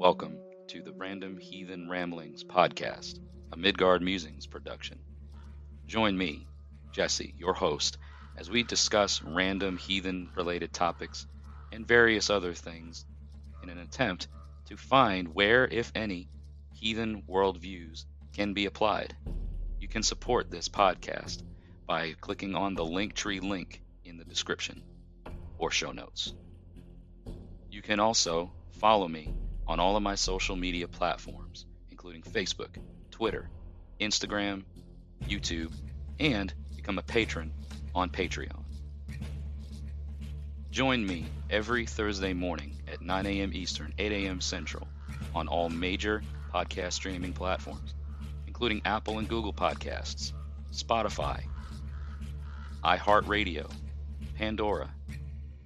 Welcome 0.00 0.38
to 0.68 0.80
the 0.80 0.92
Random 0.92 1.38
Heathen 1.38 1.90
Ramblings 1.90 2.44
podcast, 2.44 3.18
a 3.52 3.56
Midgard 3.56 4.00
Musings 4.00 4.46
production. 4.46 5.00
Join 5.88 6.16
me, 6.16 6.46
Jesse, 6.92 7.34
your 7.36 7.52
host, 7.52 7.98
as 8.36 8.48
we 8.48 8.62
discuss 8.62 9.20
random 9.24 9.76
heathen 9.76 10.30
related 10.36 10.72
topics 10.72 11.26
and 11.72 11.84
various 11.84 12.30
other 12.30 12.54
things 12.54 13.04
in 13.64 13.70
an 13.70 13.78
attempt 13.78 14.28
to 14.66 14.76
find 14.76 15.34
where, 15.34 15.66
if 15.66 15.90
any, 15.96 16.28
heathen 16.74 17.24
worldviews 17.28 18.04
can 18.32 18.52
be 18.54 18.66
applied. 18.66 19.16
You 19.80 19.88
can 19.88 20.04
support 20.04 20.48
this 20.48 20.68
podcast 20.68 21.42
by 21.88 22.12
clicking 22.20 22.54
on 22.54 22.76
the 22.76 22.84
Linktree 22.84 23.42
link 23.42 23.82
in 24.04 24.16
the 24.16 24.24
description 24.24 24.80
or 25.58 25.72
show 25.72 25.90
notes. 25.90 26.34
You 27.68 27.82
can 27.82 27.98
also 27.98 28.52
follow 28.70 29.08
me 29.08 29.34
on 29.68 29.78
all 29.78 29.96
of 29.96 30.02
my 30.02 30.14
social 30.14 30.56
media 30.56 30.88
platforms, 30.88 31.66
including 31.90 32.22
Facebook, 32.22 32.70
Twitter, 33.10 33.50
Instagram, 34.00 34.64
YouTube, 35.28 35.72
and 36.18 36.52
become 36.74 36.98
a 36.98 37.02
patron 37.02 37.52
on 37.94 38.08
Patreon. 38.08 38.64
Join 40.70 41.06
me 41.06 41.26
every 41.50 41.86
Thursday 41.86 42.32
morning 42.32 42.76
at 42.90 43.02
9 43.02 43.26
a.m. 43.26 43.52
Eastern, 43.52 43.92
8 43.98 44.12
a.m. 44.12 44.40
Central 44.40 44.88
on 45.34 45.48
all 45.48 45.68
major 45.68 46.22
podcast 46.52 46.92
streaming 46.92 47.32
platforms, 47.32 47.94
including 48.46 48.80
Apple 48.84 49.18
and 49.18 49.28
Google 49.28 49.52
Podcasts, 49.52 50.32
Spotify, 50.72 51.42
iHeartRadio, 52.84 53.70
Pandora, 54.36 54.88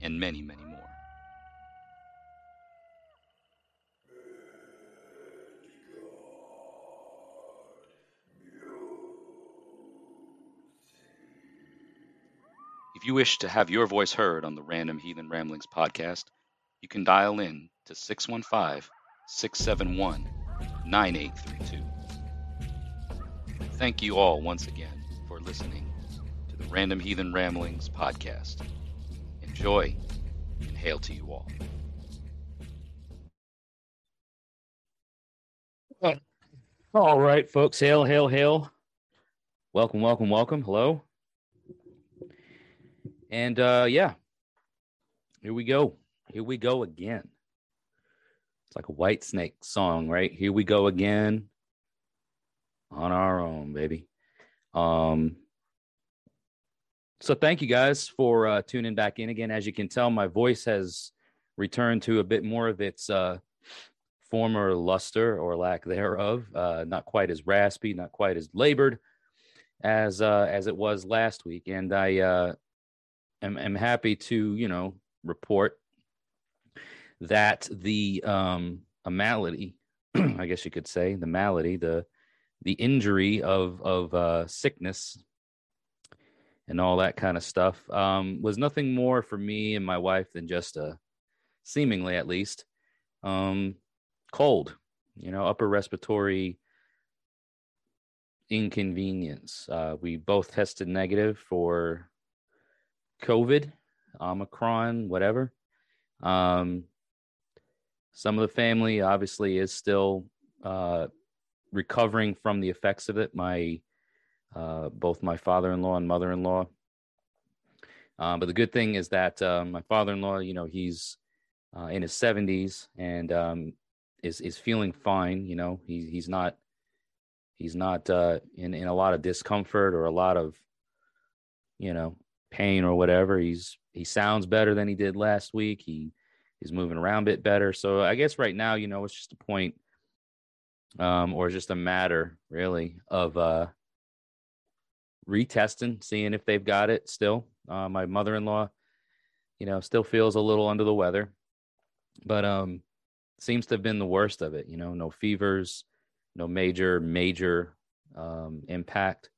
and 0.00 0.19
many, 0.19 0.42
many 0.42 0.62
more. 0.62 0.89
If 13.03 13.06
you 13.06 13.14
wish 13.14 13.39
to 13.39 13.48
have 13.48 13.69
your 13.69 13.89
voice 13.89 14.12
heard 14.12 14.45
on 14.45 14.55
the 14.55 14.62
Random 14.62 14.97
Heathen 14.97 15.28
Ramblings 15.28 15.67
podcast, 15.67 16.27
you 16.83 16.89
can 16.89 17.03
dial 17.03 17.41
in 17.41 17.69
to 17.86 17.97
615 17.97 18.89
671 19.27 20.25
9832. 20.86 21.83
Thank 23.72 24.03
you 24.03 24.19
all 24.19 24.41
once 24.41 24.69
again 24.69 25.03
for 25.27 25.41
listening 25.41 25.92
to 26.48 26.56
the 26.56 26.64
Random 26.67 27.00
Heathen 27.00 27.33
Ramblings 27.33 27.89
podcast. 27.89 28.64
Enjoy 29.42 29.97
and 30.61 30.77
hail 30.77 31.00
to 31.00 31.12
you 31.12 31.25
all. 31.25 31.48
All 36.94 37.20
right, 37.20 37.50
folks. 37.50 37.81
Hail, 37.81 38.05
hail, 38.05 38.28
hail. 38.28 38.70
Welcome, 39.72 40.03
welcome, 40.03 40.31
welcome. 40.31 40.62
Hello. 40.62 41.03
And 43.32 43.59
uh 43.59 43.87
yeah. 43.88 44.12
Here 45.41 45.54
we 45.54 45.65
go. 45.65 45.97
Here 46.28 46.44
we 46.44 46.59
go 46.59 46.82
again. 46.82 47.26
It's 48.66 48.76
like 48.76 48.91
a 48.91 48.93
Whitesnake 48.93 49.54
song, 49.62 50.09
right? 50.09 50.31
Here 50.31 50.53
we 50.53 50.65
go 50.65 50.87
again 50.87 51.48
on 52.91 53.10
our 53.10 53.41
own, 53.41 53.72
baby. 53.72 54.06
Um 54.75 55.37
so 57.22 57.34
thank 57.34 57.62
you 57.62 57.69
guys 57.69 58.06
for 58.06 58.47
uh 58.47 58.62
tuning 58.62 58.94
back 58.94 59.19
in 59.19 59.31
again. 59.31 59.50
As 59.50 59.66
you 59.66 59.72
can 59.72 59.88
tell, 59.88 60.10
my 60.10 60.26
voice 60.26 60.66
has 60.66 61.12
returned 61.56 62.03
to 62.03 62.20
a 62.20 62.25
bit 62.25 62.44
more 62.44 62.69
of 62.69 62.82
its 62.82 63.09
uh 63.09 63.38
former 64.31 64.75
luster 64.75 65.38
or 65.38 65.56
lack 65.56 65.87
thereof. 65.87 66.44
Uh 66.54 66.84
not 66.87 67.06
quite 67.06 67.31
as 67.31 67.47
raspy, 67.47 67.94
not 67.94 68.12
quite 68.12 68.37
as 68.37 68.50
labored 68.53 68.99
as 69.82 70.20
uh 70.20 70.47
as 70.50 70.66
it 70.66 70.76
was 70.76 71.06
last 71.06 71.47
week. 71.47 71.69
And 71.69 71.94
I 71.94 72.19
uh 72.19 72.53
am, 73.42 73.58
am 73.58 73.75
happy 73.75 74.16
to 74.16 74.54
you 74.54 74.69
know 74.69 74.94
report 75.25 75.78
that 77.20 77.69
the 77.70 78.22
um 78.25 78.80
a 79.04 79.10
malady 79.10 79.76
i 80.14 80.47
guess 80.47 80.64
you 80.64 80.70
could 80.70 80.86
say 80.86 81.14
the 81.14 81.26
malady 81.26 81.76
the 81.76 82.04
the 82.62 82.72
injury 82.72 83.42
of 83.42 83.82
of 83.82 84.14
uh 84.14 84.47
sickness 84.47 85.22
and 86.69 86.81
all 86.81 86.98
that 86.98 87.16
kind 87.16 87.36
of 87.36 87.42
stuff 87.42 87.88
um 87.91 88.41
was 88.41 88.58
nothing 88.58 88.94
more 88.94 89.22
for 89.22 89.36
me 89.36 89.75
and 89.75 89.84
my 89.84 89.98
wife 89.98 90.32
than 90.32 90.48
just 90.48 90.76
a 90.76 90.98
seemingly 91.64 92.16
at 92.16 92.26
least 92.26 92.64
um 93.22 93.75
cold 94.32 94.76
you 95.16 95.31
know 95.31 95.47
upper 95.47 95.69
respiratory 95.69 96.58
inconvenience. 98.50 99.66
Uh 99.70 99.97
we 100.00 100.16
both 100.16 100.52
tested 100.52 100.88
negative 100.88 101.38
for 101.38 102.10
COVID, 103.22 103.72
Omicron, 104.21 105.09
whatever. 105.09 105.53
Um, 106.22 106.84
some 108.12 108.38
of 108.38 108.43
the 108.43 108.55
family 108.55 109.00
obviously 109.00 109.59
is 109.59 109.72
still 109.72 110.25
uh, 110.62 111.06
recovering 111.72 112.34
from 112.34 112.61
the 112.61 112.69
effects 112.69 113.09
of 113.09 113.16
it. 113.16 113.34
My 113.34 113.81
uh, 114.55 114.91
both 114.91 115.22
my 115.22 115.37
father-in-law 115.37 115.97
and 115.97 116.06
mother-in-law. 116.06 116.66
Um, 118.19 118.38
but 118.38 118.47
the 118.47 118.53
good 118.53 118.71
thing 118.71 118.97
is 118.97 119.09
that 119.09 119.41
uh, 119.41 119.65
my 119.65 119.81
father-in-law, 119.81 120.41
you 120.41 120.53
know, 120.53 120.66
he's 120.66 121.16
uh, 121.75 121.87
in 121.87 122.03
his 122.03 122.12
70s 122.12 122.88
and 122.99 123.32
um, 123.32 123.72
is 124.22 124.41
is 124.41 124.59
feeling 124.59 124.93
fine. 124.93 125.47
You 125.47 125.56
know, 125.56 125.81
he's 125.87 126.09
he's 126.09 126.28
not 126.28 126.56
he's 127.59 127.75
not 127.75 128.09
uh, 128.11 128.41
in 128.56 128.75
in 128.75 128.88
a 128.88 128.94
lot 128.94 129.15
of 129.15 129.22
discomfort 129.22 129.94
or 129.94 130.05
a 130.05 130.11
lot 130.11 130.37
of 130.37 130.55
you 131.78 131.94
know 131.94 132.16
pain 132.52 132.84
or 132.84 132.94
whatever. 132.94 133.38
He's 133.38 133.76
he 133.92 134.04
sounds 134.04 134.46
better 134.46 134.74
than 134.74 134.86
he 134.86 134.94
did 134.94 135.16
last 135.16 135.52
week. 135.52 135.82
He 135.84 136.12
he's 136.60 136.72
moving 136.72 136.98
around 136.98 137.24
a 137.24 137.32
bit 137.32 137.42
better. 137.42 137.72
So 137.72 138.00
I 138.00 138.14
guess 138.14 138.38
right 138.38 138.54
now, 138.54 138.74
you 138.74 138.86
know, 138.86 139.04
it's 139.04 139.14
just 139.14 139.32
a 139.32 139.44
point 139.44 139.74
um 140.98 141.32
or 141.32 141.48
just 141.48 141.70
a 141.70 141.74
matter 141.74 142.36
really 142.50 142.96
of 143.08 143.36
uh 143.36 143.66
retesting, 145.28 146.04
seeing 146.04 146.34
if 146.34 146.44
they've 146.44 146.64
got 146.64 146.90
it 146.90 147.08
still. 147.08 147.46
Uh, 147.68 147.88
my 147.88 148.06
mother-in-law, 148.06 148.69
you 149.58 149.66
know, 149.66 149.80
still 149.80 150.04
feels 150.04 150.34
a 150.34 150.40
little 150.40 150.69
under 150.69 150.84
the 150.84 150.94
weather, 150.94 151.32
but 152.24 152.44
um 152.44 152.82
seems 153.40 153.66
to 153.66 153.74
have 153.74 153.82
been 153.82 153.98
the 153.98 154.06
worst 154.06 154.42
of 154.42 154.54
it, 154.54 154.69
you 154.69 154.76
know, 154.76 154.94
no 154.94 155.10
fevers, 155.10 155.84
no 156.36 156.46
major 156.46 157.00
major 157.00 157.74
um 158.14 158.62
impact. 158.69 159.30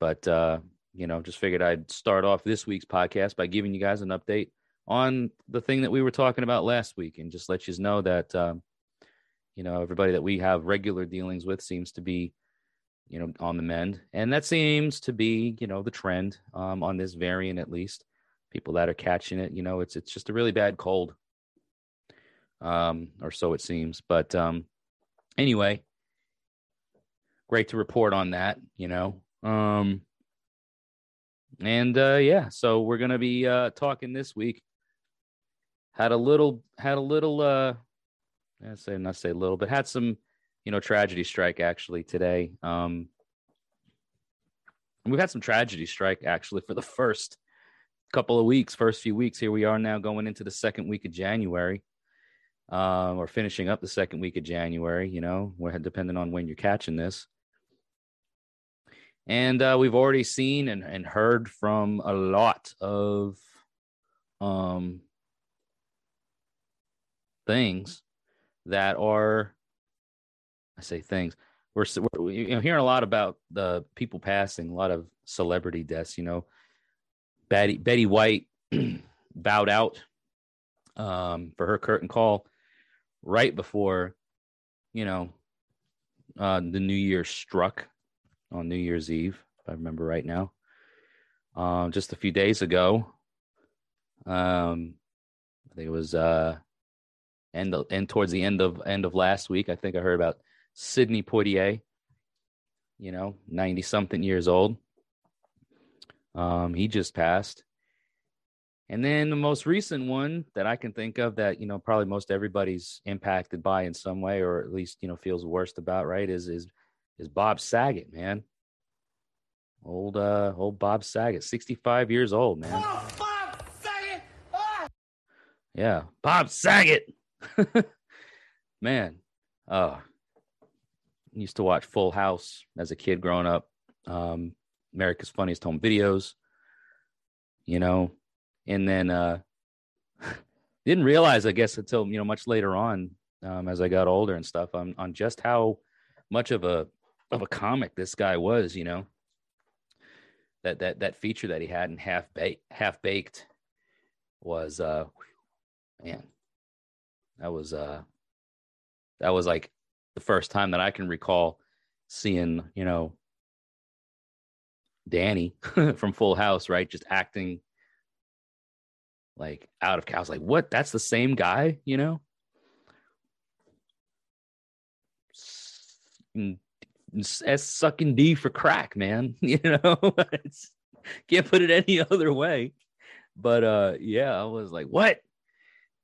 But 0.00 0.26
uh 0.26 0.58
you 0.94 1.06
know, 1.06 1.20
just 1.20 1.38
figured 1.38 1.62
I'd 1.62 1.90
start 1.90 2.24
off 2.24 2.44
this 2.44 2.66
week's 2.66 2.84
podcast 2.84 3.36
by 3.36 3.46
giving 3.46 3.74
you 3.74 3.80
guys 3.80 4.00
an 4.02 4.08
update 4.08 4.50
on 4.88 5.30
the 5.48 5.60
thing 5.60 5.82
that 5.82 5.90
we 5.90 6.02
were 6.02 6.10
talking 6.10 6.44
about 6.44 6.64
last 6.64 6.96
week 6.96 7.18
and 7.18 7.30
just 7.30 7.48
let 7.48 7.68
you 7.68 7.74
know 7.78 8.00
that, 8.02 8.34
um, 8.34 8.62
you 9.54 9.62
know, 9.62 9.82
everybody 9.82 10.12
that 10.12 10.22
we 10.22 10.38
have 10.38 10.64
regular 10.64 11.04
dealings 11.04 11.46
with 11.46 11.60
seems 11.62 11.92
to 11.92 12.00
be, 12.00 12.32
you 13.08 13.20
know, 13.20 13.32
on 13.38 13.56
the 13.56 13.62
mend. 13.62 14.00
And 14.12 14.32
that 14.32 14.44
seems 14.44 15.00
to 15.00 15.12
be, 15.12 15.56
you 15.60 15.66
know, 15.66 15.82
the 15.82 15.90
trend 15.90 16.38
um, 16.54 16.82
on 16.82 16.96
this 16.96 17.14
variant, 17.14 17.58
at 17.58 17.70
least. 17.70 18.04
People 18.50 18.74
that 18.74 18.88
are 18.88 18.94
catching 18.94 19.38
it, 19.38 19.52
you 19.52 19.62
know, 19.62 19.78
it's 19.78 19.94
it's 19.94 20.12
just 20.12 20.28
a 20.28 20.32
really 20.32 20.50
bad 20.50 20.76
cold, 20.76 21.14
um, 22.60 23.10
or 23.22 23.30
so 23.30 23.52
it 23.52 23.60
seems. 23.60 24.00
But 24.00 24.34
um, 24.34 24.64
anyway, 25.38 25.84
great 27.48 27.68
to 27.68 27.76
report 27.76 28.12
on 28.12 28.30
that. 28.30 28.58
You 28.76 28.88
know, 28.88 29.22
um, 29.44 30.00
and 31.60 31.96
uh, 31.98 32.16
yeah, 32.16 32.48
so 32.50 32.80
we're 32.82 32.98
gonna 32.98 33.18
be 33.18 33.46
uh, 33.46 33.70
talking 33.70 34.12
this 34.12 34.34
week. 34.36 34.62
Had 35.92 36.12
a 36.12 36.16
little, 36.16 36.62
had 36.78 36.98
a 36.98 37.00
little, 37.00 37.40
uh, 37.40 37.74
I 38.66 38.74
say 38.74 38.96
not 38.98 39.16
say 39.16 39.32
little, 39.32 39.56
but 39.56 39.68
had 39.68 39.86
some, 39.88 40.16
you 40.64 40.72
know, 40.72 40.80
tragedy 40.80 41.24
strike 41.24 41.60
actually 41.60 42.04
today. 42.04 42.52
Um, 42.62 43.08
we've 45.04 45.20
had 45.20 45.30
some 45.30 45.40
tragedy 45.40 45.86
strike 45.86 46.24
actually 46.24 46.62
for 46.66 46.74
the 46.74 46.82
first 46.82 47.36
couple 48.12 48.38
of 48.38 48.46
weeks, 48.46 48.74
first 48.74 49.02
few 49.02 49.14
weeks. 49.14 49.38
Here 49.38 49.52
we 49.52 49.64
are 49.64 49.78
now 49.78 49.98
going 49.98 50.26
into 50.26 50.44
the 50.44 50.50
second 50.50 50.88
week 50.88 51.04
of 51.04 51.12
January. 51.12 51.82
um, 52.70 53.18
or 53.18 53.26
finishing 53.26 53.68
up 53.68 53.80
the 53.80 53.88
second 53.88 54.20
week 54.20 54.36
of 54.36 54.44
January. 54.44 55.08
You 55.10 55.20
know, 55.20 55.54
we're 55.58 55.78
depending 55.78 56.16
on 56.16 56.30
when 56.30 56.46
you're 56.46 56.56
catching 56.56 56.96
this. 56.96 57.26
And 59.26 59.62
uh, 59.62 59.76
we've 59.78 59.94
already 59.94 60.24
seen 60.24 60.68
and, 60.68 60.82
and 60.82 61.06
heard 61.06 61.48
from 61.48 62.02
a 62.04 62.12
lot 62.12 62.74
of 62.80 63.38
um, 64.40 65.00
things 67.46 68.02
that 68.66 68.96
are, 68.96 69.54
I 70.78 70.82
say 70.82 71.00
things, 71.00 71.36
we're, 71.74 71.84
we're 72.12 72.30
you 72.30 72.48
know, 72.48 72.60
hearing 72.60 72.80
a 72.80 72.84
lot 72.84 73.02
about 73.02 73.36
the 73.50 73.84
people 73.94 74.18
passing, 74.18 74.70
a 74.70 74.74
lot 74.74 74.90
of 74.90 75.06
celebrity 75.24 75.84
deaths. 75.84 76.18
You 76.18 76.24
know, 76.24 76.44
Betty 77.48 77.76
Betty 77.76 78.06
White 78.06 78.46
bowed 79.34 79.68
out 79.68 80.02
um, 80.96 81.52
for 81.56 81.66
her 81.66 81.78
curtain 81.78 82.08
call 82.08 82.46
right 83.22 83.54
before, 83.54 84.14
you 84.92 85.04
know, 85.04 85.30
uh, 86.38 86.60
the 86.60 86.80
New 86.80 86.94
Year 86.94 87.24
struck 87.24 87.86
on 88.52 88.68
New 88.68 88.76
Year's 88.76 89.10
Eve, 89.10 89.42
if 89.60 89.68
I 89.68 89.72
remember 89.72 90.04
right 90.04 90.24
now. 90.24 90.52
Um, 91.56 91.92
just 91.92 92.12
a 92.12 92.16
few 92.16 92.32
days 92.32 92.62
ago, 92.62 93.12
um, 94.26 94.94
I 95.70 95.74
think 95.74 95.86
it 95.86 95.90
was 95.90 96.14
uh, 96.14 96.56
end 97.52 97.74
and 97.90 98.08
towards 98.08 98.32
the 98.32 98.42
end 98.42 98.60
of 98.60 98.82
end 98.86 99.04
of 99.04 99.14
last 99.14 99.50
week. 99.50 99.68
I 99.68 99.76
think 99.76 99.96
I 99.96 100.00
heard 100.00 100.20
about 100.20 100.38
Sidney 100.74 101.22
Poitier. 101.22 101.80
You 102.98 103.12
know, 103.12 103.36
ninety 103.48 103.82
something 103.82 104.22
years 104.22 104.46
old. 104.46 104.76
Um, 106.34 106.74
he 106.74 106.86
just 106.86 107.14
passed. 107.14 107.64
And 108.88 109.04
then 109.04 109.30
the 109.30 109.36
most 109.36 109.66
recent 109.66 110.08
one 110.08 110.44
that 110.56 110.66
I 110.66 110.74
can 110.74 110.92
think 110.92 111.18
of 111.18 111.36
that, 111.36 111.60
you 111.60 111.66
know, 111.66 111.78
probably 111.78 112.06
most 112.06 112.32
everybody's 112.32 113.00
impacted 113.04 113.62
by 113.62 113.84
in 113.84 113.94
some 113.94 114.20
way, 114.20 114.40
or 114.40 114.60
at 114.60 114.72
least, 114.72 114.98
you 115.00 115.06
know, 115.06 115.14
feels 115.14 115.44
worst 115.44 115.78
about, 115.78 116.06
right, 116.06 116.28
is 116.28 116.48
is 116.48 116.66
is 117.20 117.28
Bob 117.28 117.60
Saget, 117.60 118.12
man. 118.12 118.42
Old 119.84 120.16
uh 120.16 120.52
old 120.56 120.78
Bob 120.78 121.04
Saget, 121.04 121.44
65 121.44 122.10
years 122.10 122.32
old, 122.32 122.58
man. 122.58 122.72
Oh, 122.74 123.08
Bob 123.18 123.62
Saget! 123.80 124.22
Ah! 124.52 124.86
Yeah, 125.74 126.02
Bob 126.22 126.50
Saget. 126.50 127.12
man. 128.82 129.16
Oh. 129.68 129.98
Used 131.32 131.56
to 131.56 131.62
watch 131.62 131.86
Full 131.86 132.10
House 132.10 132.64
as 132.76 132.90
a 132.90 132.96
kid 132.96 133.20
growing 133.20 133.46
up. 133.46 133.68
Um, 134.06 134.56
America's 134.92 135.28
Funniest 135.28 135.62
Home 135.62 135.78
Videos. 135.78 136.34
You 137.66 137.78
know, 137.78 138.10
and 138.66 138.88
then 138.88 139.10
uh 139.10 139.38
didn't 140.86 141.04
realize 141.04 141.44
i 141.46 141.52
guess 141.52 141.76
until 141.78 142.06
you 142.06 142.18
know 142.18 142.24
much 142.24 142.46
later 142.46 142.74
on 142.76 143.10
um 143.42 143.68
as 143.68 143.80
i 143.80 143.88
got 143.88 144.08
older 144.08 144.34
and 144.34 144.46
stuff 144.46 144.74
on 144.74 144.94
on 144.98 145.12
just 145.12 145.40
how 145.40 145.78
much 146.30 146.50
of 146.50 146.64
a 146.64 146.86
of 147.30 147.42
a 147.42 147.46
comic 147.46 147.94
this 147.94 148.14
guy 148.14 148.36
was 148.36 148.74
you 148.74 148.84
know 148.84 149.06
that 150.62 150.78
that 150.80 151.00
that 151.00 151.16
feature 151.16 151.48
that 151.48 151.60
he 151.60 151.66
had 151.66 151.90
in 151.90 151.96
half 151.96 152.32
baked 152.34 152.62
half 152.70 153.00
baked 153.02 153.46
was 154.42 154.80
uh 154.80 155.04
man 156.02 156.22
that 157.38 157.52
was 157.52 157.72
uh 157.72 158.00
that 159.20 159.30
was 159.30 159.46
like 159.46 159.70
the 160.14 160.20
first 160.20 160.50
time 160.50 160.72
that 160.72 160.80
i 160.80 160.90
can 160.90 161.08
recall 161.08 161.58
seeing 162.08 162.62
you 162.74 162.84
know 162.84 163.12
danny 165.08 165.54
from 165.96 166.12
full 166.12 166.34
house 166.34 166.68
right 166.68 166.90
just 166.90 167.04
acting 167.08 167.60
like 169.40 169.68
out 169.80 169.98
of 169.98 170.06
cows. 170.06 170.28
Like, 170.28 170.40
what? 170.40 170.70
That's 170.70 170.92
the 170.92 170.98
same 170.98 171.34
guy, 171.34 171.78
you 171.84 171.96
know? 171.96 172.20
S 177.18 177.64
sucking 177.64 178.14
D 178.14 178.34
for 178.34 178.50
crack, 178.50 178.96
man. 178.96 179.34
You 179.40 179.58
know, 179.62 179.98
it's, 180.32 180.70
can't 181.28 181.46
put 181.46 181.62
it 181.62 181.70
any 181.70 182.00
other 182.10 182.32
way. 182.32 182.72
But 183.36 183.64
uh, 183.64 183.94
yeah, 184.00 184.38
I 184.38 184.44
was 184.44 184.70
like, 184.70 184.86
what? 184.86 185.20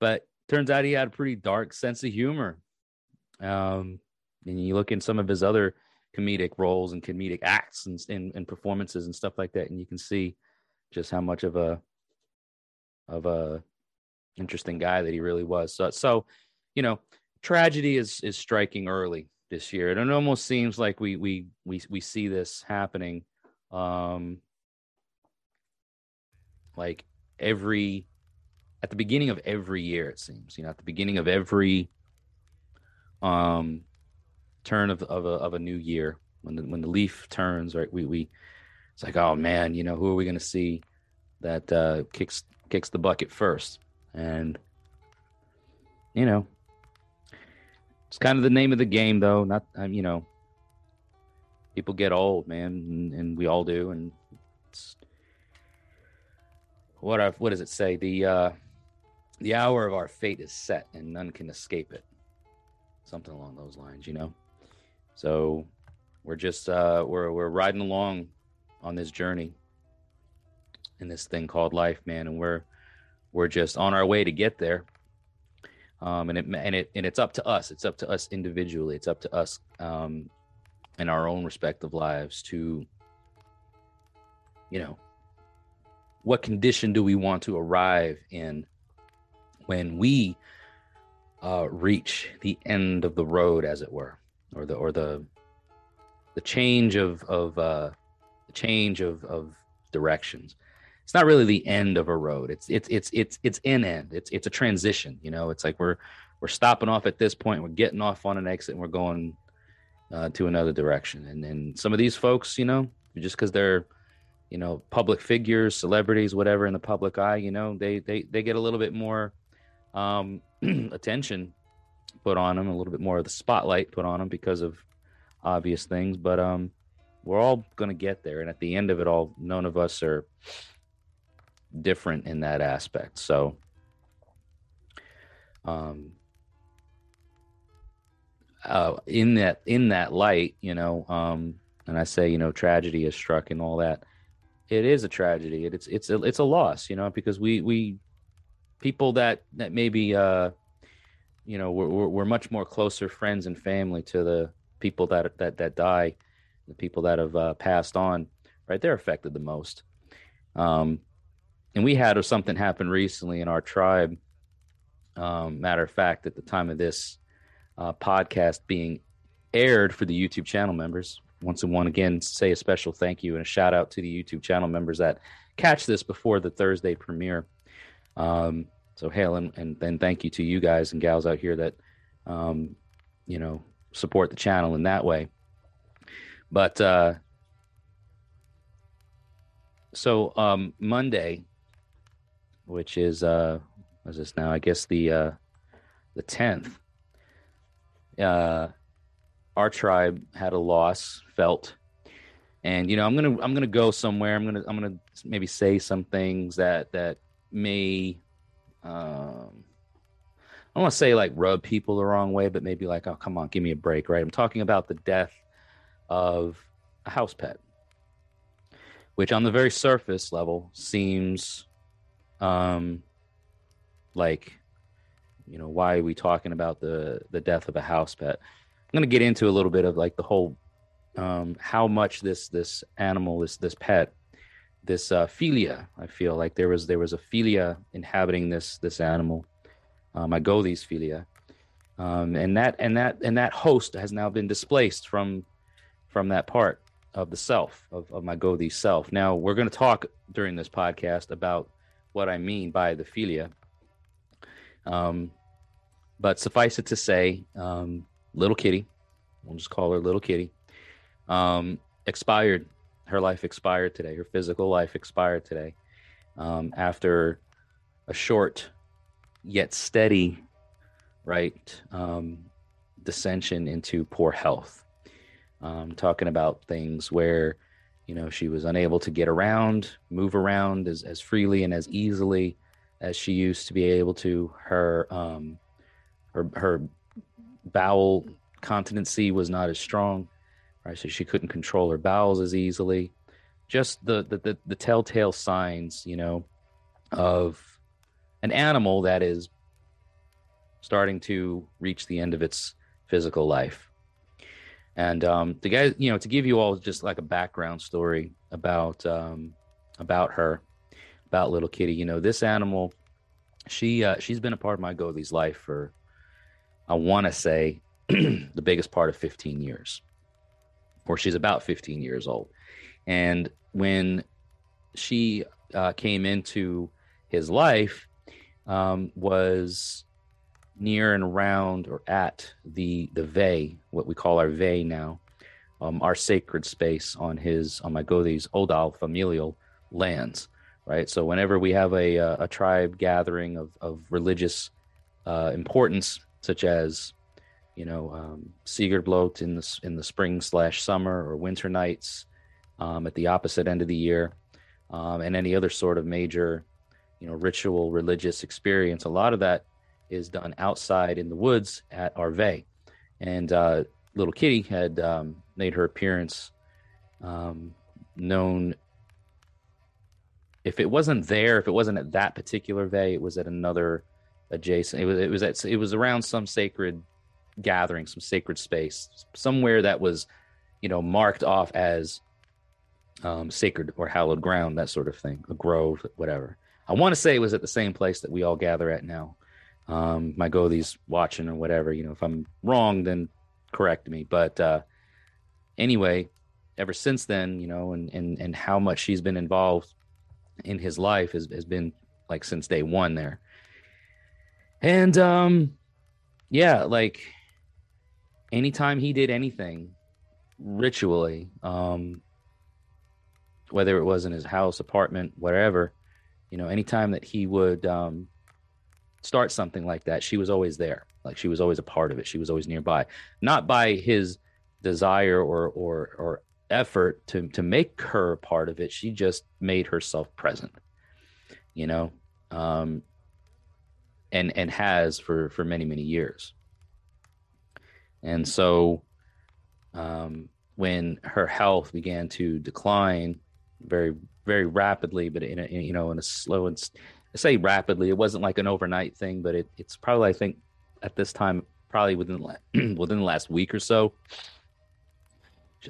But 0.01 0.27
turns 0.49 0.71
out 0.71 0.85
he 0.85 0.93
had 0.93 1.09
a 1.09 1.11
pretty 1.11 1.37
dark 1.37 1.73
sense 1.73 2.03
of 2.05 2.13
humor. 2.13 2.59
Um, 3.41 4.01
and 4.47 4.65
you 4.65 4.75
look 4.75 4.93
in 4.93 5.01
some 5.01 5.19
of 5.19 5.29
his 5.29 5.43
other 5.43 5.75
comedic 6.17 6.53
roles 6.57 6.93
and 6.93 7.03
comedic 7.03 7.41
acts 7.43 7.87
and, 7.87 8.01
and, 8.09 8.33
and 8.35 8.49
performances 8.49 9.07
and 9.07 9.15
stuff 9.15 9.35
like 9.37 9.53
that, 9.53 9.71
and 9.71 9.79
you 9.79 9.87
can 9.87 9.99
see 9.99 10.37
just 10.93 11.11
how 11.11 11.21
much 11.21 11.43
of 11.43 11.57
a 11.57 11.81
of 13.09 13.27
a 13.27 13.63
interesting 14.37 14.79
guy 14.79 15.03
that 15.03 15.13
he 15.13 15.21
really 15.21 15.45
was. 15.45 15.75
So, 15.75 15.91
so 15.91 16.27
you 16.75 16.83
know, 16.83 17.01
tragedy 17.43 17.97
is 17.97 18.21
is 18.21 18.37
striking 18.37 18.89
early 18.89 19.29
this 19.51 19.73
year. 19.73 19.91
And 19.91 20.11
it 20.11 20.13
almost 20.13 20.45
seems 20.45 20.79
like 20.79 21.01
we 21.01 21.17
we 21.17 21.47
we 21.65 21.83
we 21.89 22.01
see 22.01 22.29
this 22.29 22.63
happening, 22.67 23.25
um, 23.71 24.39
like 26.77 27.05
every 27.39 28.07
at 28.83 28.91
the 28.91 28.97
beginning 28.97 29.31
of 29.31 29.39
every 29.45 29.83
year. 29.83 30.11
It 30.11 30.19
seems 30.19 30.57
you 30.59 30.65
know 30.65 30.71
at 30.71 30.79
the 30.79 30.85
beginning 30.85 31.19
of 31.19 31.29
every 31.29 31.91
um 33.23 33.83
turn 34.65 34.91
of 34.91 35.03
of 35.03 35.25
a 35.25 35.29
of 35.29 35.55
a 35.55 35.59
new 35.59 35.77
year 35.77 36.19
when 36.43 36.57
the 36.57 36.63
when 36.63 36.83
the 36.83 36.89
leaf 36.89 37.27
turns 37.31 37.75
right 37.75 37.91
we 37.91 38.05
we 38.05 38.29
it's 38.93 39.03
like 39.03 39.17
oh 39.17 39.35
man 39.35 39.75
you 39.75 39.83
know 39.83 39.97
who 39.97 40.09
are 40.09 40.15
we 40.15 40.25
going 40.25 40.37
to 40.37 40.41
see 40.41 40.83
that 41.41 41.73
uh 41.73 42.03
kicks 42.13 42.45
kicks 42.69 42.89
the 42.89 42.99
bucket 42.99 43.31
first. 43.31 43.79
And, 44.15 44.59
you 46.15 46.27
know, 46.27 46.47
it's 48.17 48.23
kind 48.23 48.39
of 48.39 48.43
the 48.43 48.49
name 48.49 48.73
of 48.73 48.79
the 48.79 48.87
game, 48.87 49.21
though. 49.21 49.45
Not, 49.45 49.67
um, 49.75 49.93
you 49.93 50.01
know, 50.01 50.25
people 51.75 51.93
get 51.93 52.13
old, 52.13 52.49
man, 52.49 52.65
and, 52.69 53.13
and 53.13 53.37
we 53.37 53.45
all 53.45 53.63
do. 53.63 53.91
And 53.91 54.11
what 57.01 57.21
I, 57.21 57.29
what 57.33 57.51
does 57.51 57.61
it 57.61 57.69
say? 57.69 57.97
The 57.97 58.25
uh, 58.25 58.51
the 59.41 59.55
hour 59.55 59.87
of 59.87 59.93
our 59.93 60.09
fate 60.09 60.41
is 60.41 60.51
set, 60.51 60.89
and 60.95 61.13
none 61.13 61.31
can 61.31 61.51
escape 61.51 61.93
it. 61.93 62.07
Something 63.05 63.35
along 63.35 63.55
those 63.55 63.77
lines, 63.77 64.07
you 64.07 64.15
know. 64.15 64.33
So 65.15 65.67
we're 66.25 66.37
just 66.37 66.71
uh, 66.71 67.05
we're 67.07 67.31
we're 67.31 67.51
riding 67.51 67.83
along 67.83 68.29
on 68.83 68.95
this 68.95 69.11
journey 69.11 69.53
in 71.01 71.09
this 71.09 71.27
thing 71.27 71.47
called 71.49 71.75
life, 71.75 72.01
man, 72.07 72.29
and 72.29 72.39
we're 72.39 72.63
we're 73.35 73.49
just 73.49 73.77
on 73.77 73.93
our 73.93 74.07
way 74.07 74.25
to 74.25 74.33
get 74.33 74.57
there. 74.57 74.87
Um, 76.03 76.29
and 76.29 76.39
it 76.39 76.47
and 76.47 76.75
it 76.75 76.91
and 76.95 77.07
it's 77.07 77.19
up 77.19 77.33
to 77.35 77.47
us. 77.47 77.71
It's 77.71 77.85
up 77.85 77.97
to 77.99 78.11
us 78.11 78.29
individually. 78.31 78.97
It's 78.97 79.09
up 79.09 79.21
to 79.23 79.35
us 79.35 79.61
um, 79.79 80.29
in 80.99 81.09
our 81.09 81.27
own 81.27 81.45
respective 81.45 81.95
lives 81.95 82.43
to, 82.43 82.85
you 84.71 84.79
know, 84.79 84.99
what 86.23 86.43
condition 86.43 86.93
do 86.93 87.03
we 87.03 87.15
want 87.15 87.43
to 87.45 87.57
arrive 87.57 88.19
in 88.31 88.67
when 89.67 89.97
we 89.97 90.37
uh, 91.43 91.69
reach 91.71 92.31
the 92.41 92.59
end 92.67 93.05
of 93.05 93.15
the 93.15 93.25
road, 93.25 93.65
as 93.65 93.81
it 93.81 93.91
were, 93.91 94.19
or 94.55 94.67
the 94.67 94.75
or 94.75 94.93
the 94.93 95.25
the 96.35 96.41
change 96.43 96.97
of 96.97 97.23
of 97.25 97.59
uh, 97.59 97.91
the 98.47 98.53
change 98.53 99.01
of 99.01 99.25
of 99.25 99.55
directions 99.93 100.57
it's 101.07 101.15
not 101.15 101.25
really 101.25 101.45
the 101.45 101.65
end 101.69 101.99
of 101.99 102.09
a 102.09 102.17
road. 102.17 102.51
It's 102.51 102.69
it's 102.69 102.89
it's 102.89 103.11
it's 103.13 103.39
it's 103.45 103.61
in 103.63 103.85
end. 103.85 104.09
It's 104.13 104.29
it's 104.31 104.49
a 104.49 104.51
transition. 104.51 105.21
You 105.23 105.31
know, 105.31 105.51
it's 105.51 105.63
like 105.63 105.79
we're 105.79 105.99
we're 106.41 106.49
stopping 106.49 106.89
off 106.89 107.07
at 107.07 107.17
this 107.17 107.33
point. 107.33 107.63
We're 107.63 107.69
getting 107.69 108.01
off 108.01 108.27
on 108.27 108.39
an 108.39 108.49
exit. 108.49 108.73
and 108.73 108.81
We're 108.81 108.89
going 108.89 109.37
uh, 110.13 110.31
to 110.31 110.49
another 110.49 110.73
direction. 110.73 111.29
And 111.29 111.45
then 111.45 111.75
some 111.77 111.93
of 111.93 112.01
these 112.01 112.17
folks, 112.17 112.59
you 112.59 112.65
know, 112.65 112.91
just 113.17 113.37
because 113.37 113.53
they're 113.53 113.87
you 114.51 114.59
know 114.59 114.83
public 114.91 115.21
figures, 115.21 115.77
celebrities, 115.77 116.35
whatever 116.35 116.67
in 116.67 116.73
the 116.73 116.81
public 116.81 117.19
eye, 117.19 117.37
you 117.37 117.53
know, 117.53 117.77
they 117.79 118.01
they 118.01 118.23
they 118.23 118.43
get 118.43 118.57
a 118.57 118.61
little 118.61 118.81
bit 118.81 118.93
more 118.93 119.33
um, 119.95 120.43
attention 120.91 121.55
put 122.25 122.37
on 122.37 122.57
them, 122.57 122.67
a 122.67 122.77
little 122.77 122.91
bit 122.91 123.01
more 123.01 123.19
of 123.19 123.25
the 123.25 123.31
spotlight 123.31 123.93
put 123.93 124.05
on 124.05 124.19
them 124.19 124.29
because 124.29 124.61
of 124.61 124.77
obvious 125.45 125.85
things. 125.85 126.17
But 126.17 126.41
um, 126.41 126.73
we're 127.23 127.39
all 127.39 127.65
going 127.77 127.91
to 127.91 127.95
get 127.95 128.25
there, 128.25 128.41
and 128.41 128.51
at 128.51 128.59
the 128.59 128.75
end 128.75 128.91
of 128.91 128.99
it 128.99 129.07
all, 129.07 129.37
none 129.39 129.67
of 129.67 129.77
us 129.77 130.03
are 130.03 130.27
different 131.83 132.27
in 132.27 132.41
that 132.41 132.61
aspect. 132.61 133.19
So, 133.19 133.57
um, 135.65 136.13
uh, 138.65 138.97
in 139.07 139.35
that 139.35 139.61
in 139.67 139.89
that 139.89 140.13
light, 140.13 140.57
you 140.61 140.75
know, 140.75 141.05
um, 141.09 141.55
and 141.87 141.99
I 141.99 142.05
say, 142.05 142.29
you 142.29 142.39
know, 142.39 142.53
tragedy 142.53 143.05
is 143.05 143.15
struck 143.15 143.51
and 143.51 143.63
all 143.63 143.77
that. 143.79 144.03
It 144.69 144.85
is 144.85 145.05
a 145.05 145.09
tragedy. 145.09 145.67
It, 145.67 145.75
it's 145.75 145.87
it's 145.87 146.11
a, 146.11 146.23
it's 146.23 146.41
a 146.41 146.45
loss, 146.45 146.91
you 146.91 146.97
know, 146.97 147.11
because 147.11 147.39
we 147.39 147.61
we 147.61 147.99
people 148.81 149.13
that 149.15 149.43
that 149.55 149.73
maybe 149.73 150.15
uh, 150.15 150.51
you 151.45 151.59
know 151.59 151.71
we're, 151.71 152.09
we're, 152.09 152.25
much 152.25 152.51
more 152.51 152.65
closer 152.65 153.09
friends 153.09 153.47
and 153.47 153.57
family 153.57 154.03
to 154.03 154.25
the 154.25 154.51
people 154.81 155.07
that 155.09 155.39
that 155.39 155.57
that 155.59 155.77
die, 155.77 156.17
the 156.67 156.75
people 156.75 157.03
that 157.03 157.19
have 157.19 157.37
uh, 157.37 157.55
passed 157.55 157.97
on. 157.97 158.27
Right, 158.69 158.81
they're 158.81 158.95
affected 158.95 159.33
the 159.33 159.39
most. 159.41 159.85
Um, 160.57 161.01
and 161.77 161.85
we 161.85 161.95
had 161.95 162.17
or 162.17 162.23
something 162.23 162.57
happen 162.57 162.91
recently 162.91 163.41
in 163.41 163.47
our 163.47 163.61
tribe 163.61 164.19
Um, 165.17 165.61
matter 165.61 165.83
of 165.83 165.91
fact, 165.91 166.27
at 166.27 166.35
the 166.35 166.43
time 166.43 166.69
of 166.69 166.77
this 166.77 167.19
uh, 167.79 167.95
podcast 167.95 168.61
being 168.67 169.01
aired 169.53 169.95
for 169.95 170.05
the 170.05 170.29
YouTube 170.29 170.45
channel 170.45 170.75
members, 170.75 171.23
once 171.41 171.63
and 171.63 171.73
one 171.73 171.87
again, 171.87 172.21
say 172.21 172.53
a 172.53 172.57
special 172.57 172.93
thank 172.93 173.23
you 173.23 173.35
and 173.35 173.43
a 173.43 173.45
shout 173.45 173.73
out 173.73 173.91
to 173.93 174.03
the 174.03 174.23
YouTube 174.23 174.43
channel 174.43 174.69
members 174.69 174.99
that 174.99 175.19
catch 175.57 175.87
this 175.87 176.03
before 176.03 176.41
the 176.41 176.51
Thursday 176.51 176.95
premiere. 176.95 177.47
Um, 178.17 178.67
so 178.95 179.09
hail 179.09 179.37
and, 179.37 179.53
and 179.57 179.79
then 179.81 179.99
thank 179.99 180.25
you 180.25 180.31
to 180.31 180.43
you 180.43 180.61
guys 180.61 180.93
and 180.93 181.01
gals 181.01 181.27
out 181.27 181.39
here 181.39 181.57
that, 181.57 181.75
um, 182.27 182.77
you 183.27 183.39
know, 183.39 183.63
support 183.93 184.31
the 184.31 184.37
channel 184.37 184.75
in 184.75 184.83
that 184.83 185.05
way. 185.05 185.29
But 186.51 186.81
uh, 186.81 187.15
so 189.95 190.33
um, 190.37 190.75
Monday, 190.79 191.45
which 192.67 192.99
is 192.99 193.23
uh, 193.23 193.59
what 194.03 194.11
is 194.11 194.19
this 194.19 194.37
now? 194.37 194.53
I 194.53 194.59
guess 194.59 194.87
the 194.87 195.13
uh, 195.13 195.31
the 196.15 196.23
tenth. 196.23 196.79
Uh, 198.19 198.69
our 199.57 199.71
tribe 199.71 200.23
had 200.35 200.53
a 200.53 200.59
loss 200.59 201.23
felt, 201.35 201.75
and 202.63 202.91
you 202.91 202.97
know 202.97 203.07
I'm 203.07 203.15
gonna 203.15 203.41
I'm 203.41 203.55
gonna 203.55 203.67
go 203.67 203.91
somewhere. 203.91 204.37
I'm 204.37 204.45
gonna 204.45 204.65
I'm 204.69 204.79
gonna 204.79 204.97
maybe 205.25 205.47
say 205.47 205.79
some 205.79 206.05
things 206.05 206.57
that 206.57 206.93
that 206.93 207.19
may 207.51 208.19
um, 208.83 209.65
I 210.77 210.79
don't 210.79 210.83
want 210.83 210.93
to 210.93 210.99
say 210.99 211.15
like 211.15 211.33
rub 211.35 211.63
people 211.63 211.97
the 211.97 212.05
wrong 212.05 212.33
way, 212.33 212.49
but 212.49 212.63
maybe 212.63 212.87
like, 212.87 213.07
oh, 213.07 213.17
come 213.17 213.39
on, 213.39 213.49
give 213.49 213.63
me 213.63 213.71
a 213.71 213.77
break, 213.77 214.09
right? 214.09 214.23
I'm 214.23 214.31
talking 214.31 214.61
about 214.61 214.89
the 214.89 214.95
death 214.95 215.33
of 216.09 216.59
a 217.07 217.11
house 217.11 217.35
pet, 217.35 217.59
which 219.15 219.33
on 219.33 219.43
the 219.43 219.51
very 219.51 219.71
surface 219.71 220.33
level 220.33 220.71
seems 220.75 221.65
um, 222.41 223.03
like, 224.15 224.53
you 225.47 225.59
know, 225.59 225.69
why 225.69 225.99
are 225.99 226.03
we 226.03 226.15
talking 226.15 226.53
about 226.53 226.81
the 226.81 227.21
the 227.31 227.41
death 227.41 227.69
of 227.69 227.77
a 227.77 227.81
house 227.81 228.15
pet? 228.15 228.39
I'm 228.39 228.99
going 228.99 229.03
to 229.03 229.09
get 229.09 229.23
into 229.23 229.49
a 229.49 229.51
little 229.51 229.71
bit 229.71 229.85
of 229.85 229.97
like 229.97 230.17
the 230.17 230.23
whole 230.23 230.57
um, 231.17 231.57
how 231.59 231.87
much 231.89 232.21
this 232.21 232.49
this 232.49 232.85
animal, 232.99 233.41
this 233.41 233.57
this 233.57 233.75
pet, 233.75 234.13
this 234.85 235.13
uh, 235.13 235.27
fylgja. 235.27 235.87
I 235.99 236.07
feel 236.07 236.37
like 236.37 236.55
there 236.55 236.69
was 236.69 236.87
there 236.87 236.99
was 236.99 237.13
a 237.13 237.19
fylgja 237.19 237.77
inhabiting 237.93 238.51
this 238.51 238.79
this 238.79 239.01
animal, 239.01 239.45
um, 240.15 240.31
Agoutis 240.31 240.87
fylgja, 240.87 241.27
um, 241.99 242.37
and 242.37 242.57
that 242.57 242.77
and 242.79 242.97
that 242.97 243.19
and 243.23 243.39
that 243.39 243.53
host 243.53 243.95
has 243.95 244.13
now 244.13 244.29
been 244.29 244.47
displaced 244.47 245.09
from 245.09 245.45
from 246.09 246.29
that 246.29 246.47
part 246.47 246.81
of 247.15 247.31
the 247.31 247.37
self 247.37 247.87
of, 247.91 248.11
of 248.13 248.25
my 248.25 248.37
Magouti 248.37 248.71
self. 248.71 249.11
Now 249.11 249.35
we're 249.35 249.55
going 249.55 249.69
to 249.69 249.77
talk 249.77 250.07
during 250.33 250.55
this 250.55 250.69
podcast 250.69 251.31
about 251.31 251.71
what 252.17 252.31
I 252.31 252.39
mean 252.39 252.71
by 252.71 252.95
the 252.95 253.05
fylgja. 253.05 253.51
Um, 254.87 255.31
but 256.19 256.41
suffice 256.41 256.79
it 256.79 256.87
to 256.87 256.97
say, 256.97 257.45
um, 257.55 258.07
little 258.33 258.57
kitty, 258.57 258.87
we'll 259.45 259.59
just 259.59 259.69
call 259.69 259.93
her 259.93 259.99
little 259.99 260.21
kitty, 260.21 260.51
um, 261.29 261.79
expired 262.07 262.65
her 263.05 263.21
life 263.21 263.45
expired 263.45 263.95
today. 263.95 264.15
Her 264.17 264.25
physical 264.25 264.69
life 264.71 264.97
expired 264.97 265.45
today 265.45 265.75
um, 266.39 266.73
after 266.77 267.39
a 268.09 268.15
short 268.15 268.71
yet 269.45 269.75
steady, 269.75 270.43
right, 271.27 271.83
um, 271.93 272.39
dissension 273.03 273.69
into 273.69 274.05
poor 274.07 274.33
health. 274.33 274.85
Um, 275.61 275.93
talking 275.93 276.29
about 276.29 276.65
things 276.65 277.13
where, 277.13 277.57
you 278.07 278.15
know, 278.15 278.31
she 278.31 278.49
was 278.49 278.65
unable 278.65 279.01
to 279.01 279.11
get 279.11 279.29
around, 279.29 279.91
move 280.11 280.35
around 280.35 280.89
as, 280.89 281.03
as 281.03 281.21
freely 281.21 281.65
and 281.65 281.75
as 281.75 281.89
easily 281.89 282.57
as 283.01 283.17
she 283.17 283.33
used 283.33 283.69
to 283.69 283.75
be 283.75 283.85
able 283.85 284.15
to. 284.15 284.53
Her, 284.59 285.07
um, 285.11 285.59
her, 286.33 286.49
her 286.55 286.83
bowel 287.65 288.27
continency 288.61 289.31
was 289.31 289.51
not 289.51 289.69
as 289.69 289.79
strong 289.79 290.29
right? 290.87 290.99
So 290.99 291.09
she 291.09 291.25
couldn't 291.25 291.49
control 291.49 291.91
her 291.91 291.99
bowels 291.99 292.41
as 292.41 292.55
easily. 292.55 293.13
Just 293.69 294.05
the 294.05 294.23
the 294.23 294.39
the, 294.39 294.59
the 294.67 294.77
telltale 294.77 295.33
signs, 295.33 296.07
you 296.07 296.17
know, 296.17 296.45
of 297.11 297.61
an 298.43 298.53
animal 298.53 299.03
that 299.03 299.23
is 299.23 299.49
starting 300.81 301.19
to 301.19 301.67
reach 301.81 302.07
the 302.07 302.21
end 302.21 302.33
of 302.35 302.43
its 302.43 302.75
physical 303.09 303.47
life. 303.47 303.91
And 304.97 305.25
um, 305.25 305.57
the 305.61 305.69
guy, 305.69 305.95
you 305.99 306.11
know, 306.11 306.19
to 306.19 306.29
give 306.29 306.47
you 306.47 306.59
all 306.59 306.77
just 306.77 307.03
like 307.03 307.19
a 307.19 307.23
background 307.23 307.83
story 307.83 308.33
about 308.51 309.05
um, 309.05 309.53
about 309.99 310.33
her, 310.33 310.63
about 311.27 311.51
little 311.51 311.69
kitty. 311.69 311.95
You 311.95 312.07
know, 312.07 312.21
this 312.21 312.43
animal, 312.43 312.95
she 313.69 314.05
uh, 314.05 314.17
she's 314.19 314.41
been 314.41 314.55
a 314.55 314.59
part 314.59 314.75
of 314.75 314.81
my 314.81 314.95
Gothi's 314.95 315.33
life 315.33 315.59
for, 315.59 315.93
I 316.89 316.95
want 316.95 317.27
to 317.27 317.33
say, 317.33 317.81
the 318.09 318.63
biggest 318.63 318.91
part 318.91 319.11
of 319.11 319.17
15 319.17 319.61
years 319.61 320.01
or 321.09 321.17
she's 321.17 321.35
about 321.35 321.63
15 321.63 322.03
years 322.03 322.27
old. 322.27 322.49
And 323.07 323.49
when 323.73 324.25
she 324.95 325.45
uh, 325.75 325.93
came 325.93 326.27
into 326.27 326.91
his 327.29 327.49
life, 327.51 328.07
um, 328.67 329.13
was 329.15 330.05
near 330.79 331.15
and 331.15 331.25
around 331.25 331.89
or 331.89 332.03
at 332.07 332.53
the 332.65 333.11
the 333.15 333.25
Ve, 333.25 333.77
what 333.91 334.07
we 334.07 334.15
call 334.15 334.39
our 334.39 334.49
Ve 334.49 334.85
now, 334.85 335.21
um, 335.81 336.03
our 336.03 336.15
sacred 336.15 336.65
space 336.65 337.17
on 337.19 337.37
his 337.37 337.81
on 337.81 337.93
my 337.93 338.03
Gothi's 338.03 338.49
Odal 338.55 338.93
familial 338.93 339.57
lands, 339.91 340.49
right? 340.85 341.09
So 341.09 341.25
whenever 341.25 341.59
we 341.59 341.73
have 341.73 341.93
a 341.93 342.17
a, 342.17 342.37
a 342.41 342.49
tribe 342.49 342.99
gathering 342.99 343.57
of 343.57 343.77
of 343.81 344.01
religious 344.11 344.71
uh, 345.27 345.51
importance, 345.55 346.21
such 346.41 346.65
as 346.65 347.13
you 347.77 347.85
know, 347.85 348.11
um, 348.11 349.03
Blot 349.05 349.43
in 349.43 349.55
the 349.55 349.79
in 349.83 349.97
the 349.97 350.03
spring 350.03 350.41
slash 350.41 350.83
summer 350.83 351.29
or 351.29 351.37
winter 351.37 351.69
nights, 351.69 352.25
um, 352.79 353.07
at 353.07 353.15
the 353.15 353.27
opposite 353.29 353.69
end 353.69 353.83
of 353.83 353.89
the 353.89 353.95
year, 353.95 354.33
um, 354.91 355.21
and 355.21 355.37
any 355.37 355.55
other 355.55 355.69
sort 355.69 355.99
of 355.99 356.07
major, 356.07 356.65
you 357.21 357.29
know, 357.29 357.35
ritual 357.35 357.93
religious 357.93 358.43
experience. 358.43 359.05
A 359.05 359.11
lot 359.11 359.35
of 359.35 359.41
that 359.41 359.65
is 360.11 360.29
done 360.29 360.55
outside 360.59 361.19
in 361.19 361.29
the 361.29 361.37
woods 361.37 361.83
at 361.91 362.17
our 362.17 362.31
Ve, 362.31 362.65
and 363.21 363.53
uh, 363.53 363.85
little 364.15 364.33
Kitty 364.33 364.63
had 364.63 364.99
um, 365.01 365.37
made 365.57 365.75
her 365.75 365.85
appearance, 365.85 366.53
um, 367.23 367.75
known. 368.17 368.75
If 370.65 370.81
it 370.81 370.91
wasn't 370.91 371.29
there, 371.29 371.59
if 371.59 371.69
it 371.69 371.73
wasn't 371.73 371.99
at 371.99 372.13
that 372.13 372.35
particular 372.35 372.87
Ve, 372.87 373.15
it 373.15 373.23
was 373.23 373.39
at 373.39 373.47
another 373.47 374.03
adjacent. 374.51 375.03
It 375.03 375.07
was 375.07 375.19
it 375.19 375.31
was 375.31 375.43
at, 375.43 375.65
it 375.65 375.77
was 375.77 375.95
around 375.95 376.23
some 376.23 376.47
sacred 376.47 377.03
gathering, 377.61 378.07
some 378.07 378.21
sacred 378.21 378.59
space, 378.59 379.09
somewhere 379.35 379.83
that 379.83 380.01
was, 380.01 380.27
you 380.83 380.89
know, 380.89 381.03
marked 381.03 381.45
off 381.45 381.73
as 381.73 382.21
um, 383.23 383.51
sacred 383.51 383.93
or 383.97 384.09
hallowed 384.09 384.41
ground, 384.41 384.79
that 384.79 384.91
sort 384.91 385.09
of 385.09 385.17
thing, 385.17 385.45
a 385.49 385.55
grove, 385.55 386.05
whatever. 386.17 386.57
I 386.89 386.93
want 386.93 387.15
to 387.15 387.21
say 387.21 387.35
it 387.35 387.41
was 387.41 387.55
at 387.55 387.61
the 387.61 387.69
same 387.69 387.93
place 387.93 388.21
that 388.21 388.31
we 388.31 388.43
all 388.43 388.57
gather 388.57 388.91
at 388.91 389.05
now. 389.05 389.37
Um, 389.89 390.35
my 390.37 390.49
Gothi's 390.49 390.99
watching 391.07 391.49
or 391.49 391.55
whatever, 391.55 391.93
you 391.93 392.05
know, 392.05 392.13
if 392.13 392.23
I'm 392.23 392.47
wrong, 392.63 393.05
then 393.05 393.29
correct 393.73 394.09
me. 394.09 394.25
But 394.25 394.59
uh, 394.59 394.81
anyway, 395.79 396.29
ever 396.77 396.93
since 396.93 397.25
then, 397.27 397.61
you 397.61 397.67
know, 397.67 397.93
and, 397.93 398.13
and, 398.13 398.41
and 398.41 398.55
how 398.55 398.79
much 398.79 398.99
she's 398.99 399.21
been 399.21 399.37
involved 399.37 399.95
in 400.65 400.79
his 400.79 400.99
life 400.99 401.33
has, 401.33 401.49
has 401.53 401.65
been 401.65 401.93
like 402.29 402.45
since 402.45 402.67
day 402.67 402.83
one 402.83 403.15
there. 403.15 403.41
And 404.83 405.17
um, 405.19 405.75
yeah, 406.51 406.85
like 406.85 407.21
anytime 408.53 408.99
he 408.99 409.13
did 409.13 409.31
anything 409.31 409.91
ritually, 410.59 411.51
um, 411.63 412.23
whether 413.71 413.99
it 413.99 414.05
was 414.05 414.25
in 414.25 414.33
his 414.33 414.45
house, 414.45 414.81
apartment, 414.81 415.33
whatever, 415.37 415.93
you 416.51 416.59
know, 416.59 416.69
anytime 416.69 417.13
that 417.13 417.25
he 417.25 417.47
would 417.47 417.85
um, 417.87 418.29
start 419.27 419.53
something 419.53 419.85
like 419.85 420.05
that, 420.05 420.23
she 420.23 420.37
was 420.37 420.51
always 420.51 420.77
there. 420.77 421.07
Like 421.25 421.37
she 421.37 421.49
was 421.49 421.61
always 421.61 421.79
a 421.79 421.83
part 421.83 422.13
of 422.13 422.19
it. 422.19 422.27
She 422.27 422.39
was 422.39 422.51
always 422.51 422.69
nearby, 422.69 423.07
not 423.43 423.67
by 423.67 423.95
his 423.95 424.39
desire 424.83 425.41
or 425.43 425.69
or 425.69 426.11
or 426.19 426.43
effort 426.71 427.27
to 427.29 427.49
to 427.49 427.63
make 427.63 428.01
her 428.01 428.37
part 428.37 428.69
of 428.69 428.81
it. 428.81 428.93
She 428.93 429.11
just 429.11 429.45
made 429.61 429.89
herself 429.89 430.35
present. 430.37 430.73
You 431.75 431.87
know, 431.87 432.13
um, 432.51 433.03
and 434.33 434.57
and 434.57 434.71
has 434.71 435.19
for 435.19 435.51
for 435.51 435.65
many 435.65 435.85
many 435.85 436.03
years. 436.03 436.55
And 438.23 438.47
so 438.47 439.03
um, 439.95 440.49
when 440.77 441.19
her 441.23 441.47
health 441.47 441.93
began 441.93 442.29
to 442.29 442.59
decline 442.59 443.41
very, 443.81 444.15
very 444.45 444.67
rapidly, 444.67 445.29
but 445.29 445.43
in 445.43 445.59
a, 445.59 445.67
you 445.67 445.93
know, 445.93 446.11
in 446.11 446.19
a 446.19 446.23
slow 446.23 446.67
and 446.67 446.79
I 447.37 447.39
say 447.39 447.59
rapidly, 447.59 448.09
it 448.09 448.17
wasn't 448.17 448.43
like 448.43 448.57
an 448.57 448.67
overnight 448.67 449.15
thing, 449.15 449.43
but 449.43 449.55
it, 449.55 449.69
it's 449.77 449.95
probably, 449.95 450.31
I 450.31 450.33
think 450.33 450.57
at 451.03 451.17
this 451.17 451.35
time, 451.35 451.67
probably 451.91 452.17
within, 452.17 452.43
within 452.97 453.19
the 453.19 453.25
last 453.25 453.51
week 453.51 453.75
or 453.75 453.79
so, 453.79 454.15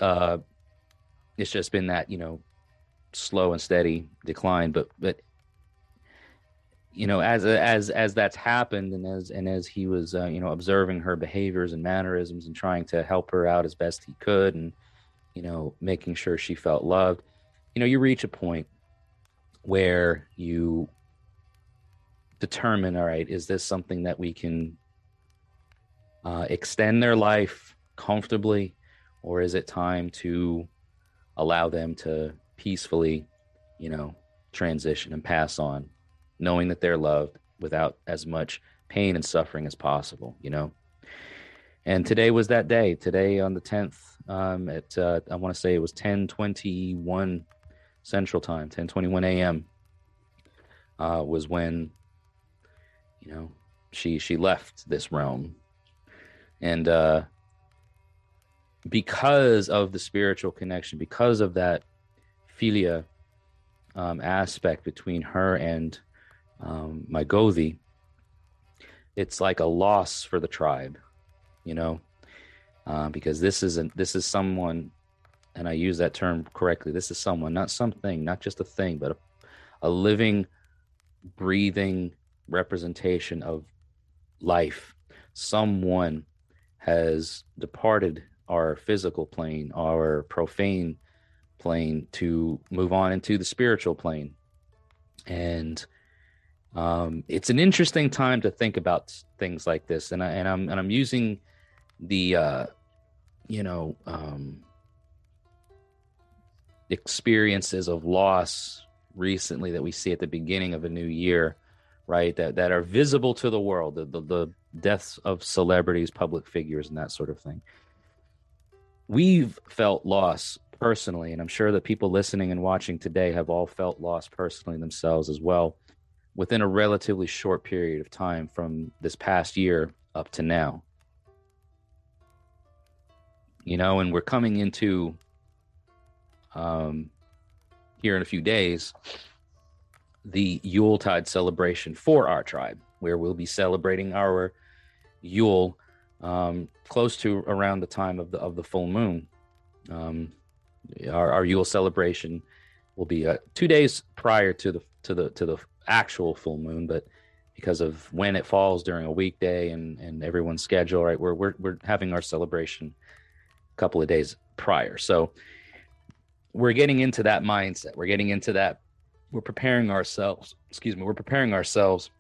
uh, 0.00 0.38
it's 1.36 1.52
just 1.52 1.70
been 1.70 1.86
that, 1.86 2.10
you 2.10 2.18
know, 2.18 2.40
slow 3.12 3.52
and 3.52 3.62
steady 3.62 4.08
decline, 4.24 4.72
but, 4.72 4.88
but 4.98 5.20
you 6.92 7.06
know, 7.06 7.20
as 7.20 7.44
as 7.44 7.90
as 7.90 8.12
that's 8.14 8.34
happened, 8.34 8.94
and 8.94 9.06
as 9.06 9.30
and 9.30 9.46
as 9.46 9.66
he 9.66 9.86
was, 9.86 10.14
uh, 10.14 10.24
you 10.24 10.40
know, 10.40 10.48
observing 10.48 10.98
her 11.00 11.14
behaviors 11.14 11.74
and 11.74 11.82
mannerisms 11.82 12.46
and 12.46 12.56
trying 12.56 12.86
to 12.86 13.02
help 13.02 13.30
her 13.30 13.46
out 13.46 13.66
as 13.66 13.74
best 13.74 14.02
he 14.04 14.14
could, 14.18 14.54
and 14.54 14.72
you 15.34 15.42
know, 15.42 15.74
making 15.82 16.14
sure 16.14 16.38
she 16.38 16.54
felt 16.54 16.84
loved, 16.84 17.20
you 17.74 17.80
know, 17.80 17.86
you 17.86 17.98
reach 17.98 18.24
a 18.24 18.28
point 18.28 18.66
where 19.60 20.26
you 20.36 20.88
determine, 22.38 22.96
all 22.96 23.04
right, 23.04 23.28
is 23.28 23.46
this 23.46 23.64
something 23.64 24.02
that 24.04 24.18
we 24.18 24.32
can 24.32 24.76
uh, 26.24 26.46
extend 26.50 27.02
their 27.02 27.16
life 27.16 27.76
comfortably, 27.96 28.74
or 29.22 29.40
is 29.40 29.54
it 29.54 29.66
time 29.66 30.10
to 30.10 30.66
allow 31.36 31.68
them 31.68 31.94
to 31.94 32.32
peacefully, 32.56 33.26
you 33.78 33.90
know, 33.90 34.14
transition 34.52 35.12
and 35.12 35.22
pass 35.22 35.58
on, 35.58 35.88
knowing 36.38 36.68
that 36.68 36.80
they're 36.80 36.96
loved 36.96 37.38
without 37.60 37.96
as 38.06 38.26
much 38.26 38.60
pain 38.88 39.16
and 39.16 39.24
suffering 39.24 39.66
as 39.66 39.74
possible, 39.74 40.36
you 40.40 40.50
know? 40.50 40.70
And 41.84 42.04
today 42.04 42.30
was 42.30 42.48
that 42.48 42.66
day. 42.66 42.96
Today 42.96 43.38
on 43.38 43.54
the 43.54 43.60
10th, 43.60 43.96
um, 44.28 44.68
at 44.68 44.98
uh, 44.98 45.20
I 45.30 45.36
want 45.36 45.54
to 45.54 45.60
say 45.60 45.74
it 45.74 45.78
was 45.78 45.92
10:21 45.92 47.44
Central 48.02 48.40
Time, 48.40 48.68
10:21 48.68 49.24
a.m. 49.24 49.66
Uh, 50.98 51.22
was 51.24 51.48
when 51.48 51.90
you 53.26 53.34
know 53.34 53.50
she 53.92 54.18
she 54.18 54.36
left 54.36 54.88
this 54.88 55.10
realm, 55.10 55.56
and 56.60 56.86
uh, 56.88 57.22
because 58.88 59.68
of 59.68 59.92
the 59.92 59.98
spiritual 59.98 60.52
connection, 60.52 60.98
because 60.98 61.40
of 61.40 61.54
that 61.54 61.82
fylgja 62.58 63.04
um, 63.94 64.20
aspect 64.20 64.84
between 64.84 65.22
her 65.22 65.56
and 65.56 65.98
um, 66.60 67.04
my 67.08 67.24
Gothi, 67.24 67.78
it's 69.16 69.40
like 69.40 69.60
a 69.60 69.64
loss 69.64 70.22
for 70.22 70.38
the 70.38 70.48
tribe, 70.48 70.98
you 71.64 71.74
know, 71.74 72.00
uh, 72.86 73.08
because 73.08 73.40
this 73.40 73.62
isn't 73.62 73.96
this 73.96 74.14
is 74.14 74.24
someone, 74.24 74.90
and 75.54 75.68
I 75.68 75.72
use 75.72 75.98
that 75.98 76.14
term 76.14 76.46
correctly. 76.54 76.92
This 76.92 77.10
is 77.10 77.18
someone, 77.18 77.52
not 77.52 77.70
something, 77.70 78.24
not 78.24 78.40
just 78.40 78.60
a 78.60 78.64
thing, 78.64 78.98
but 78.98 79.12
a, 79.12 79.16
a 79.82 79.90
living, 79.90 80.46
breathing 81.36 82.12
representation 82.48 83.42
of 83.42 83.64
life. 84.40 84.94
Someone 85.32 86.24
has 86.78 87.44
departed 87.58 88.22
our 88.48 88.76
physical 88.76 89.26
plane, 89.26 89.72
our 89.74 90.22
profane 90.24 90.96
plane, 91.58 92.06
to 92.12 92.60
move 92.70 92.92
on 92.92 93.12
into 93.12 93.38
the 93.38 93.44
spiritual 93.44 93.94
plane. 93.94 94.34
And 95.26 95.84
um, 96.74 97.24
it's 97.28 97.50
an 97.50 97.58
interesting 97.58 98.10
time 98.10 98.40
to 98.42 98.50
think 98.50 98.76
about 98.76 99.12
things 99.38 99.66
like 99.66 99.86
this. 99.86 100.12
And 100.12 100.22
I 100.22 100.30
and 100.32 100.46
I'm 100.46 100.68
and 100.68 100.78
I'm 100.78 100.90
using 100.90 101.40
the 101.98 102.36
uh, 102.36 102.66
you 103.48 103.62
know 103.62 103.96
um, 104.06 104.62
experiences 106.90 107.88
of 107.88 108.04
loss 108.04 108.82
recently 109.14 109.72
that 109.72 109.82
we 109.82 109.90
see 109.90 110.12
at 110.12 110.18
the 110.20 110.26
beginning 110.26 110.74
of 110.74 110.84
a 110.84 110.88
new 110.88 111.06
year 111.06 111.56
right 112.06 112.36
that 112.36 112.56
that 112.56 112.72
are 112.72 112.82
visible 112.82 113.34
to 113.34 113.50
the 113.50 113.60
world 113.60 113.96
the, 113.96 114.04
the, 114.04 114.20
the 114.20 114.52
deaths 114.78 115.18
of 115.24 115.42
celebrities 115.42 116.10
public 116.10 116.46
figures 116.46 116.88
and 116.88 116.98
that 116.98 117.10
sort 117.10 117.30
of 117.30 117.40
thing. 117.40 117.62
We've 119.08 119.58
felt 119.68 120.04
loss 120.04 120.58
personally 120.78 121.32
and 121.32 121.40
i'm 121.40 121.48
sure 121.48 121.72
that 121.72 121.84
people 121.84 122.10
listening 122.10 122.52
and 122.52 122.62
watching 122.62 122.98
today 122.98 123.32
have 123.32 123.48
all 123.48 123.66
felt 123.66 123.98
loss 123.98 124.28
personally 124.28 124.78
themselves 124.78 125.30
as 125.30 125.40
well 125.40 125.74
within 126.34 126.60
a 126.60 126.68
relatively 126.68 127.26
short 127.26 127.64
period 127.64 128.00
of 128.00 128.10
time 128.10 128.46
from 128.46 128.92
this 129.00 129.16
past 129.16 129.56
year 129.56 129.90
up 130.14 130.30
to 130.32 130.42
now. 130.42 130.82
You 133.64 133.78
know 133.78 134.00
and 134.00 134.12
we're 134.12 134.20
coming 134.20 134.58
into 134.58 135.16
um 136.54 137.10
here 138.02 138.16
in 138.16 138.22
a 138.22 138.26
few 138.26 138.40
days 138.40 138.92
the 140.30 140.60
Yuletide 140.62 141.28
celebration 141.28 141.94
for 141.94 142.28
our 142.28 142.42
tribe, 142.42 142.78
where 142.98 143.16
we'll 143.16 143.34
be 143.34 143.46
celebrating 143.46 144.12
our 144.12 144.52
Yule 145.22 145.78
um, 146.20 146.68
close 146.88 147.16
to 147.18 147.38
around 147.46 147.80
the 147.80 147.86
time 147.86 148.18
of 148.18 148.30
the 148.30 148.38
of 148.38 148.56
the 148.56 148.64
full 148.64 148.86
moon. 148.86 149.26
Um, 149.90 150.32
our, 151.10 151.32
our 151.32 151.44
Yule 151.44 151.64
celebration 151.64 152.42
will 152.96 153.06
be 153.06 153.26
uh, 153.26 153.36
two 153.54 153.68
days 153.68 154.02
prior 154.16 154.52
to 154.54 154.72
the 154.72 154.80
to 155.04 155.14
the 155.14 155.30
to 155.30 155.46
the 155.46 155.56
actual 155.86 156.34
full 156.34 156.58
moon, 156.58 156.86
but 156.86 157.06
because 157.54 157.80
of 157.80 158.12
when 158.12 158.36
it 158.36 158.44
falls 158.44 158.82
during 158.82 159.06
a 159.06 159.10
weekday 159.10 159.70
and 159.70 159.98
and 160.00 160.22
everyone's 160.22 160.62
schedule, 160.62 161.04
right? 161.04 161.18
We're 161.18 161.34
we're 161.34 161.54
we're 161.58 161.78
having 161.84 162.12
our 162.12 162.22
celebration 162.22 162.94
a 163.72 163.76
couple 163.76 164.02
of 164.02 164.08
days 164.08 164.36
prior, 164.56 164.98
so 164.98 165.32
we're 166.52 166.72
getting 166.72 167.00
into 167.00 167.22
that 167.22 167.42
mindset. 167.42 167.96
We're 167.96 168.06
getting 168.06 168.30
into 168.30 168.52
that 168.54 168.80
we're 169.30 169.40
preparing 169.40 169.90
ourselves 169.90 170.54
excuse 170.70 170.96
me 170.96 171.02
we're 171.02 171.14
preparing 171.14 171.52
ourselves 171.52 172.10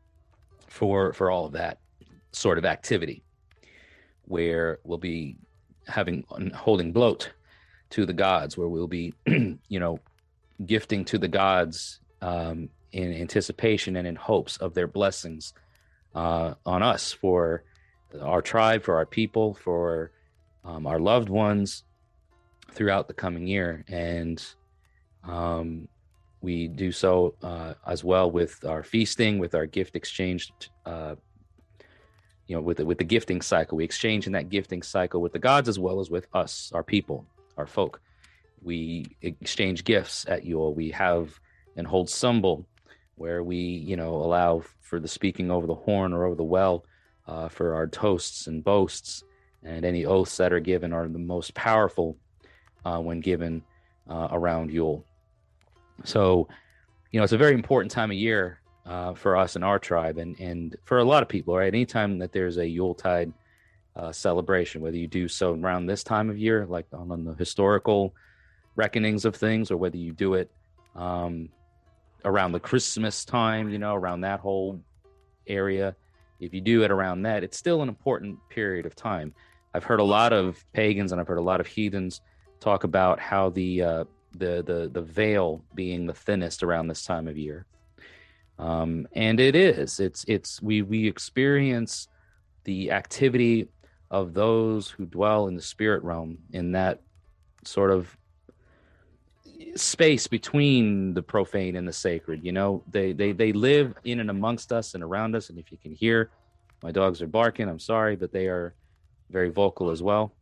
for 0.68 1.12
for 1.12 1.30
all 1.30 1.46
of 1.46 1.52
that 1.52 1.78
sort 2.32 2.58
of 2.58 2.64
activity 2.64 3.22
where 4.26 4.78
we'll 4.84 4.98
be 4.98 5.36
having 5.86 6.24
holding 6.54 6.92
blot 6.92 7.30
to 7.90 8.04
the 8.04 8.12
gods 8.12 8.58
where 8.58 8.68
we'll 8.68 8.88
be 8.88 9.14
you 9.26 9.80
know 9.80 9.98
gifting 10.64 11.04
to 11.04 11.18
the 11.18 11.28
gods 11.28 12.00
um, 12.22 12.68
in 12.92 13.12
anticipation 13.12 13.96
and 13.96 14.06
in 14.06 14.16
hopes 14.16 14.56
of 14.56 14.74
their 14.74 14.86
blessings 14.86 15.52
uh, 16.14 16.54
on 16.64 16.82
us 16.82 17.12
for 17.12 17.62
our 18.22 18.42
tribe 18.42 18.82
for 18.82 18.96
our 18.96 19.06
people 19.06 19.54
for 19.54 20.10
um, 20.64 20.86
our 20.86 20.98
loved 20.98 21.28
ones 21.28 21.84
throughout 22.76 23.08
the 23.08 23.14
coming 23.14 23.46
year. 23.46 23.84
And 23.88 24.44
um, 25.24 25.88
we 26.46 26.68
do 26.68 26.92
so 26.92 27.34
uh, 27.42 27.74
as 27.88 28.04
well 28.04 28.30
with 28.30 28.64
our 28.64 28.84
feasting, 28.84 29.40
with 29.40 29.56
our 29.56 29.66
gift 29.66 29.96
exchange. 29.96 30.52
Uh, 30.86 31.16
you 32.46 32.54
know, 32.54 32.62
with 32.62 32.76
the, 32.76 32.86
with 32.86 32.98
the 32.98 33.04
gifting 33.04 33.42
cycle, 33.42 33.76
we 33.76 33.82
exchange 33.82 34.28
in 34.28 34.32
that 34.34 34.48
gifting 34.48 34.80
cycle 34.80 35.20
with 35.20 35.32
the 35.32 35.40
gods 35.40 35.68
as 35.68 35.80
well 35.80 35.98
as 35.98 36.08
with 36.08 36.28
us, 36.32 36.70
our 36.72 36.84
people, 36.84 37.26
our 37.56 37.66
folk. 37.66 38.00
We 38.62 39.06
exchange 39.22 39.82
gifts 39.82 40.24
at 40.28 40.44
Yule. 40.44 40.72
We 40.72 40.90
have 40.90 41.40
and 41.76 41.84
hold 41.84 42.06
sumbel, 42.06 42.64
where 43.16 43.42
we 43.42 43.56
you 43.56 43.96
know 43.96 44.14
allow 44.14 44.62
for 44.82 45.00
the 45.00 45.08
speaking 45.08 45.50
over 45.50 45.66
the 45.66 45.74
horn 45.74 46.12
or 46.12 46.24
over 46.26 46.36
the 46.36 46.44
well 46.44 46.84
uh, 47.26 47.48
for 47.48 47.74
our 47.74 47.88
toasts 47.88 48.46
and 48.46 48.62
boasts, 48.62 49.24
and 49.64 49.84
any 49.84 50.04
oaths 50.04 50.36
that 50.36 50.52
are 50.52 50.60
given 50.60 50.92
are 50.92 51.08
the 51.08 51.18
most 51.18 51.54
powerful 51.54 52.16
uh, 52.84 53.00
when 53.00 53.18
given 53.18 53.64
uh, 54.08 54.28
around 54.30 54.70
Yule. 54.70 55.04
So, 56.04 56.48
you 57.10 57.20
know, 57.20 57.24
it's 57.24 57.32
a 57.32 57.38
very 57.38 57.54
important 57.54 57.90
time 57.90 58.10
of 58.10 58.16
year 58.16 58.60
uh, 58.84 59.14
for 59.14 59.36
us 59.36 59.56
and 59.56 59.64
our 59.64 59.78
tribe 59.78 60.18
and, 60.18 60.38
and 60.38 60.76
for 60.84 60.98
a 60.98 61.04
lot 61.04 61.22
of 61.22 61.28
people, 61.28 61.56
right? 61.56 61.72
Anytime 61.72 62.18
that 62.18 62.32
there's 62.32 62.58
a 62.58 62.66
Yuletide 62.66 63.32
uh, 63.96 64.12
celebration, 64.12 64.80
whether 64.80 64.96
you 64.96 65.08
do 65.08 65.26
so 65.28 65.54
around 65.54 65.86
this 65.86 66.04
time 66.04 66.30
of 66.30 66.38
year, 66.38 66.66
like 66.66 66.86
on, 66.92 67.10
on 67.10 67.24
the 67.24 67.34
historical 67.34 68.14
reckonings 68.76 69.24
of 69.24 69.34
things, 69.34 69.70
or 69.70 69.76
whether 69.76 69.96
you 69.96 70.12
do 70.12 70.34
it 70.34 70.50
um, 70.94 71.48
around 72.24 72.52
the 72.52 72.60
Christmas 72.60 73.24
time, 73.24 73.70
you 73.70 73.78
know, 73.78 73.94
around 73.94 74.20
that 74.20 74.40
whole 74.40 74.80
area. 75.46 75.96
If 76.38 76.52
you 76.52 76.60
do 76.60 76.82
it 76.82 76.90
around 76.90 77.22
that, 77.22 77.42
it's 77.42 77.56
still 77.56 77.82
an 77.82 77.88
important 77.88 78.38
period 78.50 78.84
of 78.84 78.94
time. 78.94 79.34
I've 79.72 79.84
heard 79.84 80.00
a 80.00 80.04
lot 80.04 80.32
of 80.32 80.64
pagans 80.72 81.12
and 81.12 81.20
I've 81.20 81.28
heard 81.28 81.38
a 81.38 81.42
lot 81.42 81.60
of 81.60 81.66
heathens 81.66 82.20
talk 82.60 82.84
about 82.84 83.20
how 83.20 83.50
the 83.50 83.82
uh, 83.82 84.04
the 84.38 84.62
the 84.66 84.90
the 84.92 85.02
veil 85.02 85.64
being 85.74 86.06
the 86.06 86.14
thinnest 86.14 86.62
around 86.62 86.88
this 86.88 87.04
time 87.04 87.28
of 87.28 87.36
year. 87.36 87.66
Um, 88.58 89.06
and 89.12 89.38
it 89.38 89.54
is. 89.54 90.00
It's 90.00 90.24
it's 90.28 90.62
we 90.62 90.82
we 90.82 91.06
experience 91.06 92.08
the 92.64 92.90
activity 92.90 93.68
of 94.10 94.34
those 94.34 94.88
who 94.88 95.06
dwell 95.06 95.46
in 95.48 95.56
the 95.56 95.62
spirit 95.62 96.02
realm 96.02 96.38
in 96.52 96.72
that 96.72 97.00
sort 97.64 97.90
of 97.90 98.16
space 99.74 100.26
between 100.26 101.14
the 101.14 101.22
profane 101.22 101.76
and 101.76 101.86
the 101.86 101.92
sacred 101.92 102.44
you 102.44 102.52
know 102.52 102.82
they 102.90 103.12
they 103.12 103.32
they 103.32 103.52
live 103.52 103.94
in 104.04 104.20
and 104.20 104.30
amongst 104.30 104.72
us 104.72 104.94
and 104.94 105.02
around 105.02 105.34
us 105.34 105.50
and 105.50 105.58
if 105.58 105.70
you 105.70 105.78
can 105.78 105.92
hear 105.92 106.30
my 106.82 106.90
dogs 106.90 107.20
are 107.20 107.26
barking 107.26 107.68
i'm 107.68 107.78
sorry 107.78 108.16
but 108.16 108.32
they 108.32 108.46
are 108.46 108.74
very 109.30 109.50
vocal 109.50 109.90
as 109.90 110.02
well 110.02 110.32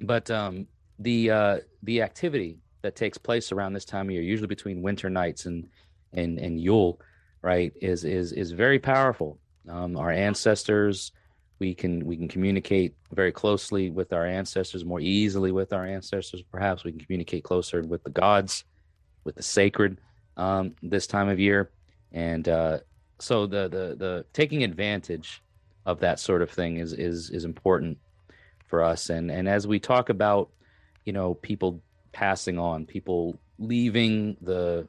but 0.00 0.30
um 0.30 0.66
the 0.98 1.30
uh 1.30 1.58
the 1.84 2.02
activity 2.02 2.58
that 2.82 2.96
takes 2.96 3.18
place 3.18 3.52
around 3.52 3.72
this 3.72 3.84
time 3.84 4.06
of 4.06 4.12
year, 4.12 4.22
usually 4.22 4.46
between 4.46 4.82
winter 4.82 5.10
nights 5.10 5.46
and 5.46 5.68
and 6.12 6.38
and 6.38 6.60
Yule, 6.60 7.00
right, 7.42 7.72
is 7.80 8.04
is 8.04 8.32
is 8.32 8.52
very 8.52 8.78
powerful. 8.78 9.38
Um, 9.68 9.96
our 9.96 10.10
ancestors, 10.10 11.12
we 11.58 11.74
can 11.74 12.04
we 12.04 12.16
can 12.16 12.28
communicate 12.28 12.94
very 13.12 13.32
closely 13.32 13.90
with 13.90 14.12
our 14.12 14.26
ancestors, 14.26 14.84
more 14.84 15.00
easily 15.00 15.52
with 15.52 15.72
our 15.72 15.86
ancestors. 15.86 16.42
Perhaps 16.42 16.84
we 16.84 16.92
can 16.92 17.00
communicate 17.00 17.44
closer 17.44 17.82
with 17.82 18.02
the 18.04 18.10
gods, 18.10 18.64
with 19.24 19.34
the 19.34 19.42
sacred 19.42 19.98
um, 20.36 20.74
this 20.82 21.06
time 21.06 21.28
of 21.28 21.40
year, 21.40 21.70
and 22.12 22.48
uh, 22.48 22.78
so 23.18 23.46
the 23.46 23.68
the 23.68 23.96
the 23.96 24.24
taking 24.32 24.62
advantage 24.62 25.42
of 25.86 26.00
that 26.00 26.20
sort 26.20 26.42
of 26.42 26.50
thing 26.50 26.78
is 26.78 26.92
is 26.92 27.30
is 27.30 27.44
important 27.44 27.98
for 28.66 28.82
us 28.82 29.10
and 29.10 29.30
and 29.30 29.48
as 29.48 29.66
we 29.66 29.78
talk 29.78 30.08
about 30.08 30.50
you 31.04 31.12
know 31.12 31.34
people 31.34 31.80
passing 32.16 32.58
on 32.58 32.86
people 32.86 33.38
leaving 33.58 34.36
the 34.40 34.88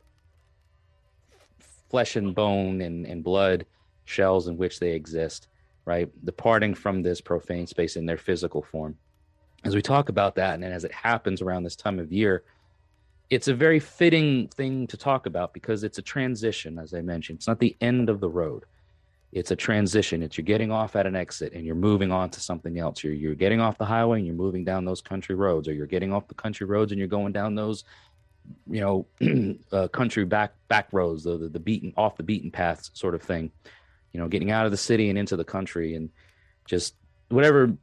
flesh 1.90 2.16
and 2.16 2.34
bone 2.34 2.80
and, 2.82 3.06
and 3.06 3.22
blood 3.22 3.66
shells 4.06 4.48
in 4.48 4.58
which 4.58 4.80
they 4.80 4.92
exist 4.92 5.50
right? 5.88 6.10
Departing 6.26 6.76
from 6.76 7.02
this 7.02 7.22
profane 7.22 7.66
space 7.66 7.96
in 7.96 8.06
their 8.06 8.18
physical 8.18 8.62
form. 8.62 8.98
As 9.64 9.74
we 9.74 9.82
talk 9.82 10.10
about 10.10 10.36
that 10.36 10.56
and 10.56 10.66
as 10.66 10.84
it 10.84 10.92
happens 10.92 11.42
around 11.42 11.64
this 11.64 11.78
time 11.78 11.98
of 11.98 12.12
year 12.12 12.44
it's 13.30 13.50
a 13.50 13.54
very 13.54 13.80
fitting 13.80 14.48
thing 14.50 14.88
to 14.88 14.96
talk 14.96 15.26
about 15.26 15.54
because 15.54 15.84
it's 15.84 15.98
a 15.98 16.02
transition 16.02 16.80
as 16.80 16.94
i 16.94 17.02
mentioned. 17.02 17.38
It's 17.38 17.48
not 17.48 17.60
the 17.60 17.76
end 17.82 18.10
of 18.10 18.22
the 18.22 18.30
road 18.30 18.64
it's 19.32 19.52
a 19.52 19.56
transition. 19.56 20.24
It's 20.24 20.38
you're 20.38 20.46
getting 20.46 20.72
off 20.72 20.96
at 20.96 21.06
an 21.06 21.16
exit 21.16 21.54
and 21.54 21.66
you're 21.66 21.76
moving 21.76 22.12
on 22.12 22.30
to 22.32 22.40
something 22.40 22.80
else. 22.80 23.04
You're, 23.04 23.14
you're 23.14 23.36
getting 23.36 23.60
off 23.60 23.78
the 23.78 23.86
highway 23.86 24.20
and 24.20 24.26
you're 24.26 24.36
moving 24.36 24.64
down 24.64 24.86
those 24.86 25.02
country 25.02 25.36
roads 25.36 25.68
or 25.68 25.74
you're 25.74 25.86
getting 25.86 26.14
off 26.14 26.28
the 26.28 26.34
country 26.34 26.66
roads 26.66 26.92
and 26.92 27.00
you're 27.00 27.08
going 27.08 27.34
down 27.34 27.56
those 27.56 27.84
you 28.70 28.80
know 28.80 29.06
uh, 29.74 29.90
country 29.90 30.24
back 30.24 30.54
back 30.70 30.88
roads 30.94 31.26
the, 31.26 31.38
the 31.38 31.50
the 31.50 31.60
beaten 31.60 31.94
off 31.98 32.16
the 32.16 32.24
beaten 32.24 32.50
paths 32.50 32.90
sort 32.94 33.14
of 33.16 33.22
thing. 33.22 33.52
You 34.14 34.22
know 34.22 34.28
getting 34.30 34.52
out 34.52 34.66
of 34.66 34.72
the 34.72 34.78
city 34.78 35.10
and 35.10 35.20
into 35.20 35.36
the 35.36 35.44
country 35.44 35.96
and 35.96 36.10
just 36.66 36.96
whatever 37.30 37.74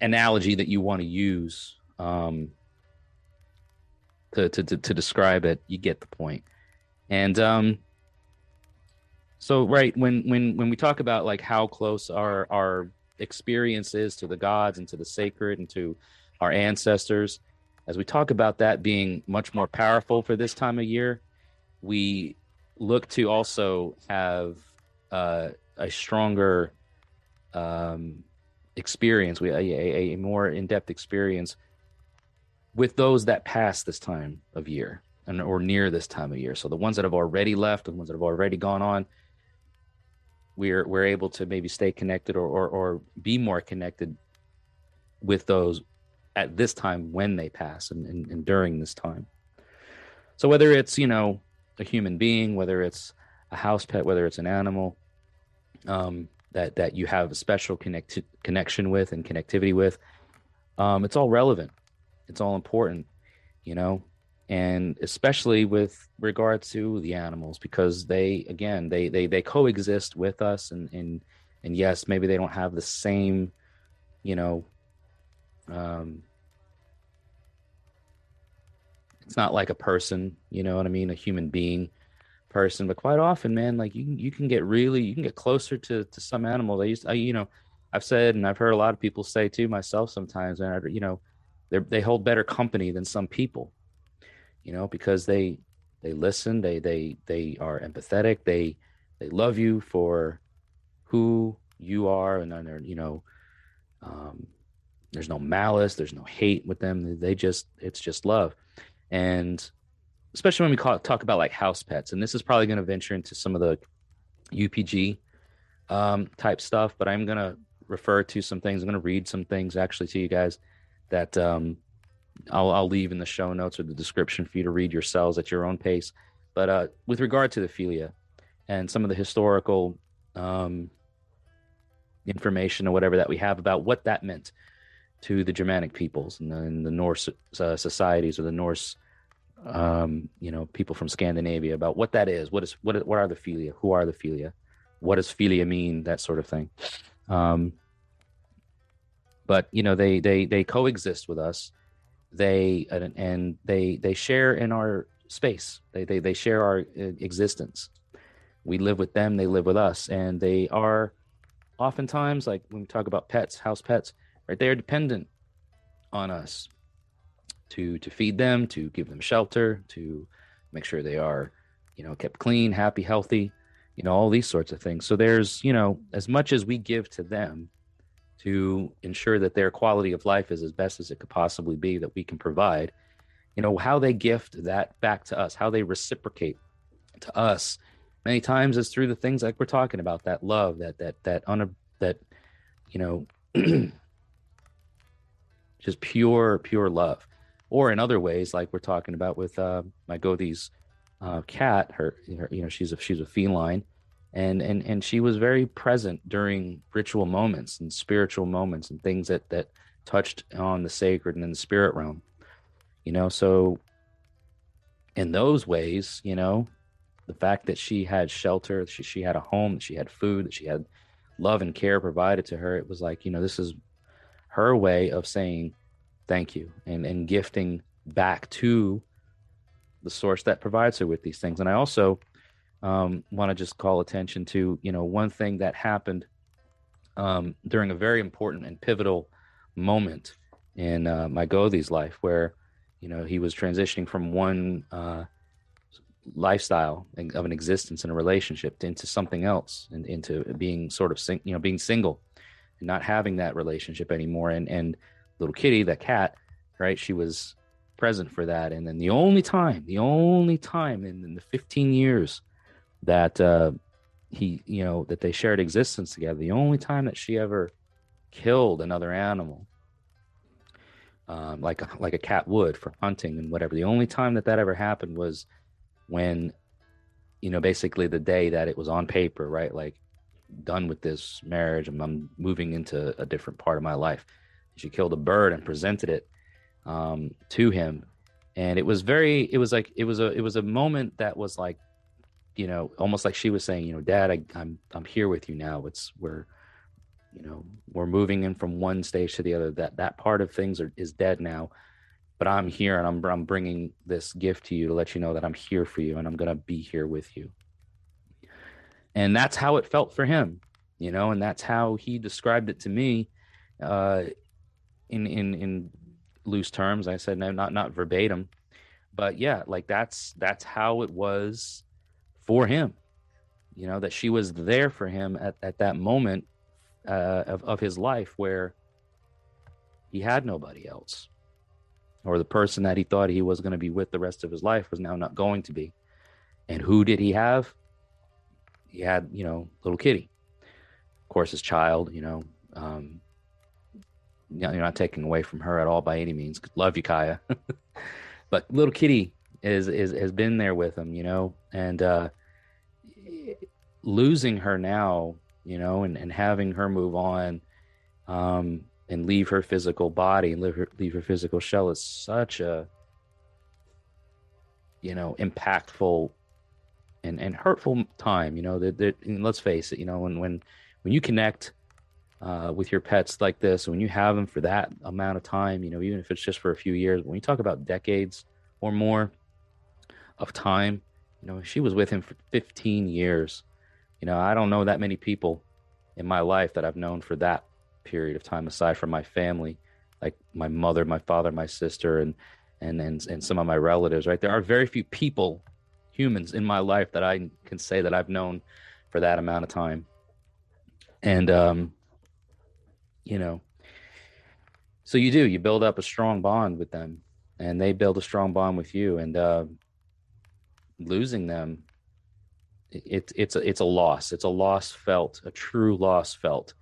analogy 0.00 0.54
that 0.54 0.68
you 0.68 0.80
want 0.80 1.00
to 1.00 1.06
use 1.06 1.76
um, 1.98 2.50
to, 4.32 4.48
to, 4.48 4.62
to, 4.62 4.76
to 4.76 4.94
describe 4.94 5.44
it, 5.44 5.62
you 5.66 5.78
get 5.78 6.00
the 6.00 6.06
point. 6.06 6.44
And 7.08 7.38
um, 7.38 7.78
so, 9.44 9.64
right 9.64 9.94
when 9.94 10.22
when 10.26 10.56
when 10.56 10.70
we 10.70 10.76
talk 10.76 11.00
about 11.00 11.26
like 11.26 11.42
how 11.42 11.66
close 11.66 12.08
our 12.08 12.46
our 12.48 12.88
experience 13.18 13.94
is 13.94 14.16
to 14.16 14.26
the 14.26 14.38
gods 14.38 14.78
and 14.78 14.88
to 14.88 14.96
the 14.96 15.04
sacred 15.04 15.58
and 15.58 15.68
to 15.68 15.98
our 16.40 16.50
ancestors, 16.50 17.40
as 17.86 17.98
we 17.98 18.04
talk 18.04 18.30
about 18.30 18.56
that 18.56 18.82
being 18.82 19.22
much 19.26 19.52
more 19.52 19.66
powerful 19.66 20.22
for 20.22 20.34
this 20.34 20.54
time 20.54 20.78
of 20.78 20.86
year, 20.86 21.20
we 21.82 22.36
look 22.78 23.06
to 23.08 23.28
also 23.28 23.98
have 24.08 24.56
uh, 25.12 25.50
a 25.76 25.90
stronger 25.90 26.72
um, 27.52 28.24
experience, 28.76 29.42
we 29.42 29.50
a, 29.50 29.58
a, 29.58 30.14
a 30.14 30.16
more 30.16 30.48
in 30.48 30.66
depth 30.66 30.88
experience 30.88 31.56
with 32.74 32.96
those 32.96 33.26
that 33.26 33.44
pass 33.44 33.82
this 33.82 33.98
time 33.98 34.40
of 34.54 34.68
year 34.68 35.02
and 35.26 35.42
or 35.42 35.60
near 35.60 35.90
this 35.90 36.06
time 36.06 36.32
of 36.32 36.38
year. 36.38 36.54
So 36.54 36.68
the 36.68 36.76
ones 36.76 36.96
that 36.96 37.04
have 37.04 37.12
already 37.12 37.54
left, 37.54 37.84
the 37.84 37.92
ones 37.92 38.08
that 38.08 38.14
have 38.14 38.22
already 38.22 38.56
gone 38.56 38.80
on, 38.80 39.04
we're 40.56 40.86
we're 40.86 41.04
able 41.04 41.30
to 41.30 41.46
maybe 41.46 41.68
stay 41.68 41.92
connected 41.92 42.36
or 42.36 42.46
or, 42.46 42.68
or 42.68 43.00
be 43.22 43.38
more 43.38 43.60
connected 43.60 44.16
with 45.22 45.46
those 45.46 45.82
at 46.36 46.56
this 46.56 46.74
time 46.74 47.12
when 47.12 47.36
they 47.36 47.48
pass 47.48 47.90
and, 47.90 48.06
and, 48.06 48.30
and 48.30 48.44
during 48.44 48.78
this 48.78 48.92
time. 48.92 49.26
So 50.36 50.48
whether 50.48 50.72
it's 50.72 50.98
you 50.98 51.06
know 51.06 51.40
a 51.78 51.84
human 51.84 52.18
being, 52.18 52.56
whether 52.56 52.82
it's 52.82 53.12
a 53.50 53.56
house 53.56 53.84
pet, 53.84 54.04
whether 54.04 54.26
it's 54.26 54.38
an 54.38 54.46
animal 54.46 54.96
um, 55.86 56.28
that 56.52 56.76
that 56.76 56.94
you 56.94 57.06
have 57.06 57.30
a 57.30 57.34
special 57.34 57.76
connect 57.76 58.18
connection 58.42 58.90
with 58.90 59.12
and 59.12 59.24
connectivity 59.24 59.74
with, 59.74 59.98
um, 60.78 61.04
it's 61.04 61.16
all 61.16 61.30
relevant 61.30 61.70
it's 62.28 62.40
all 62.40 62.54
important 62.54 63.06
you 63.64 63.74
know 63.74 64.02
and 64.48 64.98
especially 65.00 65.64
with 65.64 66.08
regard 66.20 66.60
to 66.60 67.00
the 67.00 67.14
animals 67.14 67.58
because 67.58 68.06
they 68.06 68.44
again 68.48 68.88
they 68.88 69.08
they 69.08 69.26
they 69.26 69.40
coexist 69.40 70.16
with 70.16 70.42
us 70.42 70.70
and 70.70 70.92
and 70.92 71.24
and 71.62 71.76
yes 71.76 72.06
maybe 72.08 72.26
they 72.26 72.36
don't 72.36 72.52
have 72.52 72.74
the 72.74 72.80
same 72.80 73.50
you 74.22 74.36
know 74.36 74.66
um 75.68 76.22
it's 79.22 79.36
not 79.36 79.54
like 79.54 79.70
a 79.70 79.74
person 79.74 80.36
you 80.50 80.62
know 80.62 80.76
what 80.76 80.84
i 80.84 80.90
mean 80.90 81.08
a 81.08 81.14
human 81.14 81.48
being 81.48 81.88
person 82.50 82.86
but 82.86 82.96
quite 82.96 83.18
often 83.18 83.54
man 83.54 83.78
like 83.78 83.94
you 83.94 84.04
you 84.04 84.30
can 84.30 84.46
get 84.46 84.62
really 84.62 85.02
you 85.02 85.14
can 85.14 85.22
get 85.22 85.34
closer 85.34 85.76
to 85.76 86.04
to 86.04 86.20
some 86.20 86.44
animal. 86.44 86.76
They 86.76 86.88
used 86.88 87.06
I, 87.08 87.14
you 87.14 87.32
know 87.32 87.48
i've 87.92 88.04
said 88.04 88.34
and 88.34 88.46
i've 88.46 88.58
heard 88.58 88.72
a 88.72 88.76
lot 88.76 88.94
of 88.94 89.00
people 89.00 89.24
say 89.24 89.48
too 89.48 89.68
myself 89.68 90.10
sometimes 90.10 90.60
and 90.60 90.72
I, 90.72 90.88
you 90.88 91.00
know 91.00 91.20
they 91.70 91.78
they 91.78 92.00
hold 92.00 92.24
better 92.24 92.44
company 92.44 92.90
than 92.92 93.04
some 93.04 93.26
people 93.26 93.72
you 94.64 94.72
know 94.72 94.88
because 94.88 95.26
they 95.26 95.58
they 96.02 96.12
listen 96.12 96.60
they 96.60 96.78
they 96.78 97.16
they 97.26 97.56
are 97.60 97.80
empathetic 97.80 98.38
they 98.44 98.76
they 99.20 99.28
love 99.28 99.58
you 99.58 99.80
for 99.80 100.40
who 101.04 101.56
you 101.78 102.08
are 102.08 102.38
and 102.38 102.50
then 102.50 102.64
they're 102.64 102.80
you 102.80 102.94
know 102.94 103.22
um, 104.02 104.46
there's 105.12 105.28
no 105.28 105.38
malice 105.38 105.94
there's 105.94 106.12
no 106.12 106.24
hate 106.24 106.66
with 106.66 106.78
them 106.78 107.18
they 107.20 107.34
just 107.34 107.66
it's 107.78 108.00
just 108.00 108.26
love. 108.26 108.54
And 109.10 109.70
especially 110.32 110.64
when 110.64 110.72
we 110.72 110.76
call, 110.76 110.98
talk 110.98 111.22
about 111.22 111.38
like 111.38 111.52
house 111.52 111.82
pets 111.82 112.12
and 112.12 112.22
this 112.22 112.34
is 112.34 112.42
probably 112.42 112.66
going 112.66 112.78
to 112.78 112.82
venture 112.82 113.14
into 113.14 113.34
some 113.34 113.54
of 113.54 113.60
the 113.60 113.78
upg 114.52 115.18
um, 115.88 116.26
type 116.36 116.60
stuff 116.60 116.94
but 116.98 117.06
i'm 117.06 117.24
going 117.24 117.38
to 117.38 117.56
refer 117.86 118.22
to 118.22 118.42
some 118.42 118.60
things 118.60 118.82
i'm 118.82 118.88
going 118.88 119.00
to 119.00 119.04
read 119.04 119.28
some 119.28 119.44
things 119.44 119.76
actually 119.76 120.06
to 120.06 120.18
you 120.18 120.28
guys 120.28 120.58
that 121.10 121.36
um, 121.36 121.76
I'll, 122.50 122.70
I'll 122.70 122.88
leave 122.88 123.12
in 123.12 123.18
the 123.18 123.26
show 123.26 123.52
notes 123.52 123.78
or 123.80 123.84
the 123.84 123.94
description 123.94 124.44
for 124.44 124.58
you 124.58 124.64
to 124.64 124.70
read 124.70 124.92
yourselves 124.92 125.38
at 125.38 125.50
your 125.50 125.64
own 125.64 125.78
pace. 125.78 126.12
But 126.54 126.68
uh, 126.68 126.86
with 127.06 127.20
regard 127.20 127.52
to 127.52 127.60
the 127.60 127.68
fylgja 127.68 128.12
and 128.68 128.90
some 128.90 129.04
of 129.04 129.08
the 129.08 129.14
historical 129.14 129.98
um, 130.34 130.90
information 132.26 132.86
or 132.86 132.92
whatever 132.92 133.16
that 133.16 133.28
we 133.28 133.36
have 133.38 133.58
about 133.58 133.84
what 133.84 134.04
that 134.04 134.22
meant 134.22 134.52
to 135.22 135.44
the 135.44 135.52
Germanic 135.52 135.92
peoples 135.92 136.40
and 136.40 136.50
the, 136.50 136.56
and 136.56 136.84
the 136.84 136.90
Norse 136.90 137.28
uh, 137.58 137.76
societies 137.76 138.38
or 138.38 138.42
the 138.42 138.52
Norse, 138.52 138.96
um, 139.66 140.28
you 140.40 140.50
know, 140.50 140.66
people 140.66 140.94
from 140.94 141.08
Scandinavia 141.08 141.74
about 141.74 141.96
what 141.96 142.12
that 142.12 142.28
is. 142.28 142.52
What 142.52 142.62
is 142.62 142.76
what? 142.82 143.06
What 143.06 143.18
are 143.18 143.28
the 143.28 143.34
fylgja? 143.34 143.72
Who 143.76 143.92
are 143.92 144.04
the 144.04 144.12
fylgja? 144.12 144.52
What 145.00 145.16
does 145.16 145.28
fylgja 145.28 145.66
mean? 145.66 146.04
That 146.04 146.20
sort 146.20 146.38
of 146.38 146.46
thing. 146.46 146.68
Um, 147.28 147.72
but 149.46 149.68
you 149.72 149.82
know 149.82 149.94
they 149.94 150.20
they 150.20 150.46
they 150.46 150.64
coexist 150.64 151.28
with 151.28 151.38
us 151.38 151.72
they 152.34 152.86
and 152.90 153.56
they 153.64 153.96
they 153.96 154.14
share 154.14 154.54
in 154.54 154.72
our 154.72 155.06
space. 155.28 155.80
They 155.92 156.04
they, 156.04 156.18
they 156.18 156.34
share 156.34 156.62
our 156.62 156.80
uh, 156.80 157.12
existence. 157.20 157.90
We 158.64 158.78
live 158.78 158.98
with 158.98 159.12
them 159.12 159.36
they 159.36 159.46
live 159.46 159.66
with 159.66 159.76
us. 159.76 160.08
And 160.08 160.40
they 160.40 160.68
are 160.68 161.12
oftentimes 161.78 162.46
like 162.46 162.62
when 162.70 162.82
we 162.82 162.86
talk 162.86 163.06
about 163.06 163.28
pets 163.28 163.58
house 163.58 163.82
pets 163.82 164.12
right 164.48 164.60
they 164.60 164.68
are 164.68 164.76
dependent 164.76 165.26
on 166.12 166.30
us 166.30 166.68
to 167.70 167.98
to 167.98 168.10
feed 168.10 168.38
them 168.38 168.68
to 168.68 168.90
give 168.90 169.08
them 169.08 169.18
shelter 169.18 169.82
to 169.88 170.24
make 170.72 170.84
sure 170.84 171.02
they 171.02 171.18
are 171.18 171.50
you 171.96 172.04
know 172.04 172.14
kept 172.14 172.38
clean 172.38 172.70
happy 172.70 173.02
healthy 173.02 173.50
you 173.96 174.02
know 174.02 174.12
all 174.12 174.30
these 174.30 174.46
sorts 174.46 174.72
of 174.72 174.80
things. 174.80 175.06
So 175.06 175.16
there's 175.16 175.62
you 175.62 175.72
know 175.72 176.00
as 176.12 176.28
much 176.28 176.52
as 176.52 176.64
we 176.64 176.78
give 176.78 177.08
to 177.10 177.22
them 177.22 177.68
to 178.44 178.92
ensure 179.02 179.38
that 179.38 179.54
their 179.54 179.70
quality 179.70 180.12
of 180.12 180.24
life 180.24 180.52
is 180.52 180.62
as 180.62 180.72
best 180.72 181.00
as 181.00 181.10
it 181.10 181.18
could 181.18 181.28
possibly 181.28 181.76
be 181.76 181.98
that 181.98 182.14
we 182.14 182.24
can 182.24 182.38
provide 182.38 182.92
you 183.56 183.62
know 183.62 183.76
how 183.76 183.98
they 183.98 184.12
gift 184.12 184.62
that 184.64 184.98
back 185.00 185.24
to 185.24 185.38
us 185.38 185.54
how 185.54 185.70
they 185.70 185.82
reciprocate 185.82 186.56
to 187.20 187.36
us 187.36 187.78
many 188.24 188.40
times 188.40 188.76
is 188.76 188.88
through 188.88 189.06
the 189.06 189.16
things 189.16 189.42
like 189.42 189.56
we're 189.58 189.66
talking 189.66 190.00
about 190.00 190.24
that 190.24 190.42
love 190.42 190.78
that 190.78 190.98
that 190.98 191.14
that 191.24 191.44
un, 191.46 191.74
that 191.98 192.18
you 192.90 192.98
know 192.98 193.26
just 195.84 196.00
pure 196.00 196.58
pure 196.58 196.88
love. 196.88 197.26
Or 197.70 197.90
in 197.90 197.98
other 197.98 198.20
ways 198.20 198.54
like 198.54 198.72
we're 198.72 198.78
talking 198.78 199.14
about 199.14 199.36
with 199.36 199.58
uh 199.58 199.82
my 200.08 200.18
Gothi's 200.18 200.70
uh 201.20 201.42
cat 201.42 201.92
her, 201.94 202.16
her 202.38 202.48
you 202.50 202.62
know 202.62 202.68
she's 202.68 202.92
a 202.92 202.98
she's 202.98 203.20
a 203.20 203.26
feline 203.26 203.84
and 204.34 204.60
and 204.60 204.84
and 204.84 205.02
she 205.02 205.20
was 205.20 205.36
very 205.36 205.64
present 205.64 206.20
during 206.28 206.82
ritual 206.92 207.24
moments 207.24 207.80
and 207.80 207.92
spiritual 207.92 208.44
moments 208.44 208.90
and 208.90 209.02
things 209.02 209.28
that 209.28 209.48
that 209.48 209.68
touched 210.04 210.44
on 210.58 210.82
the 210.82 210.90
sacred 210.90 211.36
and 211.36 211.44
in 211.44 211.50
the 211.50 211.56
spirit 211.56 211.94
realm 211.94 212.22
you 213.04 213.12
know? 213.12 213.28
So 213.28 213.78
in 215.16 215.30
those 215.32 215.66
ways 215.66 216.20
you 216.24 216.34
know 216.34 216.66
the 217.26 217.34
fact 217.34 217.66
that 217.66 217.78
she 217.78 218.04
had 218.04 218.30
shelter 218.30 218.84
she, 218.86 219.02
she 219.02 219.22
had 219.22 219.36
a 219.36 219.40
home 219.40 219.74
that 219.74 219.82
she 219.82 219.94
had 219.94 220.10
food 220.10 220.46
that 220.46 220.52
she 220.52 220.66
had 220.66 220.84
love 221.38 221.62
and 221.62 221.74
care 221.74 222.00
provided 222.00 222.44
to 222.44 222.56
her 222.56 222.76
it 222.76 222.88
was 222.88 223.00
like 223.00 223.24
you 223.24 223.30
know 223.30 223.40
this 223.40 223.58
is 223.58 223.74
her 224.48 224.76
way 224.76 225.10
of 225.10 225.26
saying 225.26 225.72
thank 226.26 226.56
you 226.56 226.70
and 226.86 227.06
and 227.06 227.28
gifting 227.28 227.80
back 228.06 228.50
to 228.50 229.00
the 230.02 230.10
source 230.10 230.42
that 230.42 230.60
provides 230.60 230.98
her 230.98 231.06
with 231.06 231.22
these 231.22 231.38
things. 231.38 231.60
And 231.60 231.68
i 231.68 231.72
also 231.72 232.18
um, 232.82 233.24
want 233.30 233.50
to 233.50 233.54
just 233.54 233.78
call 233.78 234.00
attention 234.00 234.44
to 234.46 234.78
you 234.82 234.92
know 234.92 235.04
one 235.04 235.30
thing 235.30 235.58
that 235.58 235.74
happened 235.74 236.26
um, 237.16 237.54
during 237.66 237.90
a 237.90 237.94
very 237.94 238.20
important 238.20 238.66
and 238.66 238.80
pivotal 238.80 239.28
moment 239.76 240.36
in 240.76 241.06
uh, 241.06 241.28
my 241.28 241.46
Gothi's 241.46 241.90
life, 241.90 242.18
where 242.20 242.54
you 243.00 243.08
know 243.08 243.24
he 243.24 243.38
was 243.38 243.54
transitioning 243.54 244.08
from 244.08 244.32
one 244.32 244.84
uh, 244.90 245.24
lifestyle 246.34 247.06
of 247.34 247.44
an 247.44 247.52
existence 247.52 248.04
and 248.04 248.10
a 248.10 248.14
relationship 248.14 248.82
into 248.82 249.06
something 249.06 249.44
else 249.44 249.88
and 249.90 250.06
into 250.06 250.42
being 250.54 250.90
sort 250.90 251.12
of 251.12 251.18
sing, 251.18 251.40
you 251.44 251.52
know 251.52 251.58
being 251.58 251.78
single 251.78 252.20
and 252.80 252.86
not 252.86 253.02
having 253.02 253.36
that 253.36 253.56
relationship 253.56 254.10
anymore. 254.10 254.50
And 254.50 254.68
and 254.68 254.96
little 255.38 255.52
kitty 255.52 255.82
that 255.84 256.00
cat 256.00 256.34
right 256.78 256.98
she 256.98 257.12
was 257.12 257.54
present 257.96 258.30
for 258.30 258.46
that. 258.46 258.72
And 258.72 258.86
then 258.86 258.98
the 258.98 259.10
only 259.10 259.42
time 259.42 259.84
the 259.86 259.98
only 259.98 260.58
time 260.58 261.04
in, 261.04 261.24
in 261.24 261.34
the 261.34 261.40
15 261.40 261.92
years 261.92 262.42
that 263.04 263.40
uh 263.40 263.72
he 264.30 264.62
you 264.66 264.84
know 264.84 265.04
that 265.08 265.20
they 265.20 265.32
shared 265.32 265.60
existence 265.60 266.14
together 266.14 266.38
the 266.38 266.50
only 266.50 266.78
time 266.78 267.04
that 267.04 267.16
she 267.16 267.38
ever 267.38 267.70
killed 268.30 268.80
another 268.80 269.12
animal 269.12 269.66
um, 271.28 271.60
like 271.60 271.82
a, 271.82 271.88
like 271.98 272.14
a 272.14 272.18
cat 272.18 272.46
would 272.46 272.76
for 272.76 272.92
hunting 273.00 273.38
and 273.38 273.50
whatever. 273.50 273.74
The 273.74 273.84
only 273.84 274.06
time 274.06 274.34
that 274.34 274.44
that 274.44 274.58
ever 274.58 274.74
happened 274.74 275.16
was 275.16 275.46
when, 276.08 276.52
you 277.40 277.50
know, 277.50 277.60
basically 277.60 278.06
the 278.06 278.18
day 278.18 278.50
that 278.50 278.68
it 278.68 278.76
was 278.76 278.88
on 278.88 279.06
paper, 279.06 279.48
right? 279.48 279.74
Like 279.74 279.94
done 280.64 280.86
with 280.86 281.00
this 281.00 281.40
marriage, 281.42 281.88
and 281.88 282.02
I'm 282.02 282.30
moving 282.36 282.74
into 282.74 283.18
a 283.20 283.26
different 283.26 283.58
part 283.58 283.76
of 283.76 283.82
my 283.82 283.94
life. 283.94 284.24
She 284.76 284.90
killed 284.90 285.12
a 285.12 285.16
bird 285.16 285.52
and 285.52 285.64
presented 285.64 286.10
it 286.10 286.28
um, 286.84 287.30
to 287.50 287.70
him, 287.70 288.04
and 288.56 288.78
it 288.78 288.84
was 288.84 289.02
very. 289.02 289.48
It 289.50 289.58
was 289.58 289.72
like 289.72 289.92
it 289.96 290.04
was 290.04 290.20
a 290.20 290.30
it 290.32 290.40
was 290.42 290.56
a 290.56 290.62
moment 290.62 291.16
that 291.18 291.36
was 291.36 291.56
like, 291.56 291.78
you 292.56 292.66
know, 292.66 292.92
almost 292.98 293.24
like 293.24 293.34
she 293.34 293.50
was 293.50 293.64
saying, 293.64 293.86
you 293.86 293.94
know, 293.94 294.00
Dad, 294.00 294.30
I, 294.30 294.42
I'm 294.54 294.78
I'm 294.92 295.04
here 295.04 295.28
with 295.28 295.48
you 295.48 295.54
now. 295.54 295.86
It's 295.86 296.12
we're 296.18 296.46
you 297.34 297.46
know 297.46 297.64
we're 297.92 298.06
moving 298.06 298.44
in 298.44 298.54
from 298.54 298.78
one 298.78 299.02
stage 299.02 299.34
to 299.34 299.42
the 299.42 299.54
other. 299.54 299.70
That 299.72 299.96
that 299.96 300.18
part 300.18 300.40
of 300.40 300.52
things 300.52 300.80
are, 300.80 300.92
is 300.96 301.12
dead 301.12 301.40
now 301.40 301.70
but 302.38 302.48
i'm 302.48 302.68
here 302.68 302.98
and 302.98 303.06
I'm, 303.06 303.24
I'm 303.24 303.44
bringing 303.44 303.92
this 304.06 304.32
gift 304.32 304.66
to 304.66 304.74
you 304.74 304.88
to 304.88 304.94
let 304.94 305.14
you 305.14 305.20
know 305.20 305.34
that 305.34 305.44
i'm 305.44 305.54
here 305.54 305.84
for 305.84 306.00
you 306.00 306.18
and 306.18 306.26
i'm 306.26 306.36
to 306.36 306.54
be 306.54 306.80
here 306.80 307.06
with 307.06 307.36
you. 307.36 307.50
And 309.14 309.34
that's 309.36 309.54
how 309.54 309.76
it 309.76 309.86
felt 309.86 310.14
for 310.14 310.24
him 310.24 310.60
you 310.98 311.12
know 311.12 311.30
and 311.30 311.42
that's 311.42 311.62
how 311.62 311.94
he 311.94 312.18
described 312.18 312.68
it 312.68 312.80
to 312.80 312.88
me 312.88 313.28
uh 313.82 314.24
in 315.08 315.26
in 315.26 315.54
in 315.54 315.90
loose 316.44 316.70
terms. 316.70 317.08
I 317.08 317.16
said 317.16 317.38
no 317.38 317.50
not 317.52 317.72
not 317.72 317.92
verbatim. 317.92 318.48
But 319.14 319.38
yeah 319.38 319.62
like 319.66 319.86
that's 319.86 320.34
that's 320.36 320.64
how 320.64 321.02
it 321.02 321.10
was 321.10 321.83
for 322.46 322.66
him 322.66 322.94
you 323.76 323.86
know 323.86 324.00
that 324.00 324.12
she 324.12 324.30
was 324.30 324.52
there 324.52 324.90
for 324.90 325.06
him 325.06 325.36
at, 325.40 325.56
at 325.62 325.78
that 325.78 325.96
moment 325.96 326.44
uh, 327.08 327.44
of, 327.46 327.62
of 327.64 327.80
his 327.80 327.98
life 327.98 328.32
where 328.36 328.74
he 330.10 330.20
had 330.20 330.46
nobody 330.46 330.86
else 330.88 331.28
or 332.24 332.38
the 332.38 332.44
person 332.44 332.84
that 332.84 332.96
he 332.96 333.04
thought 333.04 333.28
he 333.28 333.42
was 333.42 333.60
going 333.60 333.72
to 333.72 333.78
be 333.78 333.90
with 333.90 334.10
the 334.10 334.18
rest 334.18 334.44
of 334.44 334.50
his 334.50 334.62
life 334.62 334.90
was 334.90 335.00
now 335.00 335.14
not 335.14 335.34
going 335.34 335.62
to 335.62 335.72
be. 335.72 335.92
And 336.68 336.80
who 336.80 337.04
did 337.04 337.20
he 337.20 337.32
have? 337.32 337.72
He 338.88 339.00
had 339.00 339.28
you 339.32 339.44
know 339.44 339.68
little 339.82 339.98
kitty. 339.98 340.30
Of 340.62 341.28
course 341.28 341.50
his 341.50 341.62
child 341.62 342.12
you 342.12 342.22
know 342.22 342.44
um 342.74 343.20
you're 344.50 344.72
not 344.72 344.94
taking 344.94 345.24
away 345.24 345.42
from 345.42 345.60
her 345.60 345.80
at 345.80 345.86
all 345.86 346.00
by 346.00 346.20
any 346.20 346.32
means. 346.32 346.60
Love 346.76 346.96
you 346.96 347.02
kaya. 347.02 347.40
But 348.50 348.70
little 348.70 348.92
kitty 348.92 349.32
is 349.64 349.88
is 349.88 350.12
has 350.12 350.32
been 350.32 350.58
there 350.58 350.74
with 350.74 350.96
him 350.96 351.12
you 351.12 351.22
know? 351.22 351.54
And 351.72 352.02
uh 352.02 352.28
losing 354.02 354.58
her 354.58 354.78
now 354.78 355.36
you 355.64 355.78
know, 355.78 356.04
and, 356.04 356.16
and 356.16 356.30
having 356.30 356.72
her 356.72 356.88
move 356.88 357.14
on 357.14 357.60
um, 358.28 358.82
and 359.08 359.26
leave 359.26 359.48
her 359.48 359.62
physical 359.62 360.10
body 360.10 360.52
and 360.52 360.62
leave 360.62 360.76
her, 360.76 360.88
leave 360.98 361.14
her 361.14 361.22
physical 361.22 361.58
shell 361.58 361.90
is 361.90 362.02
such 362.02 362.60
a, 362.60 362.86
you 365.00 365.14
know, 365.14 365.34
impactful 365.38 366.30
and, 367.22 367.40
and 367.40 367.56
hurtful 367.56 368.04
time, 368.18 368.56
you 368.56 368.62
know, 368.62 368.78
that, 368.78 368.98
that 368.98 369.16
let's 369.26 369.58
face 369.58 369.92
it, 369.92 369.98
you 369.98 370.04
know, 370.04 370.18
when, 370.18 370.38
when, 370.38 370.62
when 371.02 371.12
you 371.12 371.20
connect 371.20 371.72
uh, 372.42 372.70
with 372.74 372.92
your 372.92 373.00
pets 373.00 373.40
like 373.40 373.58
this, 373.58 373.88
when 373.88 374.00
you 374.00 374.08
have 374.08 374.36
them 374.36 374.46
for 374.46 374.60
that 374.60 374.90
amount 375.04 375.38
of 375.38 375.42
time, 375.42 375.82
you 375.82 375.88
know, 375.88 376.02
even 376.02 376.18
if 376.18 376.30
it's 376.30 376.42
just 376.42 376.58
for 376.58 376.70
a 376.70 376.76
few 376.76 376.92
years, 376.92 377.22
when 377.24 377.34
you 377.34 377.40
talk 377.40 377.58
about 377.58 377.86
decades 377.86 378.44
or 378.82 378.92
more 378.92 379.32
of 380.38 380.52
time, 380.52 381.02
you 381.42 381.48
know, 381.48 381.62
she 381.62 381.80
was 381.80 381.94
with 381.94 382.10
him 382.10 382.22
for 382.22 382.36
15 382.52 383.08
years 383.08 383.62
you 384.24 384.26
know, 384.26 384.38
I 384.38 384.54
don't 384.54 384.70
know 384.70 384.84
that 384.84 385.00
many 385.00 385.16
people 385.16 385.62
in 386.16 386.24
my 386.24 386.40
life 386.40 386.72
that 386.74 386.84
I've 386.86 386.96
known 386.96 387.20
for 387.20 387.36
that 387.36 387.62
period 388.04 388.36
of 388.36 388.42
time, 388.42 388.66
aside 388.66 388.96
from 388.96 389.10
my 389.10 389.22
family, 389.22 389.76
like 390.22 390.34
my 390.54 390.66
mother, 390.66 391.04
my 391.04 391.18
father, 391.18 391.52
my 391.52 391.66
sister, 391.66 392.20
and 392.20 392.34
and 392.80 393.02
and, 393.02 393.26
and 393.26 393.44
some 393.44 393.58
of 393.58 393.66
my 393.66 393.76
relatives. 393.76 394.26
Right, 394.26 394.40
there 394.40 394.50
are 394.50 394.62
very 394.62 394.86
few 394.86 395.04
people, 395.04 395.62
humans 396.10 396.54
in 396.54 396.64
my 396.64 396.78
life 396.78 397.12
that 397.12 397.22
I 397.22 397.50
can 397.66 397.78
say 397.78 398.00
that 398.00 398.14
I've 398.14 398.30
known 398.30 398.62
for 399.10 399.20
that 399.20 399.38
amount 399.38 399.64
of 399.64 399.68
time. 399.68 400.06
And 401.22 401.50
um, 401.50 401.92
you 403.24 403.38
know, 403.38 403.60
so 405.04 405.18
you 405.18 405.30
do 405.30 405.46
you 405.46 405.58
build 405.58 405.82
up 405.82 405.98
a 405.98 406.02
strong 406.02 406.40
bond 406.40 406.78
with 406.78 406.90
them, 406.90 407.20
and 407.58 407.78
they 407.78 407.92
build 407.92 408.16
a 408.16 408.22
strong 408.22 408.54
bond 408.54 408.78
with 408.78 408.94
you, 408.94 409.18
and 409.18 409.36
uh, 409.36 409.64
losing 411.08 411.46
them 411.46 411.84
it's 412.94 413.32
it's 413.36 413.56
a, 413.56 413.68
it's 413.68 413.80
a 413.80 413.84
loss. 413.84 414.32
It's 414.32 414.44
a 414.44 414.48
loss 414.48 414.92
felt, 414.92 415.40
a 415.44 415.50
true 415.50 415.96
loss 415.96 416.34
felt. 416.34 416.74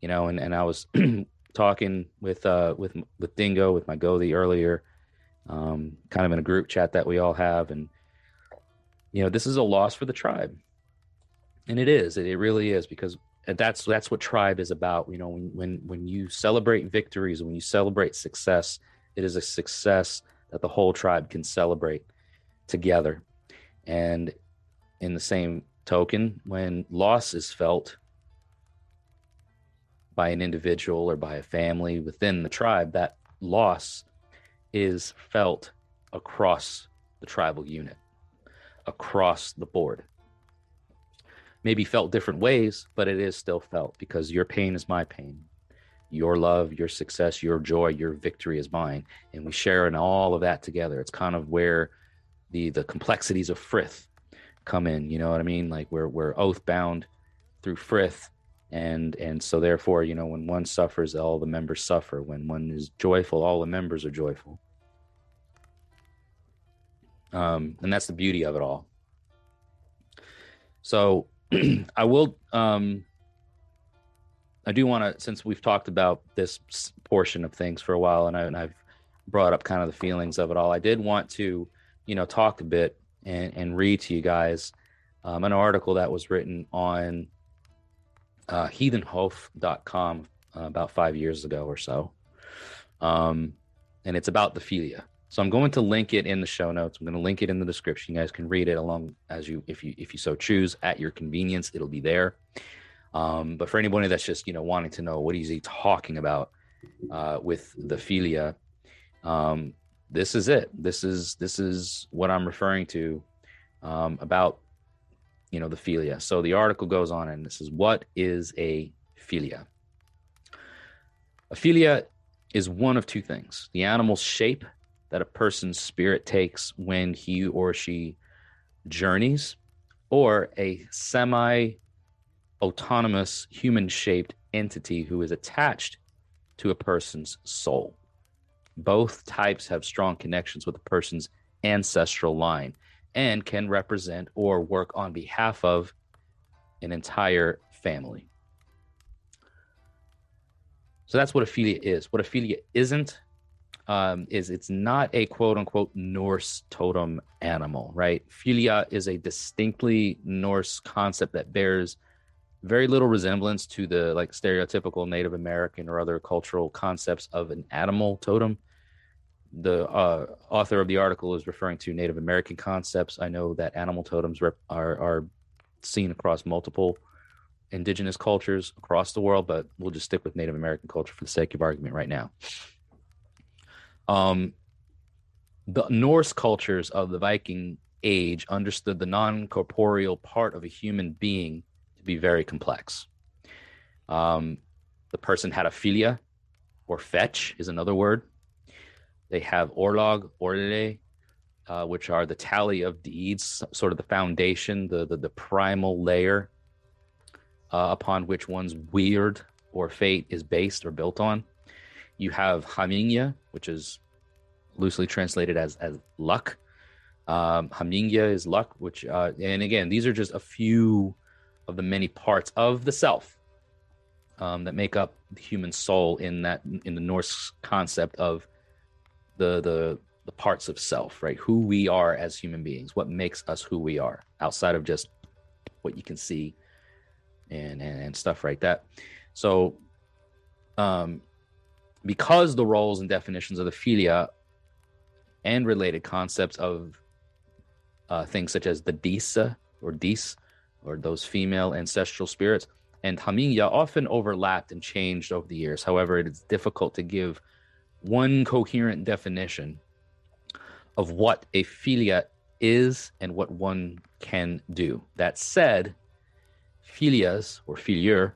You 0.00 0.08
know, 0.08 0.26
and 0.26 0.40
and 0.40 0.54
I 0.54 0.64
was 0.64 0.86
talking 1.54 2.06
with 2.20 2.44
uh 2.46 2.74
with 2.76 2.96
with 3.18 3.36
Dingo 3.36 3.72
with 3.72 3.86
my 3.86 3.96
Gothi 3.96 4.34
earlier, 4.34 4.82
um, 5.48 5.96
kind 6.10 6.26
of 6.26 6.32
in 6.32 6.38
a 6.38 6.42
group 6.42 6.68
chat 6.68 6.92
that 6.92 7.06
we 7.06 7.18
all 7.18 7.34
have, 7.34 7.70
and 7.70 7.88
you 9.12 9.22
know, 9.22 9.28
this 9.28 9.46
is 9.46 9.56
a 9.56 9.62
loss 9.62 9.94
for 9.94 10.06
the 10.06 10.12
tribe, 10.12 10.56
and 11.68 11.78
it 11.78 11.88
is. 11.88 12.16
It, 12.16 12.26
it 12.26 12.36
really 12.36 12.70
is 12.70 12.86
because 12.86 13.16
that's 13.46 13.84
that's 13.84 14.10
what 14.10 14.20
tribe 14.20 14.58
is 14.58 14.70
about. 14.70 15.08
You 15.10 15.18
know, 15.18 15.28
when 15.28 15.50
when 15.54 15.80
when 15.86 16.08
you 16.08 16.28
celebrate 16.28 16.90
victories, 16.90 17.42
when 17.42 17.54
you 17.54 17.60
celebrate 17.60 18.16
success, 18.16 18.78
it 19.16 19.24
is 19.24 19.36
a 19.36 19.40
success 19.40 20.22
that 20.50 20.60
the 20.60 20.68
whole 20.68 20.92
tribe 20.92 21.30
can 21.30 21.44
celebrate 21.44 22.04
together. 22.66 23.22
And 23.86 24.32
in 25.00 25.14
the 25.14 25.20
same 25.20 25.62
token, 25.84 26.40
when 26.44 26.86
loss 26.90 27.34
is 27.34 27.52
felt 27.52 27.96
by 30.14 30.28
an 30.28 30.42
individual 30.42 31.10
or 31.10 31.16
by 31.16 31.36
a 31.36 31.42
family 31.42 32.00
within 32.00 32.42
the 32.42 32.48
tribe, 32.48 32.92
that 32.92 33.16
loss 33.40 34.04
is 34.72 35.14
felt 35.30 35.72
across 36.12 36.88
the 37.20 37.26
tribal 37.26 37.66
unit, 37.66 37.96
across 38.86 39.52
the 39.52 39.66
board. 39.66 40.04
Maybe 41.64 41.84
felt 41.84 42.12
different 42.12 42.40
ways, 42.40 42.88
but 42.94 43.08
it 43.08 43.20
is 43.20 43.36
still 43.36 43.60
felt 43.60 43.96
because 43.98 44.32
your 44.32 44.44
pain 44.44 44.74
is 44.74 44.88
my 44.88 45.04
pain. 45.04 45.44
Your 46.10 46.36
love, 46.36 46.74
your 46.74 46.88
success, 46.88 47.42
your 47.42 47.58
joy, 47.58 47.88
your 47.88 48.12
victory 48.12 48.58
is 48.58 48.70
mine. 48.70 49.06
And 49.32 49.46
we 49.46 49.52
share 49.52 49.86
in 49.86 49.94
all 49.94 50.34
of 50.34 50.42
that 50.42 50.62
together. 50.62 51.00
It's 51.00 51.10
kind 51.10 51.34
of 51.34 51.48
where 51.48 51.90
the 52.52 52.70
the 52.70 52.84
complexities 52.84 53.50
of 53.50 53.58
Frith 53.58 54.06
come 54.64 54.86
in. 54.86 55.10
You 55.10 55.18
know 55.18 55.30
what 55.30 55.40
I 55.40 55.44
mean? 55.44 55.68
Like 55.68 55.88
we're 55.90 56.08
we're 56.08 56.38
oath 56.38 56.64
bound 56.64 57.06
through 57.62 57.76
frith, 57.76 58.30
and 58.70 59.16
and 59.16 59.42
so 59.42 59.60
therefore, 59.60 60.04
you 60.04 60.14
know, 60.14 60.26
when 60.26 60.46
one 60.46 60.64
suffers, 60.64 61.14
all 61.14 61.38
the 61.38 61.46
members 61.46 61.82
suffer. 61.82 62.22
When 62.22 62.46
one 62.46 62.70
is 62.70 62.90
joyful, 62.98 63.42
all 63.42 63.60
the 63.60 63.66
members 63.66 64.04
are 64.04 64.10
joyful. 64.10 64.60
Um, 67.32 67.76
and 67.82 67.92
that's 67.92 68.06
the 68.06 68.12
beauty 68.12 68.44
of 68.44 68.56
it 68.56 68.62
all. 68.62 68.86
So 70.82 71.26
I 71.96 72.04
will. 72.04 72.36
Um, 72.52 73.04
I 74.64 74.70
do 74.70 74.86
want 74.86 75.16
to, 75.16 75.20
since 75.20 75.44
we've 75.44 75.60
talked 75.60 75.88
about 75.88 76.22
this 76.36 76.60
portion 77.02 77.44
of 77.44 77.52
things 77.52 77.82
for 77.82 77.94
a 77.94 77.98
while, 77.98 78.28
and, 78.28 78.36
I, 78.36 78.42
and 78.42 78.56
I've 78.56 78.74
brought 79.26 79.52
up 79.52 79.64
kind 79.64 79.82
of 79.82 79.88
the 79.88 79.96
feelings 79.96 80.38
of 80.38 80.52
it 80.52 80.56
all. 80.56 80.70
I 80.70 80.78
did 80.78 81.00
want 81.00 81.28
to, 81.30 81.66
you 82.06 82.14
know, 82.14 82.24
talk 82.26 82.60
a 82.60 82.64
bit 82.64 82.96
and, 83.24 83.52
and 83.56 83.76
read 83.76 84.00
to 84.00 84.14
you 84.14 84.20
guys 84.20 84.72
um, 85.24 85.44
an 85.44 85.52
article 85.52 85.94
that 85.94 86.10
was 86.10 86.30
written 86.30 86.66
on 86.72 87.28
uh, 88.48 88.66
heathenhof.com 88.68 90.28
uh, 90.56 90.60
about 90.60 90.90
five 90.90 91.16
years 91.16 91.44
ago 91.44 91.64
or 91.64 91.76
so. 91.76 92.10
Um, 93.00 93.54
and 94.04 94.16
it's 94.16 94.28
about 94.28 94.54
the 94.54 94.60
fylgja. 94.60 95.02
So 95.28 95.42
I'm 95.42 95.48
going 95.48 95.70
to 95.72 95.80
link 95.80 96.12
it 96.12 96.26
in 96.26 96.40
the 96.40 96.46
show 96.46 96.72
notes. 96.72 96.98
I'm 97.00 97.06
going 97.06 97.14
to 97.14 97.20
link 97.20 97.40
it 97.40 97.48
in 97.48 97.58
the 97.58 97.64
description. 97.64 98.14
You 98.14 98.20
guys 98.20 98.30
can 98.30 98.48
read 98.48 98.68
it 98.68 98.76
along 98.76 99.14
as 99.30 99.48
you, 99.48 99.62
if 99.66 99.82
you, 99.82 99.94
if 99.96 100.12
you 100.12 100.18
so 100.18 100.34
choose 100.34 100.76
at 100.82 101.00
your 101.00 101.10
convenience, 101.10 101.70
it'll 101.72 101.88
be 101.88 102.00
there. 102.00 102.36
Um, 103.14 103.56
but 103.56 103.70
for 103.70 103.78
anybody 103.78 104.08
that's 104.08 104.24
just, 104.24 104.46
you 104.46 104.52
know, 104.52 104.62
wanting 104.62 104.90
to 104.92 105.02
know 105.02 105.20
what 105.20 105.34
is 105.34 105.48
he 105.48 105.60
talking 105.60 106.18
about 106.18 106.50
uh, 107.10 107.38
with 107.40 107.72
the 107.78 107.96
fylgja, 107.96 108.54
um, 109.24 109.72
this 110.12 110.34
is 110.34 110.48
it. 110.48 110.70
This 110.74 111.02
is 111.04 111.34
this 111.36 111.58
is 111.58 112.06
what 112.10 112.30
I'm 112.30 112.46
referring 112.46 112.86
to 112.86 113.22
um, 113.82 114.18
about 114.20 114.58
you 115.50 115.58
know 115.58 115.68
the 115.68 115.76
fylgja. 115.76 116.20
So 116.20 116.42
the 116.42 116.52
article 116.52 116.86
goes 116.86 117.10
on 117.10 117.28
and 117.30 117.44
this 117.44 117.60
is 117.60 117.70
what 117.70 118.04
is 118.14 118.52
a 118.58 118.92
fylgja. 119.18 119.66
A 121.50 121.54
fylgja 121.54 122.04
is 122.54 122.68
one 122.68 122.96
of 122.98 123.06
two 123.06 123.22
things: 123.22 123.70
the 123.72 123.84
animal's 123.84 124.20
shape 124.20 124.64
that 125.08 125.22
a 125.22 125.26
person's 125.26 125.80
spirit 125.80 126.26
takes 126.26 126.72
when 126.76 127.14
he 127.14 127.46
or 127.46 127.72
she 127.72 128.16
journeys 128.88 129.56
or 130.10 130.50
a 130.58 130.86
semi 130.90 131.70
autonomous 132.60 133.46
human 133.50 133.88
shaped 133.88 134.34
entity 134.52 135.02
who 135.02 135.22
is 135.22 135.32
attached 135.32 135.96
to 136.58 136.70
a 136.70 136.74
person's 136.74 137.38
soul. 137.44 137.96
Both 138.76 139.24
types 139.24 139.68
have 139.68 139.84
strong 139.84 140.16
connections 140.16 140.66
with 140.66 140.76
a 140.76 140.80
person's 140.80 141.28
ancestral 141.64 142.36
line 142.36 142.74
and 143.14 143.44
can 143.44 143.68
represent 143.68 144.28
or 144.34 144.62
work 144.62 144.90
on 144.94 145.12
behalf 145.12 145.64
of 145.64 145.92
an 146.80 146.92
entire 146.92 147.58
family. 147.82 148.28
So 151.06 151.18
that's 151.18 151.34
what 151.34 151.42
a 151.42 151.46
fylgja 151.46 151.78
is. 151.82 152.10
What 152.10 152.26
a 152.26 152.28
fylgja 152.28 152.56
isn't 152.72 153.20
um, 153.86 154.26
is 154.30 154.48
it's 154.48 154.70
not 154.70 155.10
a 155.12 155.26
quote 155.26 155.58
unquote 155.58 155.90
Norse 155.94 156.62
totem 156.70 157.20
animal, 157.40 157.90
right? 157.94 158.22
Fylgja 158.30 158.86
is 158.90 159.08
a 159.08 159.18
distinctly 159.18 160.18
Norse 160.24 160.80
concept 160.80 161.34
that 161.34 161.52
bears 161.52 161.96
very 162.62 162.86
little 162.86 163.08
resemblance 163.08 163.66
to 163.66 163.86
the 163.86 164.14
like 164.14 164.32
stereotypical 164.32 165.08
Native 165.08 165.34
American 165.34 165.88
or 165.88 165.98
other 165.98 166.18
cultural 166.18 166.70
concepts 166.70 167.28
of 167.32 167.50
an 167.50 167.64
animal 167.70 168.18
totem. 168.18 168.58
The 169.52 169.86
uh, 169.88 170.26
author 170.48 170.80
of 170.80 170.88
the 170.88 170.96
article 170.96 171.34
is 171.34 171.46
referring 171.46 171.78
to 171.78 171.92
Native 171.92 172.16
American 172.16 172.56
concepts. 172.56 173.18
I 173.20 173.28
know 173.28 173.54
that 173.54 173.76
animal 173.76 174.02
totems 174.02 174.40
rep- 174.40 174.56
are 174.70 174.98
are 174.98 175.26
seen 175.82 176.10
across 176.10 176.46
multiple 176.46 176.96
indigenous 177.72 178.16
cultures 178.16 178.72
across 178.78 179.12
the 179.12 179.20
world, 179.20 179.46
but 179.46 179.66
we'll 179.78 179.90
just 179.90 180.06
stick 180.06 180.24
with 180.24 180.36
Native 180.36 180.54
American 180.54 180.88
culture 180.88 181.14
for 181.14 181.24
the 181.24 181.30
sake 181.30 181.54
of 181.54 181.62
argument 181.62 181.94
right 181.94 182.08
now. 182.08 182.30
Um, 184.08 184.52
the 185.66 185.86
Norse 185.88 186.32
cultures 186.32 186.90
of 186.90 187.10
the 187.10 187.18
Viking 187.18 187.78
age 188.02 188.46
understood 188.48 188.98
the 188.98 189.06
non 189.06 189.48
corporeal 189.48 190.16
part 190.16 190.54
of 190.54 190.64
a 190.64 190.68
human 190.68 191.12
being 191.12 191.62
to 192.02 192.06
be 192.06 192.16
very 192.16 192.44
complex. 192.44 193.06
Um, 194.08 194.58
the 195.10 195.18
person 195.18 195.50
had 195.50 195.66
a 195.66 195.70
fylgja, 195.70 196.18
or 196.86 196.98
fetch 196.98 197.54
is 197.58 197.68
another 197.68 197.94
word. 197.94 198.22
They 199.30 199.40
have 199.40 199.72
orlog, 199.74 200.30
orle, 200.40 200.98
uh, 201.68 201.86
which 201.86 202.10
are 202.10 202.26
the 202.26 202.34
tally 202.34 202.82
of 202.82 203.02
deeds, 203.02 203.62
sort 203.72 203.92
of 203.92 203.96
the 203.96 204.02
foundation, 204.02 204.88
the 204.88 205.06
the, 205.06 205.16
the 205.16 205.30
primal 205.30 206.02
layer 206.02 206.50
uh, 207.72 207.88
upon 207.90 208.26
which 208.26 208.48
one's 208.48 208.74
weird 208.74 209.40
or 209.72 209.88
fate 209.88 210.26
is 210.28 210.42
based 210.42 210.84
or 210.84 210.90
built 210.90 211.20
on. 211.20 211.44
You 212.18 212.30
have 212.30 212.66
Hamingja, 212.66 213.34
which 213.52 213.68
is 213.68 214.00
loosely 214.76 215.06
translated 215.06 215.56
as 215.56 215.76
as 215.76 215.98
luck. 216.18 216.56
Um, 217.28 217.68
Hamingja 217.68 218.32
is 218.32 218.46
luck, 218.46 218.74
which 218.78 219.04
uh, 219.04 219.32
and 219.40 219.62
again, 219.62 219.88
these 219.88 220.06
are 220.06 220.12
just 220.12 220.34
a 220.34 220.40
few 220.40 221.14
of 221.72 221.76
the 221.76 221.82
many 221.82 222.06
parts 222.06 222.52
of 222.54 222.84
the 222.84 222.92
self 222.92 223.38
um, 224.38 224.64
that 224.64 224.74
make 224.74 224.94
up 224.94 225.14
the 225.32 225.40
human 225.40 225.72
soul 225.72 226.18
in 226.18 226.42
that 226.42 226.60
in 226.84 226.94
the 226.94 227.00
Norse 227.00 227.52
concept 227.62 228.16
of 228.16 228.46
the 229.38 229.60
the 229.60 229.98
the 230.26 230.32
parts 230.32 230.68
of 230.68 230.78
self, 230.78 231.22
right? 231.22 231.38
Who 231.38 231.60
we 231.60 231.88
are 231.88 232.14
as 232.14 232.38
human 232.38 232.62
beings, 232.62 232.94
what 232.94 233.08
makes 233.08 233.42
us 233.48 233.62
who 233.62 233.78
we 233.78 233.98
are, 233.98 234.22
outside 234.40 234.76
of 234.76 234.84
just 234.84 235.08
what 235.80 235.96
you 235.96 236.02
can 236.02 236.16
see 236.16 236.54
and 237.50 237.80
and, 237.80 238.02
and 238.02 238.16
stuff 238.16 238.44
like 238.44 238.60
that. 238.60 238.84
So, 239.34 239.78
um, 240.76 241.22
because 242.04 242.54
the 242.54 242.66
roles 242.66 243.00
and 243.00 243.08
definitions 243.08 243.58
of 243.58 243.64
the 243.64 243.72
fylgja 243.72 244.28
and 245.44 245.66
related 245.66 246.04
concepts 246.04 246.56
of 246.56 247.00
uh, 248.10 248.26
things 248.26 248.52
such 248.52 248.66
as 248.66 248.82
the 248.82 248.92
Disa 248.92 249.56
or 249.80 249.90
Dis, 249.90 250.36
or 250.84 250.96
those 250.96 251.24
female 251.24 251.74
ancestral 251.74 252.26
spirits, 252.26 252.66
and 253.02 253.18
Hamingja 253.18 253.70
often 253.70 254.06
overlapped 254.08 254.72
and 254.72 254.82
changed 254.82 255.32
over 255.32 255.46
the 255.46 255.56
years. 255.56 255.82
However, 255.82 256.18
it 256.18 256.26
is 256.26 256.40
difficult 256.42 256.94
to 256.94 257.02
give 257.02 257.40
one 258.00 258.44
coherent 258.44 259.04
definition 259.04 259.78
of 260.96 261.10
what 261.10 261.46
a 261.54 261.64
fylgja 261.64 262.24
is 262.60 263.12
and 263.20 263.34
what 263.34 263.50
one 263.50 263.98
can 264.20 264.62
do. 264.72 265.02
That 265.16 265.38
said, 265.38 265.94
fylgjas 266.86 267.60
or 267.66 267.76
fylgjur, 267.76 268.32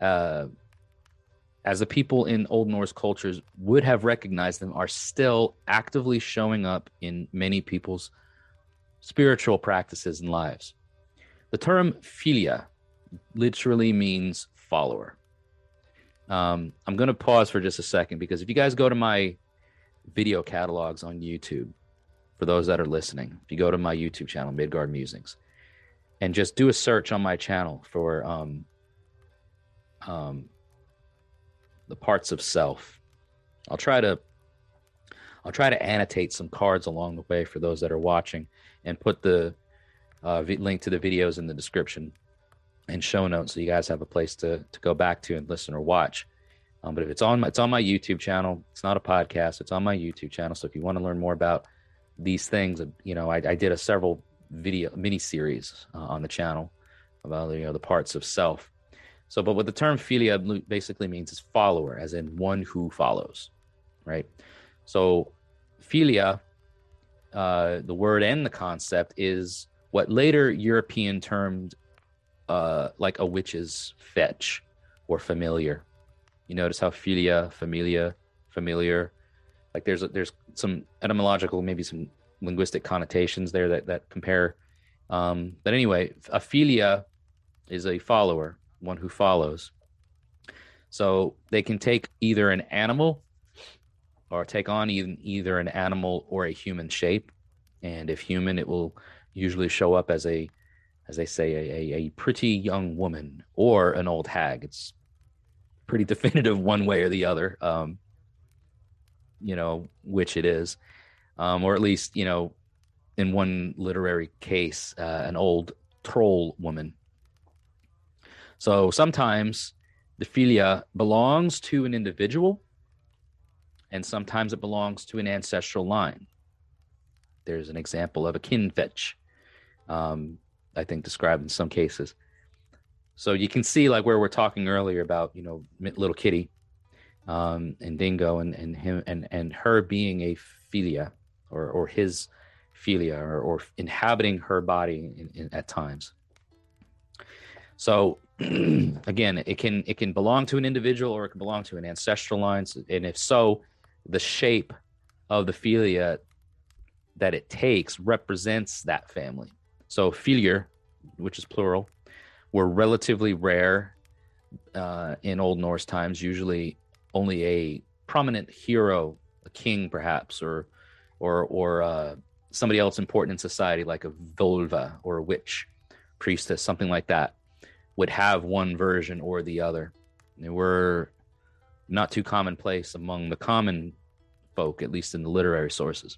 uh, 0.00 0.46
as 1.64 1.80
the 1.80 1.86
people 1.86 2.24
in 2.24 2.46
Old 2.48 2.68
Norse 2.68 2.92
cultures 2.92 3.42
would 3.58 3.84
have 3.84 4.04
recognized 4.04 4.60
them, 4.60 4.72
are 4.74 4.88
still 4.88 5.56
actively 5.68 6.18
showing 6.18 6.64
up 6.64 6.88
in 7.02 7.28
many 7.32 7.60
people's 7.60 8.10
spiritual 9.00 9.58
practices 9.58 10.20
and 10.20 10.30
lives. 10.30 10.74
The 11.50 11.58
term 11.58 11.92
fylgja 12.00 12.66
literally 13.34 13.92
means 13.92 14.48
follower. 14.54 15.16
Um, 16.28 16.72
I'm 16.86 16.96
going 16.96 17.08
to 17.08 17.14
pause 17.14 17.50
for 17.50 17.60
just 17.60 17.80
a 17.80 17.82
second 17.82 18.18
because 18.18 18.40
if 18.40 18.48
you 18.48 18.54
guys 18.54 18.74
go 18.74 18.88
to 18.88 18.94
my 18.94 19.36
video 20.14 20.42
catalogs 20.42 21.02
on 21.02 21.20
YouTube, 21.20 21.70
for 22.38 22.46
those 22.46 22.66
that 22.68 22.80
are 22.80 22.86
listening, 22.86 23.38
if 23.44 23.52
you 23.52 23.58
go 23.58 23.70
to 23.70 23.76
my 23.76 23.94
YouTube 23.94 24.26
channel, 24.26 24.50
Midgard 24.50 24.90
Musings, 24.90 25.36
and 26.22 26.34
just 26.34 26.56
do 26.56 26.68
a 26.68 26.72
search 26.72 27.12
on 27.12 27.20
my 27.20 27.36
channel 27.36 27.84
for 27.90 28.24
um, 28.24 28.64
um, 30.06 30.48
the 31.88 31.96
parts 31.96 32.32
of 32.32 32.40
self. 32.40 32.98
I'll 33.70 33.76
try 33.76 34.00
to 34.00 34.18
I'll 35.44 35.52
try 35.52 35.68
to 35.68 35.82
annotate 35.82 36.32
some 36.32 36.48
cards 36.48 36.86
along 36.86 37.16
the 37.16 37.24
way 37.28 37.44
for 37.44 37.58
those 37.58 37.80
that 37.80 37.92
are 37.92 37.98
watching 37.98 38.46
and 38.84 38.98
put 38.98 39.20
the 39.20 39.54
uh, 40.22 40.40
link 40.40 40.82
to 40.82 40.90
the 40.90 40.98
videos 40.98 41.38
in 41.38 41.46
the 41.46 41.54
description 41.54 42.12
and 42.88 43.02
show 43.02 43.26
notes 43.26 43.54
so 43.54 43.60
you 43.60 43.66
guys 43.66 43.88
have 43.88 44.02
a 44.02 44.06
place 44.06 44.34
to 44.36 44.64
to 44.72 44.80
go 44.80 44.94
back 44.94 45.22
to 45.22 45.36
and 45.36 45.48
listen 45.48 45.74
or 45.74 45.80
watch. 45.80 46.26
Um, 46.82 46.94
but 46.94 47.04
if 47.04 47.10
it's 47.10 47.22
on 47.22 47.40
my, 47.40 47.48
it's 47.48 47.58
on 47.58 47.68
my 47.68 47.82
YouTube 47.82 48.18
channel, 48.18 48.64
it's 48.72 48.82
not 48.82 48.96
a 48.96 49.00
podcast. 49.00 49.60
It's 49.60 49.72
on 49.72 49.84
my 49.84 49.96
YouTube 49.96 50.30
channel. 50.30 50.54
So 50.54 50.66
if 50.66 50.74
you 50.74 50.80
want 50.80 50.96
to 50.96 51.04
learn 51.04 51.18
more 51.18 51.34
about 51.34 51.66
these 52.18 52.48
things, 52.48 52.80
you 53.04 53.14
know, 53.14 53.30
I, 53.30 53.36
I 53.36 53.54
did 53.54 53.70
a 53.70 53.76
several 53.76 54.22
video 54.50 54.90
mini 54.96 55.18
series 55.18 55.86
uh, 55.94 55.98
on 55.98 56.22
the 56.22 56.28
channel 56.28 56.72
about 57.24 57.50
you 57.52 57.64
know 57.64 57.72
the 57.72 57.78
parts 57.78 58.14
of 58.14 58.24
self. 58.24 58.70
So, 59.28 59.42
but 59.42 59.52
what 59.52 59.66
the 59.66 59.72
term 59.72 59.96
fylgja 59.96 60.66
basically 60.66 61.06
means 61.06 61.30
is 61.32 61.40
follower, 61.52 61.96
as 61.98 62.14
in 62.14 62.36
one 62.36 62.62
who 62.62 62.90
follows, 62.90 63.50
right? 64.04 64.26
So, 64.86 65.32
fylgja, 65.80 66.40
uh, 67.32 67.80
the 67.84 67.94
word 67.94 68.24
and 68.24 68.44
the 68.44 68.50
concept 68.50 69.14
is 69.16 69.68
what 69.90 70.10
later 70.10 70.50
European 70.50 71.20
termed 71.20 71.74
uh, 72.48 72.88
like 72.98 73.18
a 73.18 73.26
witch's 73.26 73.94
fetch 73.96 74.62
or 75.08 75.18
familiar. 75.18 75.84
You 76.48 76.54
notice 76.56 76.78
how 76.78 76.90
fylgja, 76.90 77.52
familia, 77.52 78.14
familiar, 78.48 79.12
like 79.74 79.84
there's 79.84 80.02
a, 80.02 80.08
there's 80.08 80.32
some 80.54 80.84
etymological, 81.02 81.62
maybe 81.62 81.82
some 81.82 82.10
linguistic 82.42 82.82
connotations 82.82 83.52
there 83.52 83.68
that 83.68 83.86
that 83.86 84.08
compare. 84.08 84.56
Um, 85.10 85.56
but 85.62 85.74
anyway, 85.74 86.12
a 86.30 86.40
fylgja 86.40 87.04
is 87.68 87.86
a 87.86 87.98
follower, 87.98 88.58
one 88.80 88.96
who 88.96 89.08
follows. 89.08 89.70
So 90.90 91.34
they 91.50 91.62
can 91.62 91.78
take 91.78 92.08
either 92.20 92.50
an 92.50 92.62
animal 92.62 93.22
or 94.30 94.44
take 94.44 94.68
on 94.68 94.90
even 94.90 95.18
either 95.20 95.58
an 95.58 95.68
animal 95.68 96.26
or 96.28 96.46
a 96.46 96.52
human 96.52 96.88
shape. 96.88 97.30
And 97.82 98.10
if 98.10 98.20
human, 98.20 98.58
it 98.58 98.66
will 98.66 98.96
usually 99.34 99.68
show 99.68 99.94
up 99.94 100.10
as 100.10 100.26
a, 100.26 100.48
as 101.08 101.16
they 101.16 101.26
say, 101.26 101.54
a, 101.54 101.96
a, 101.96 102.10
pretty 102.10 102.48
young 102.48 102.96
woman 102.96 103.42
or 103.54 103.92
an 103.92 104.08
old 104.08 104.26
hag. 104.26 104.64
It's 104.64 104.92
pretty 105.86 106.04
definitive 106.14 106.58
one 106.58 106.86
way 106.86 107.02
or 107.02 107.08
the 107.08 107.24
other, 107.24 107.58
um, 107.60 107.98
you 109.40 109.56
know, 109.56 109.88
which 110.02 110.36
it 110.36 110.44
is 110.44 110.76
um, 111.40 111.64
or 111.64 111.74
at 111.74 111.80
least 111.80 112.14
you 112.14 112.24
know, 112.24 112.52
in 113.16 113.32
one 113.32 113.74
literary 113.76 114.30
case, 114.40 114.94
uh, 114.98 115.24
an 115.26 115.36
old 115.36 115.72
troll 116.04 116.54
woman. 116.58 116.92
So 118.58 118.90
sometimes 118.90 119.72
the 120.18 120.26
fylgja 120.26 120.82
belongs 120.94 121.58
to 121.60 121.86
an 121.86 121.94
individual, 121.94 122.60
and 123.90 124.04
sometimes 124.04 124.52
it 124.52 124.60
belongs 124.60 125.06
to 125.06 125.18
an 125.18 125.26
ancestral 125.26 125.88
line. 125.88 126.26
There's 127.46 127.70
an 127.70 127.78
example 127.78 128.26
of 128.26 128.36
a 128.36 128.38
kin 128.38 128.70
fetch, 128.70 129.16
um, 129.90 130.38
I 130.76 130.84
think, 130.84 131.04
described 131.04 131.42
in 131.42 131.48
some 131.48 131.68
cases. 131.68 132.14
So 133.16 133.32
you 133.32 133.48
can 133.48 133.62
see, 133.62 133.90
like 133.90 134.06
where 134.06 134.18
we're 134.18 134.28
talking 134.28 134.68
earlier 134.68 135.02
about, 135.02 135.32
you 135.34 135.42
know, 135.42 135.64
little 135.80 136.14
Kitty 136.14 136.48
um, 137.28 137.76
and 137.80 137.98
Dingo, 137.98 138.38
and 138.38 138.54
and 138.54 138.74
him 138.74 139.02
and 139.06 139.28
and 139.30 139.52
her 139.52 139.82
being 139.82 140.22
a 140.22 140.36
fylgja 140.72 141.10
or 141.50 141.68
or 141.70 141.86
his 141.86 142.28
fylgja 142.74 143.20
or, 143.20 143.40
or 143.42 143.60
inhabiting 143.76 144.38
her 144.38 144.62
body 144.62 145.12
in, 145.18 145.30
in, 145.34 145.48
at 145.52 145.68
times. 145.68 146.14
So 147.76 148.18
again, 148.38 149.42
it 149.44 149.58
can 149.58 149.84
it 149.86 149.98
can 149.98 150.12
belong 150.12 150.46
to 150.46 150.56
an 150.56 150.64
individual 150.64 151.12
or 151.12 151.26
it 151.26 151.30
can 151.30 151.38
belong 151.38 151.64
to 151.64 151.76
an 151.76 151.84
ancestral 151.84 152.40
line, 152.40 152.64
and 152.88 153.04
if 153.04 153.18
so, 153.18 153.60
the 154.08 154.20
shape 154.20 154.72
of 155.28 155.46
the 155.46 155.52
fylgja 155.52 156.18
that 157.16 157.34
it 157.34 157.50
takes 157.50 158.00
represents 158.00 158.82
that 158.84 159.10
family. 159.10 159.50
So 159.90 160.12
fylgjur, 160.12 160.66
which 161.16 161.36
is 161.36 161.44
plural, 161.44 161.90
were 162.52 162.68
relatively 162.68 163.34
rare 163.34 163.96
uh, 164.72 165.16
in 165.24 165.40
Old 165.40 165.58
Norse 165.58 165.84
times. 165.84 166.22
Usually, 166.22 166.76
only 167.12 167.44
a 167.44 167.82
prominent 168.06 168.48
hero, 168.50 169.16
a 169.44 169.50
king 169.50 169.90
perhaps, 169.90 170.42
or 170.42 170.68
or 171.18 171.44
or 171.44 171.82
uh, 171.82 172.14
somebody 172.52 172.78
else 172.78 173.00
important 173.00 173.32
in 173.32 173.38
society, 173.38 173.82
like 173.82 174.04
a 174.04 174.10
volva 174.10 174.92
or 175.02 175.16
a 175.16 175.22
witch, 175.22 175.66
priestess, 176.20 176.62
something 176.62 176.88
like 176.88 177.08
that, 177.08 177.34
would 177.96 178.10
have 178.10 178.44
one 178.44 178.76
version 178.76 179.20
or 179.20 179.42
the 179.42 179.60
other. 179.60 179.92
They 180.38 180.50
were 180.50 181.10
not 181.88 182.12
too 182.12 182.22
commonplace 182.22 182.94
among 182.94 183.28
the 183.28 183.36
common 183.36 183.94
folk, 184.54 184.82
at 184.82 184.92
least 184.92 185.16
in 185.16 185.24
the 185.24 185.30
literary 185.30 185.72
sources. 185.72 186.16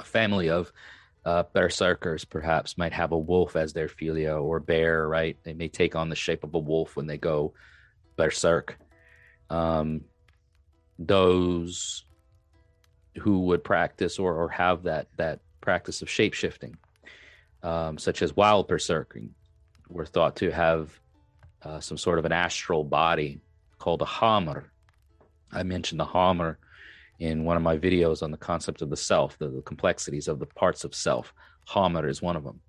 A 0.00 0.04
family 0.04 0.50
of 0.50 0.72
uh, 1.24 1.44
berserkers 1.52 2.24
perhaps 2.24 2.78
might 2.78 2.92
have 2.92 3.12
a 3.12 3.18
wolf 3.18 3.56
as 3.56 3.72
their 3.72 3.88
fylgja 3.88 4.42
or 4.42 4.60
bear, 4.60 5.08
right? 5.08 5.36
They 5.42 5.54
may 5.54 5.68
take 5.68 5.96
on 5.96 6.08
the 6.08 6.16
shape 6.16 6.44
of 6.44 6.54
a 6.54 6.58
wolf 6.58 6.96
when 6.96 7.06
they 7.06 7.18
go 7.18 7.52
berserk. 8.16 8.78
Um, 9.50 10.02
those 10.98 12.04
who 13.18 13.40
would 13.40 13.64
practice 13.64 14.18
or, 14.18 14.34
or 14.34 14.48
have 14.48 14.84
that 14.84 15.08
that 15.16 15.40
practice 15.60 16.02
of 16.02 16.10
shape 16.10 16.34
shifting, 16.34 16.76
um, 17.62 17.98
such 17.98 18.22
as 18.22 18.36
wild 18.36 18.68
berserking, 18.68 19.30
were 19.88 20.06
thought 20.06 20.36
to 20.36 20.50
have 20.50 20.98
uh, 21.62 21.80
some 21.80 21.98
sort 21.98 22.18
of 22.18 22.24
an 22.24 22.32
astral 22.32 22.84
body 22.84 23.40
called 23.78 24.02
a 24.02 24.06
hamr. 24.06 24.64
I 25.52 25.62
mentioned 25.62 26.00
the 26.00 26.06
hamr 26.06 26.56
in 27.18 27.44
one 27.44 27.56
of 27.56 27.62
my 27.62 27.76
videos 27.76 28.22
on 28.22 28.30
the 28.30 28.36
concept 28.36 28.82
of 28.82 28.90
the 28.90 28.96
self, 28.96 29.38
the, 29.38 29.48
the 29.48 29.62
complexities 29.62 30.28
of 30.28 30.38
the 30.38 30.46
parts 30.46 30.84
of 30.84 30.94
self. 30.94 31.34
Hamr 31.68 32.08
is 32.08 32.22
one 32.22 32.36
of 32.36 32.44
them. 32.44 32.60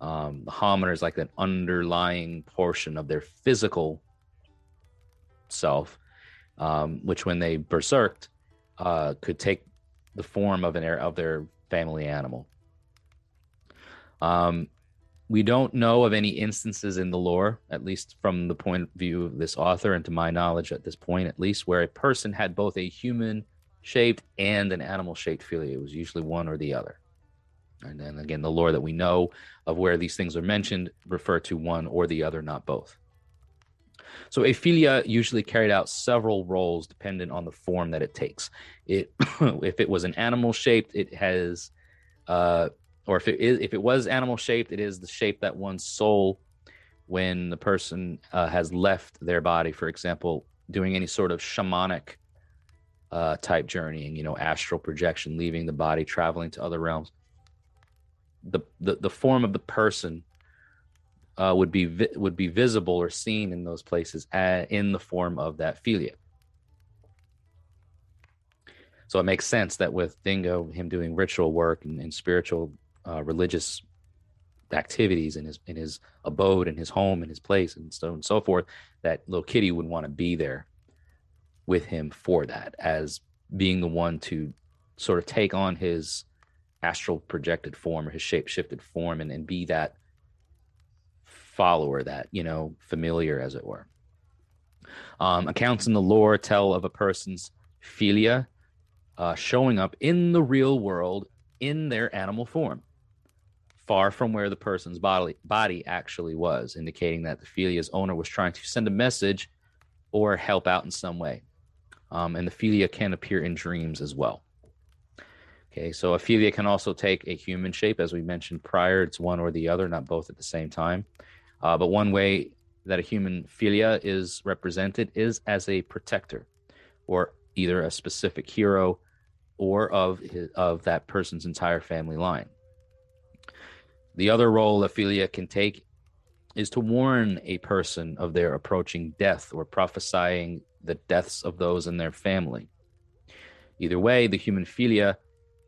Um, 0.00 0.42
the 0.44 0.50
hamr 0.50 0.92
is 0.92 1.02
like 1.02 1.18
an 1.18 1.30
underlying 1.38 2.42
portion 2.42 2.96
of 2.98 3.08
their 3.08 3.22
physical 3.22 4.02
self, 5.48 5.98
um, 6.58 7.00
which 7.04 7.24
when 7.24 7.38
they 7.38 7.56
berserked, 7.56 8.28
uh, 8.78 9.14
could 9.20 9.38
take 9.38 9.64
the 10.14 10.22
form 10.22 10.64
of 10.64 10.76
an 10.76 10.84
of 10.84 11.14
their 11.14 11.46
family 11.70 12.06
animal. 12.06 12.46
Um, 14.20 14.68
we 15.28 15.42
don't 15.42 15.72
know 15.72 16.04
of 16.04 16.12
any 16.12 16.28
instances 16.28 16.98
in 16.98 17.10
the 17.10 17.18
lore, 17.18 17.60
at 17.70 17.84
least 17.84 18.16
from 18.20 18.46
the 18.46 18.54
point 18.54 18.82
of 18.82 18.88
view 18.94 19.24
of 19.24 19.38
this 19.38 19.56
author, 19.56 19.94
and 19.94 20.04
to 20.04 20.10
my 20.10 20.30
knowledge 20.30 20.70
at 20.70 20.84
this 20.84 20.96
point, 20.96 21.28
at 21.28 21.40
least, 21.40 21.66
where 21.66 21.82
a 21.82 21.88
person 21.88 22.32
had 22.32 22.54
both 22.54 22.76
a 22.76 22.88
human 22.88 23.44
shaped 23.84 24.22
and 24.38 24.72
an 24.72 24.80
animal 24.80 25.14
shaped 25.14 25.44
fylgja. 25.48 25.72
It 25.72 25.80
was 25.80 25.94
usually 25.94 26.24
one 26.24 26.48
or 26.48 26.56
the 26.56 26.74
other. 26.74 26.98
And 27.82 28.00
then 28.00 28.18
again, 28.18 28.40
the 28.40 28.50
lore 28.50 28.72
that 28.72 28.80
we 28.80 28.92
know 28.92 29.30
of 29.66 29.76
where 29.76 29.98
these 29.98 30.16
things 30.16 30.36
are 30.36 30.42
mentioned 30.42 30.90
refer 31.06 31.38
to 31.40 31.56
one 31.56 31.86
or 31.86 32.06
the 32.06 32.22
other, 32.22 32.40
not 32.40 32.64
both. 32.64 32.96
So 34.30 34.44
a 34.44 34.54
fylgja 34.54 35.06
usually 35.06 35.42
carried 35.42 35.70
out 35.70 35.88
several 35.88 36.46
roles 36.46 36.86
dependent 36.86 37.30
on 37.30 37.44
the 37.44 37.52
form 37.52 37.90
that 37.90 38.02
it 38.02 38.14
takes. 38.14 38.50
It, 38.86 39.12
if 39.40 39.80
it 39.80 39.88
was 39.88 40.04
an 40.04 40.14
animal 40.14 40.54
shaped, 40.54 40.92
it 40.94 41.14
has, 41.14 41.70
uh, 42.26 42.70
or 43.06 43.18
if 43.18 43.28
it 43.28 43.38
is, 43.38 43.58
if 43.60 43.74
it 43.74 43.82
was 43.82 44.06
animal 44.06 44.38
shaped, 44.38 44.72
it 44.72 44.80
is 44.80 44.98
the 44.98 45.06
shape 45.06 45.40
that 45.40 45.54
one's 45.54 45.84
soul, 45.84 46.40
when 47.06 47.50
the 47.50 47.56
person 47.58 48.18
uh, 48.32 48.46
has 48.46 48.72
left 48.72 49.18
their 49.20 49.42
body, 49.42 49.72
for 49.72 49.88
example, 49.88 50.46
doing 50.70 50.96
any 50.96 51.06
sort 51.06 51.30
of 51.30 51.40
shamanic 51.40 52.16
uh, 53.14 53.36
type 53.36 53.66
journeying, 53.66 54.16
you 54.16 54.24
know, 54.24 54.36
astral 54.36 54.80
projection, 54.80 55.38
leaving 55.38 55.66
the 55.66 55.72
body, 55.72 56.04
traveling 56.04 56.50
to 56.50 56.62
other 56.62 56.80
realms. 56.80 57.12
The 58.42 58.60
the, 58.80 58.96
the 58.96 59.08
form 59.08 59.44
of 59.44 59.52
the 59.52 59.60
person 59.60 60.24
uh, 61.38 61.54
would 61.56 61.70
be 61.70 61.84
vi- 61.84 62.16
would 62.16 62.34
be 62.34 62.48
visible 62.48 62.94
or 62.94 63.10
seen 63.10 63.52
in 63.52 63.62
those 63.62 63.82
places 63.82 64.26
at, 64.32 64.72
in 64.72 64.90
the 64.90 64.98
form 64.98 65.38
of 65.38 65.58
that 65.58 65.82
fylgja. 65.84 66.14
So 69.06 69.20
it 69.20 69.24
makes 69.24 69.46
sense 69.46 69.76
that 69.76 69.92
with 69.92 70.20
Dingo, 70.24 70.72
him 70.72 70.88
doing 70.88 71.14
ritual 71.14 71.52
work 71.52 71.84
and, 71.84 72.00
and 72.00 72.12
spiritual, 72.12 72.72
uh, 73.06 73.22
religious 73.22 73.80
activities 74.72 75.36
in 75.36 75.44
his 75.44 75.60
in 75.68 75.76
his 75.76 76.00
abode, 76.24 76.66
in 76.66 76.76
his 76.76 76.90
home, 76.90 77.22
in 77.22 77.28
his 77.28 77.38
place, 77.38 77.76
and 77.76 77.94
so 77.94 78.12
and 78.12 78.24
so 78.24 78.40
forth, 78.40 78.64
that 79.02 79.22
little 79.28 79.44
kitty 79.44 79.70
would 79.70 79.86
want 79.86 80.02
to 80.02 80.10
be 80.10 80.34
there 80.34 80.66
with 81.66 81.86
him 81.86 82.10
for 82.10 82.46
that 82.46 82.74
as 82.78 83.20
being 83.56 83.80
the 83.80 83.88
one 83.88 84.18
to 84.18 84.52
sort 84.96 85.18
of 85.18 85.26
take 85.26 85.54
on 85.54 85.76
his 85.76 86.24
astral 86.82 87.18
projected 87.20 87.76
form 87.76 88.06
or 88.06 88.10
his 88.10 88.22
shape 88.22 88.48
shifted 88.48 88.82
form 88.82 89.20
and, 89.20 89.30
and 89.30 89.46
be 89.46 89.64
that 89.64 89.94
follower 91.24 92.02
that 92.02 92.28
you 92.30 92.42
know 92.42 92.74
familiar 92.78 93.40
as 93.40 93.54
it 93.54 93.64
were. 93.64 93.86
Um, 95.18 95.48
accounts 95.48 95.86
in 95.86 95.92
the 95.92 96.00
lore 96.00 96.36
tell 96.36 96.74
of 96.74 96.84
a 96.84 96.90
person's 96.90 97.50
fylgja 97.82 98.46
uh, 99.16 99.34
showing 99.34 99.78
up 99.78 99.96
in 100.00 100.32
the 100.32 100.42
real 100.42 100.78
world 100.78 101.26
in 101.60 101.88
their 101.88 102.14
animal 102.14 102.44
form 102.44 102.82
far 103.86 104.10
from 104.10 104.32
where 104.32 104.50
the 104.50 104.56
person's 104.56 104.98
body 104.98 105.36
body 105.44 105.84
actually 105.86 106.34
was 106.34 106.76
indicating 106.76 107.22
that 107.22 107.40
the 107.40 107.46
fylgja's 107.46 107.90
owner 107.92 108.14
was 108.14 108.28
trying 108.28 108.52
to 108.52 108.66
send 108.66 108.86
a 108.88 108.90
message 108.90 109.50
or 110.12 110.36
help 110.36 110.66
out 110.66 110.84
in 110.84 110.90
some 110.90 111.18
way 111.18 111.42
um, 112.14 112.36
and 112.36 112.46
the 112.46 112.52
fylgja 112.52 112.90
can 112.90 113.12
appear 113.12 113.42
in 113.42 113.54
dreams 113.54 114.00
as 114.00 114.14
well. 114.14 114.44
Okay, 115.72 115.90
so 115.90 116.14
a 116.14 116.18
fylgja 116.18 116.54
can 116.54 116.66
also 116.66 116.94
take 116.94 117.24
a 117.26 117.34
human 117.34 117.72
shape, 117.72 117.98
as 117.98 118.12
we 118.12 118.22
mentioned 118.22 118.62
prior. 118.62 119.02
It's 119.02 119.18
one 119.18 119.40
or 119.40 119.50
the 119.50 119.68
other, 119.68 119.88
not 119.88 120.06
both 120.06 120.30
at 120.30 120.36
the 120.36 120.42
same 120.42 120.70
time. 120.70 121.04
Uh, 121.60 121.76
but 121.76 121.88
one 121.88 122.12
way 122.12 122.52
that 122.86 123.00
a 123.00 123.02
human 123.02 123.44
fylgja 123.44 124.00
is 124.04 124.40
represented 124.44 125.10
is 125.16 125.40
as 125.48 125.68
a 125.68 125.82
protector, 125.82 126.46
or 127.08 127.34
either 127.56 127.82
a 127.82 127.90
specific 127.90 128.48
hero, 128.48 129.00
or 129.58 129.90
of 129.92 130.20
his, 130.20 130.50
of 130.54 130.84
that 130.84 131.08
person's 131.08 131.46
entire 131.46 131.80
family 131.80 132.16
line. 132.16 132.46
The 134.14 134.30
other 134.30 134.52
role 134.52 134.84
a 134.84 134.88
fylgja 134.88 135.32
can 135.32 135.48
take 135.48 135.84
is 136.54 136.70
to 136.70 136.80
warn 136.80 137.40
a 137.42 137.58
person 137.58 138.16
of 138.18 138.32
their 138.32 138.54
approaching 138.54 139.14
death 139.18 139.52
or 139.52 139.64
prophesying 139.64 140.60
the 140.84 140.94
deaths 140.94 141.42
of 141.42 141.58
those 141.58 141.86
in 141.86 141.96
their 141.96 142.12
family. 142.12 142.68
Either 143.78 143.98
way, 143.98 144.26
the 144.26 144.36
human 144.36 144.64
fylgja 144.64 145.16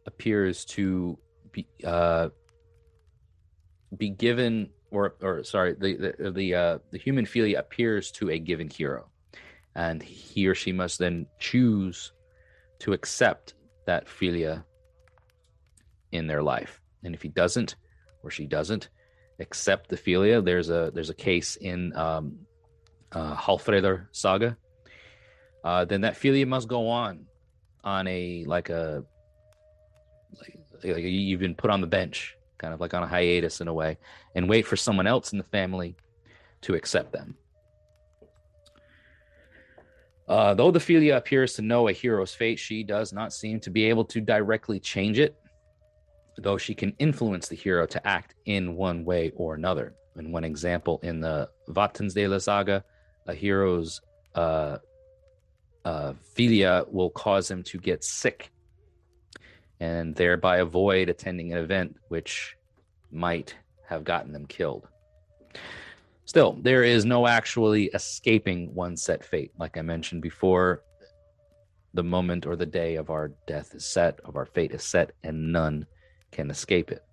appears 0.07 0.65
to 0.65 1.19
be 1.53 1.67
uh, 1.85 2.29
be 3.97 4.11
given, 4.11 4.71
or 4.91 5.17
or 5.21 5.43
sorry, 5.45 5.75
the 5.75 5.97
the 5.97 6.31
the, 6.31 6.55
uh, 6.55 6.79
the 6.91 6.99
human 6.99 7.27
fylgja 7.27 7.59
appears 7.59 8.11
to 8.13 8.31
a 8.31 8.39
given 8.39 8.69
hero, 8.69 9.09
and 9.75 10.03
he 10.03 10.47
or 10.47 10.55
she 10.55 10.73
must 10.73 10.99
then 10.99 11.27
choose 11.41 12.13
to 12.81 12.93
accept 12.93 13.55
that 13.87 14.07
fylgja 14.07 14.65
in 16.13 16.27
their 16.27 16.43
life. 16.43 16.81
And 17.03 17.15
if 17.15 17.23
he 17.23 17.29
doesn't, 17.29 17.77
or 18.23 18.31
she 18.31 18.47
doesn't 18.47 18.89
accept 19.41 19.89
the 19.89 19.97
fylgja, 19.97 20.45
there's 20.45 20.71
a 20.71 20.91
there's 20.95 21.11
a 21.11 21.15
case 21.15 21.57
in 21.57 21.97
um, 21.97 22.39
uh, 23.13 23.37
saga 24.13 24.57
uh, 25.67 25.85
then 25.85 26.03
that 26.03 26.15
fylgja 26.15 26.47
must 26.47 26.69
go 26.69 26.89
on 26.89 27.27
on 27.83 28.07
a 28.07 28.45
like 28.47 28.69
a 28.69 29.03
like, 30.39 30.57
like 30.85 31.03
you've 31.03 31.41
been 31.41 31.57
put 31.57 31.71
on 31.71 31.81
the 31.81 31.89
bench, 31.89 32.37
kind 32.57 32.73
of 32.73 32.81
like 32.81 32.95
on 32.95 33.03
a 33.03 33.07
hiatus 33.07 33.61
in 33.61 33.67
a 33.67 33.75
way, 33.75 33.99
and 34.37 34.49
wait 34.49 34.65
for 34.65 34.77
someone 34.77 35.09
else 35.09 35.33
in 35.33 35.39
the 35.39 35.45
family 35.59 35.97
to 36.61 36.75
accept 36.75 37.13
them. 37.13 37.35
Uh, 40.29 40.55
though 40.55 40.71
the 40.71 40.79
fylgja 40.79 41.17
appears 41.17 41.55
to 41.55 41.63
know 41.63 41.89
a 41.89 41.93
hero's 41.93 42.33
fate, 42.33 42.61
she 42.61 42.85
does 42.85 43.13
not 43.13 43.33
seem 43.33 43.59
to 43.59 43.71
be 43.71 43.87
able 43.87 44.05
to 44.05 44.21
directly 44.21 44.79
change 44.79 45.19
it, 45.19 45.35
though 46.39 46.59
she 46.59 46.77
can 46.77 46.95
influence 47.01 47.49
the 47.49 47.57
hero 47.57 47.87
to 47.87 48.07
act 48.07 48.37
in 48.45 48.77
one 48.77 49.05
way 49.05 49.33
or 49.35 49.57
another. 49.57 49.95
In 50.17 50.31
one 50.31 50.45
example, 50.45 51.01
in 51.03 51.21
the 51.21 51.49
Vatnsdæla 51.71 52.41
saga, 52.41 52.85
a 53.27 53.35
hero's 53.35 54.01
uh, 54.37 54.79
uh, 55.87 56.15
fylgja 56.37 56.85
will 56.93 57.11
cause 57.11 57.47
them 57.47 57.63
to 57.63 57.79
get 57.79 58.03
sick 58.03 58.51
and 59.79 60.17
thereby 60.17 60.57
avoid 60.59 61.09
attending 61.09 61.53
an 61.53 61.59
event 61.59 61.97
which 62.09 62.57
might 63.13 63.55
have 63.89 64.03
gotten 64.03 64.33
them 64.33 64.47
killed. 64.47 64.89
Still, 66.25 66.59
there 66.61 66.83
is 66.83 67.05
no 67.05 67.29
actually 67.29 67.85
escaping 67.95 68.75
one 68.75 68.97
set 68.97 69.25
fate. 69.25 69.53
Like 69.61 69.79
I 69.79 69.83
mentioned 69.83 70.23
before, 70.23 70.83
the 71.95 72.03
moment 72.03 72.47
or 72.47 72.57
the 72.57 72.67
day 72.67 72.97
of 72.97 73.09
our 73.11 73.29
death 73.47 73.73
is 73.73 73.87
set, 73.87 74.19
of 74.25 74.35
our 74.35 74.47
fate 74.47 74.73
is 74.73 74.83
set, 74.83 75.13
and 75.23 75.53
none 75.53 75.87
can 76.33 76.51
escape 76.51 76.91
it. 76.91 77.05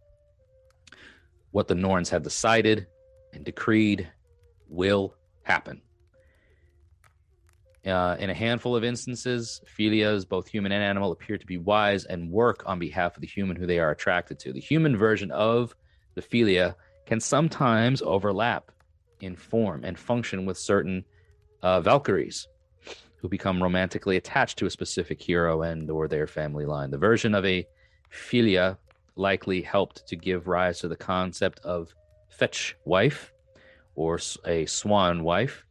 What 1.51 1.67
the 1.67 1.75
Norns 1.75 2.09
have 2.09 2.23
decided 2.23 2.87
and 3.33 3.45
decreed 3.45 4.09
will 4.67 5.13
happen. 5.43 5.79
Uh, 7.85 8.15
in 8.17 8.29
a 8.29 8.33
handful 8.33 8.77
of 8.77 8.83
instances, 8.83 9.61
fylgjas, 9.77 10.27
both 10.27 10.47
human 10.47 10.71
and 10.71 10.83
animal, 10.83 11.11
appear 11.11 11.37
to 11.37 11.45
be 11.45 11.57
wise 11.57 12.05
and 12.05 12.31
work 12.31 12.63
on 12.65 12.79
behalf 12.79 13.15
of 13.15 13.21
the 13.21 13.27
human 13.27 13.57
who 13.57 13.65
they 13.65 13.79
are 13.79 13.91
attracted 13.91 14.39
to. 14.39 14.53
The 14.53 14.61
human 14.61 14.95
version 14.95 15.31
of 15.31 15.75
the 16.15 16.21
fylgja 16.21 16.75
can 17.05 17.19
sometimes 17.19 18.01
overlap 18.01 18.71
in 19.19 19.35
form 19.35 19.83
and 19.83 19.99
function 19.99 20.45
with 20.45 20.57
certain 20.57 21.03
uh, 21.61 21.81
Valkyries 21.81 22.47
who 23.17 23.29
become 23.29 23.63
romantically 23.63 24.17
attached 24.17 24.57
to 24.57 24.65
a 24.65 24.69
specific 24.69 25.21
hero 25.21 25.61
and 25.61 25.89
or 25.89 26.07
their 26.07 26.27
family 26.27 26.65
line. 26.65 26.91
The 26.91 26.97
version 26.97 27.33
of 27.33 27.45
a 27.45 27.65
fylgja 28.11 28.77
likely 29.15 29.61
helped 29.61 30.07
to 30.07 30.15
give 30.15 30.47
rise 30.47 30.79
to 30.79 30.87
the 30.87 30.95
concept 30.95 31.59
of 31.59 31.93
fetch 32.29 32.75
wife 32.85 33.31
or 33.95 34.19
a 34.45 34.65
swan 34.65 35.23
wife. 35.23 35.65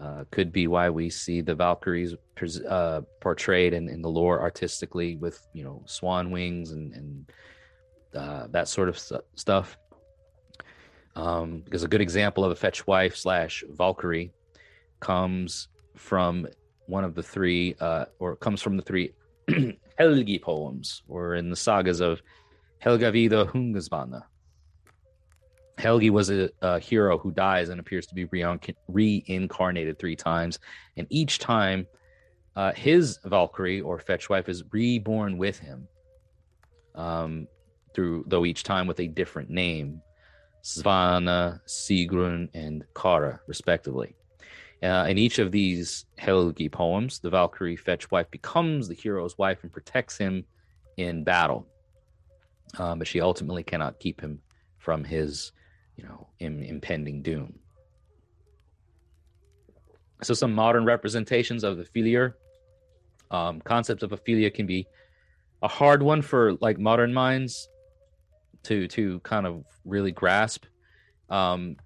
Uh, 0.00 0.24
could 0.32 0.52
be 0.52 0.66
why 0.66 0.90
we 0.90 1.08
see 1.08 1.40
the 1.40 1.54
Valkyries 1.54 2.16
uh, 2.68 3.00
portrayed 3.20 3.72
in, 3.72 3.88
in 3.88 4.02
the 4.02 4.08
lore 4.08 4.40
artistically 4.40 5.14
with 5.16 5.46
you 5.52 5.62
know 5.62 5.82
swan 5.86 6.32
wings 6.32 6.72
and, 6.72 6.92
and 6.94 7.32
uh, 8.16 8.46
that 8.48 8.66
sort 8.68 8.88
of 8.88 8.98
st- 8.98 9.22
stuff. 9.36 9.76
Um, 11.16 11.60
because 11.64 11.84
a 11.84 11.88
good 11.88 12.00
example 12.00 12.44
of 12.44 12.50
a 12.50 12.56
fetch 12.56 12.86
wife 12.88 13.16
slash 13.16 13.62
Valkyrie 13.70 14.32
comes 14.98 15.68
from 15.96 16.48
one 16.86 17.04
of 17.04 17.14
the 17.14 17.22
three, 17.22 17.76
uh, 17.80 18.06
or 18.18 18.36
comes 18.36 18.60
from 18.62 18.76
the 18.76 18.82
three 18.82 19.12
Helgi 19.98 20.40
poems, 20.40 21.02
or 21.08 21.34
in 21.36 21.50
the 21.50 21.56
sagas 21.56 22.00
of 22.00 22.20
Helgakviða 22.82 23.50
Hundingsbana. 23.52 24.24
Helgi 25.78 26.10
was 26.10 26.30
a, 26.30 26.50
a, 26.62 26.78
hero 26.78 27.18
who 27.18 27.32
dies 27.32 27.68
and 27.68 27.80
appears 27.80 28.06
to 28.06 28.14
be 28.14 28.26
reincarnated 28.88 29.98
three 29.98 30.16
times, 30.16 30.58
and 30.96 31.06
each 31.10 31.38
time, 31.38 31.86
uh, 32.56 32.72
his 32.72 33.18
Valkyrie 33.24 33.80
or 33.80 33.98
fetch 33.98 34.28
wife 34.28 34.48
is 34.48 34.62
reborn 34.70 35.36
with 35.36 35.58
him. 35.58 35.88
Um, 36.94 37.48
through 37.94 38.24
though 38.26 38.44
each 38.44 38.62
time 38.62 38.86
with 38.86 39.00
a 39.00 39.08
different 39.08 39.50
name, 39.50 40.00
Svana, 40.62 41.60
Sigrun, 41.66 42.48
and 42.54 42.84
Kara, 42.94 43.40
respectively. 43.46 44.16
Uh, 44.82 45.06
in 45.08 45.18
each 45.18 45.38
of 45.38 45.52
these 45.52 46.06
Helgi 46.18 46.68
poems, 46.68 47.18
the 47.18 47.30
Valkyrie 47.30 47.76
fetch 47.76 48.10
wife 48.10 48.30
becomes 48.30 48.88
the 48.88 48.94
hero's 48.94 49.38
wife 49.38 49.58
and 49.62 49.72
protects 49.72 50.18
him 50.18 50.44
in 50.96 51.24
battle. 51.24 51.66
Um, 52.78 52.98
but 52.98 53.08
she 53.08 53.20
ultimately 53.20 53.62
cannot 53.62 54.00
keep 54.00 54.20
him 54.20 54.40
from 54.78 55.04
his, 55.04 55.52
you 55.96 56.04
know, 56.04 56.28
Im- 56.38 56.62
impending 56.62 57.22
doom. 57.22 57.58
So, 60.22 60.34
some 60.34 60.54
modern 60.54 60.84
representations 60.84 61.64
of 61.64 61.76
the 61.76 62.32
um, 63.30 63.60
concept 63.60 64.02
of 64.02 64.12
a 64.12 64.16
fylgja 64.16 64.52
can 64.52 64.66
be 64.66 64.86
a 65.62 65.68
hard 65.68 66.02
one 66.02 66.22
for 66.22 66.54
like 66.54 66.78
modern 66.78 67.12
minds 67.12 67.68
to 68.64 68.88
to 68.88 69.20
kind 69.20 69.46
of 69.46 69.64
really 69.84 70.12
grasp. 70.12 70.64
Um, 71.28 71.76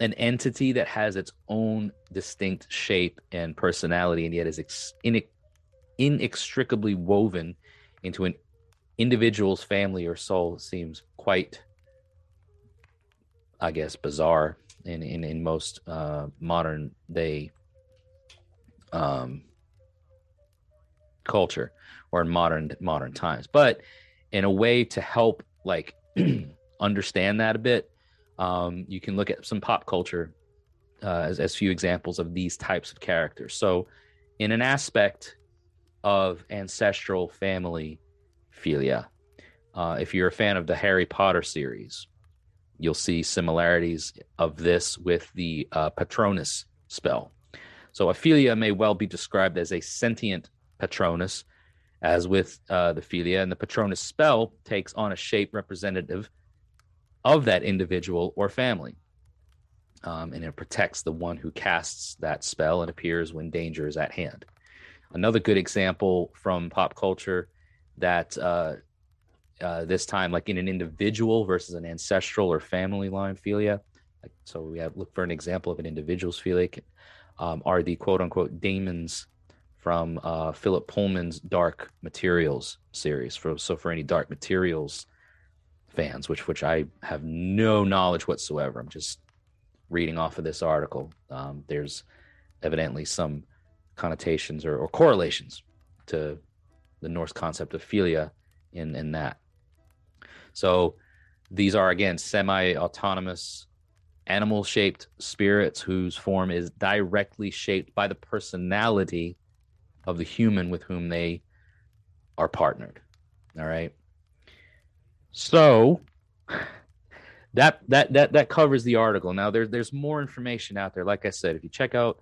an 0.00 0.14
entity 0.14 0.72
that 0.72 0.88
has 0.88 1.14
its 1.14 1.30
own 1.48 1.92
distinct 2.12 2.66
shape 2.68 3.20
and 3.30 3.56
personality 3.56 4.26
and 4.26 4.34
yet 4.34 4.48
is 4.48 4.58
ex- 4.58 4.94
inextricably 5.96 6.96
woven 6.96 7.54
into 8.02 8.24
an 8.24 8.34
individual's 8.98 9.62
family 9.62 10.06
or 10.06 10.16
soul 10.16 10.58
seems 10.58 11.02
quite 11.16 11.62
i 13.62 13.70
guess 13.70 13.96
bizarre 13.96 14.58
in 14.84 15.02
in, 15.02 15.24
in 15.24 15.42
most 15.42 15.80
uh, 15.86 16.26
modern 16.40 16.90
day 17.10 17.50
um, 18.92 19.42
culture 21.24 21.72
or 22.10 22.20
in 22.20 22.28
modern 22.28 22.70
modern 22.80 23.12
times 23.12 23.46
but 23.46 23.80
in 24.32 24.44
a 24.44 24.50
way 24.50 24.84
to 24.84 25.00
help 25.00 25.42
like 25.64 25.94
understand 26.80 27.40
that 27.40 27.56
a 27.56 27.58
bit 27.58 27.90
um, 28.38 28.84
you 28.88 29.00
can 29.00 29.16
look 29.16 29.30
at 29.30 29.46
some 29.46 29.60
pop 29.60 29.86
culture 29.86 30.34
uh, 31.02 31.26
as, 31.28 31.40
as 31.40 31.54
few 31.54 31.70
examples 31.70 32.18
of 32.18 32.32
these 32.34 32.56
types 32.56 32.92
of 32.92 33.00
characters. 33.00 33.54
So, 33.54 33.88
in 34.38 34.52
an 34.52 34.62
aspect 34.62 35.36
of 36.04 36.44
ancestral 36.50 37.28
family 37.28 38.00
fylgja, 38.64 39.06
uh, 39.74 39.98
if 40.00 40.14
you're 40.14 40.28
a 40.28 40.32
fan 40.32 40.56
of 40.56 40.66
the 40.66 40.74
Harry 40.74 41.06
Potter 41.06 41.42
series, 41.42 42.06
you'll 42.82 42.94
see 42.94 43.22
similarities 43.22 44.12
of 44.38 44.56
this 44.56 44.98
with 44.98 45.30
the 45.34 45.68
uh, 45.72 45.90
Patronus 45.90 46.66
spell. 46.88 47.32
So, 47.92 48.08
a 48.08 48.14
fylgja 48.14 48.56
may 48.56 48.72
well 48.72 48.94
be 48.94 49.06
described 49.06 49.58
as 49.58 49.72
a 49.72 49.80
sentient 49.80 50.50
Patronus, 50.78 51.44
as 52.00 52.26
with 52.26 52.58
uh, 52.68 52.92
the 52.92 53.00
Fylgja, 53.00 53.42
and 53.42 53.52
the 53.52 53.56
Patronus 53.56 54.00
spell 54.00 54.52
takes 54.64 54.92
on 54.94 55.12
a 55.12 55.16
shape 55.16 55.54
representative 55.54 56.28
of 57.24 57.44
that 57.44 57.62
individual 57.62 58.32
or 58.36 58.48
family. 58.48 58.96
Um, 60.04 60.32
and 60.32 60.44
it 60.44 60.56
protects 60.56 61.02
the 61.02 61.12
one 61.12 61.36
who 61.36 61.52
casts 61.52 62.16
that 62.16 62.42
spell 62.42 62.82
and 62.82 62.90
appears 62.90 63.32
when 63.32 63.50
danger 63.50 63.86
is 63.86 63.96
at 63.96 64.10
hand. 64.10 64.44
Another 65.12 65.38
good 65.38 65.56
example 65.56 66.32
from 66.34 66.70
pop 66.70 66.96
culture 66.96 67.48
that 67.98 68.36
uh, 68.36 68.74
uh, 69.62 69.84
this 69.84 70.06
time, 70.06 70.32
like 70.32 70.48
in 70.48 70.58
an 70.58 70.68
individual 70.68 71.44
versus 71.44 71.74
an 71.74 71.84
ancestral 71.84 72.52
or 72.52 72.60
family 72.60 73.08
line 73.08 73.36
fylgja. 73.36 73.80
Like, 74.22 74.32
so 74.44 74.60
we 74.62 74.78
have 74.78 74.96
look 74.96 75.14
for 75.14 75.24
an 75.24 75.30
example 75.30 75.72
of 75.72 75.78
an 75.78 75.86
individual's 75.86 76.40
fylgja 76.40 76.80
um, 77.38 77.62
are 77.64 77.82
the 77.82 77.96
quote 77.96 78.20
unquote 78.20 78.60
daemons 78.60 79.26
from 79.78 80.20
uh, 80.22 80.52
Philip 80.52 80.86
Pullman's 80.86 81.40
Dark 81.40 81.90
Materials 82.02 82.78
series. 82.92 83.34
For 83.34 83.58
so 83.58 83.76
for 83.76 83.90
any 83.90 84.02
Dark 84.02 84.30
Materials 84.30 85.06
fans, 85.88 86.28
which 86.28 86.46
which 86.46 86.62
I 86.62 86.84
have 87.02 87.22
no 87.24 87.84
knowledge 87.84 88.28
whatsoever. 88.28 88.80
I'm 88.80 88.88
just 88.88 89.18
reading 89.90 90.18
off 90.18 90.38
of 90.38 90.44
this 90.44 90.62
article. 90.62 91.12
Um, 91.30 91.64
there's 91.68 92.04
evidently 92.62 93.04
some 93.04 93.44
connotations 93.96 94.64
or, 94.64 94.78
or, 94.78 94.88
correlations 94.88 95.62
to 96.06 96.38
the 97.00 97.08
Norse 97.08 97.32
concept 97.32 97.74
of 97.74 97.84
fylgja 97.84 98.30
in 98.72 98.94
in 98.94 99.12
that. 99.12 99.38
So 100.52 100.96
these 101.50 101.74
are 101.74 101.90
again 101.90 102.18
semi-autonomous 102.18 103.66
animal-shaped 104.26 105.08
spirits 105.18 105.80
whose 105.80 106.16
form 106.16 106.50
is 106.50 106.70
directly 106.70 107.50
shaped 107.50 107.94
by 107.94 108.08
the 108.08 108.14
personality 108.14 109.36
of 110.04 110.18
the 110.18 110.24
human 110.24 110.70
with 110.70 110.82
whom 110.82 111.08
they 111.08 111.42
are 112.38 112.48
partnered. 112.48 113.00
All 113.58 113.66
right. 113.66 113.92
So 115.32 116.00
that 117.54 117.80
that 117.88 118.12
that 118.12 118.32
that 118.32 118.48
covers 118.48 118.84
the 118.84 118.96
article. 118.96 119.32
Now 119.32 119.50
there's 119.50 119.68
there's 119.70 119.92
more 119.92 120.20
information 120.20 120.76
out 120.76 120.94
there. 120.94 121.04
Like 121.04 121.26
I 121.26 121.30
said, 121.30 121.56
if 121.56 121.62
you 121.62 121.68
check 121.68 121.94
out 121.94 122.20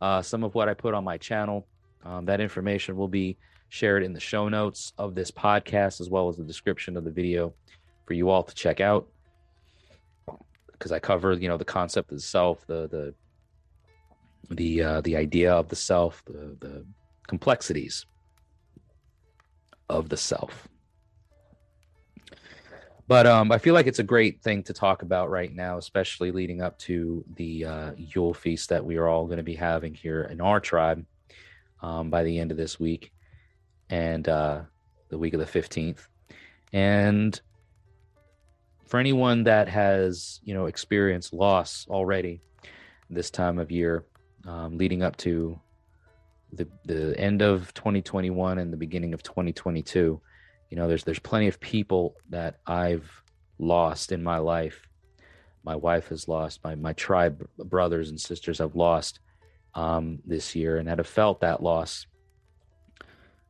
uh, 0.00 0.22
some 0.22 0.42
of 0.42 0.54
what 0.54 0.68
I 0.68 0.74
put 0.74 0.94
on 0.94 1.04
my 1.04 1.18
channel, 1.18 1.66
um, 2.04 2.24
that 2.26 2.40
information 2.40 2.96
will 2.96 3.08
be 3.08 3.38
shared 3.68 4.02
in 4.02 4.12
the 4.12 4.20
show 4.20 4.48
notes 4.48 4.92
of 4.98 5.14
this 5.14 5.30
podcast 5.30 6.00
as 6.00 6.10
well 6.10 6.28
as 6.28 6.36
the 6.36 6.44
description 6.44 6.96
of 6.96 7.04
the 7.04 7.10
video 7.10 7.54
for 8.12 8.16
you 8.16 8.28
all 8.28 8.42
to 8.42 8.54
check 8.54 8.78
out. 8.78 9.08
Because 10.70 10.92
I 10.92 10.98
cover, 10.98 11.32
you 11.32 11.48
know, 11.48 11.56
the 11.56 11.64
concept 11.64 12.12
of 12.12 12.18
the 12.18 12.22
self, 12.22 12.66
the 12.66 12.86
the 12.86 13.14
the 14.54 14.82
uh, 14.82 15.00
the 15.00 15.16
idea 15.16 15.50
of 15.50 15.68
the 15.68 15.76
self, 15.76 16.22
the 16.26 16.54
the 16.60 16.84
complexities 17.26 18.04
of 19.88 20.10
the 20.10 20.18
self. 20.18 20.68
But 23.08 23.26
um, 23.26 23.50
I 23.50 23.56
feel 23.56 23.72
like 23.72 23.86
it's 23.86 23.98
a 23.98 24.04
great 24.14 24.42
thing 24.42 24.62
to 24.64 24.74
talk 24.74 25.00
about 25.00 25.30
right 25.30 25.54
now, 25.54 25.78
especially 25.78 26.30
leading 26.32 26.60
up 26.60 26.78
to 26.80 27.24
the 27.36 27.64
uh, 27.64 27.92
Yule 27.96 28.34
feast 28.34 28.68
that 28.68 28.84
we 28.84 28.98
are 28.98 29.08
all 29.08 29.24
going 29.24 29.38
to 29.38 29.42
be 29.42 29.54
having 29.54 29.94
here 29.94 30.24
in 30.24 30.42
our 30.42 30.60
tribe 30.60 31.06
um, 31.80 32.10
by 32.10 32.24
the 32.24 32.38
end 32.38 32.50
of 32.50 32.58
this 32.58 32.78
week 32.78 33.10
and 33.88 34.28
uh, 34.28 34.60
the 35.08 35.16
week 35.16 35.32
of 35.32 35.40
the 35.40 35.46
15th. 35.60 36.08
And 36.74 37.40
for 38.92 39.00
anyone 39.00 39.44
that 39.44 39.70
has, 39.70 40.38
you 40.44 40.52
know, 40.52 40.66
experienced 40.66 41.32
loss 41.32 41.86
already 41.88 42.42
this 43.08 43.30
time 43.30 43.58
of 43.58 43.70
year, 43.70 44.04
um, 44.46 44.76
leading 44.76 45.02
up 45.02 45.16
to 45.16 45.58
the 46.52 46.68
the 46.84 47.18
end 47.18 47.40
of 47.40 47.72
2021 47.72 48.58
and 48.58 48.70
the 48.70 48.76
beginning 48.76 49.14
of 49.14 49.22
2022 49.22 50.20
you 50.68 50.76
know 50.76 50.86
there's 50.86 51.02
there's 51.04 51.18
plenty 51.18 51.48
of 51.48 51.58
people 51.58 52.14
that 52.28 52.56
i've 52.66 53.22
lost 53.58 54.12
in 54.12 54.22
my 54.22 54.36
life. 54.36 54.86
My 55.64 55.76
wife 55.76 56.08
has 56.08 56.28
lost 56.28 56.62
my 56.62 56.74
my 56.74 56.92
tribe 56.92 57.48
brothers 57.56 58.10
and 58.10 58.20
sisters 58.20 58.58
have 58.58 58.76
lost 58.76 59.20
um, 59.74 60.18
this 60.26 60.54
year 60.54 60.76
and 60.76 60.88
that 60.88 60.98
have 60.98 61.06
felt 61.06 61.40
that 61.40 61.62
loss. 61.62 62.06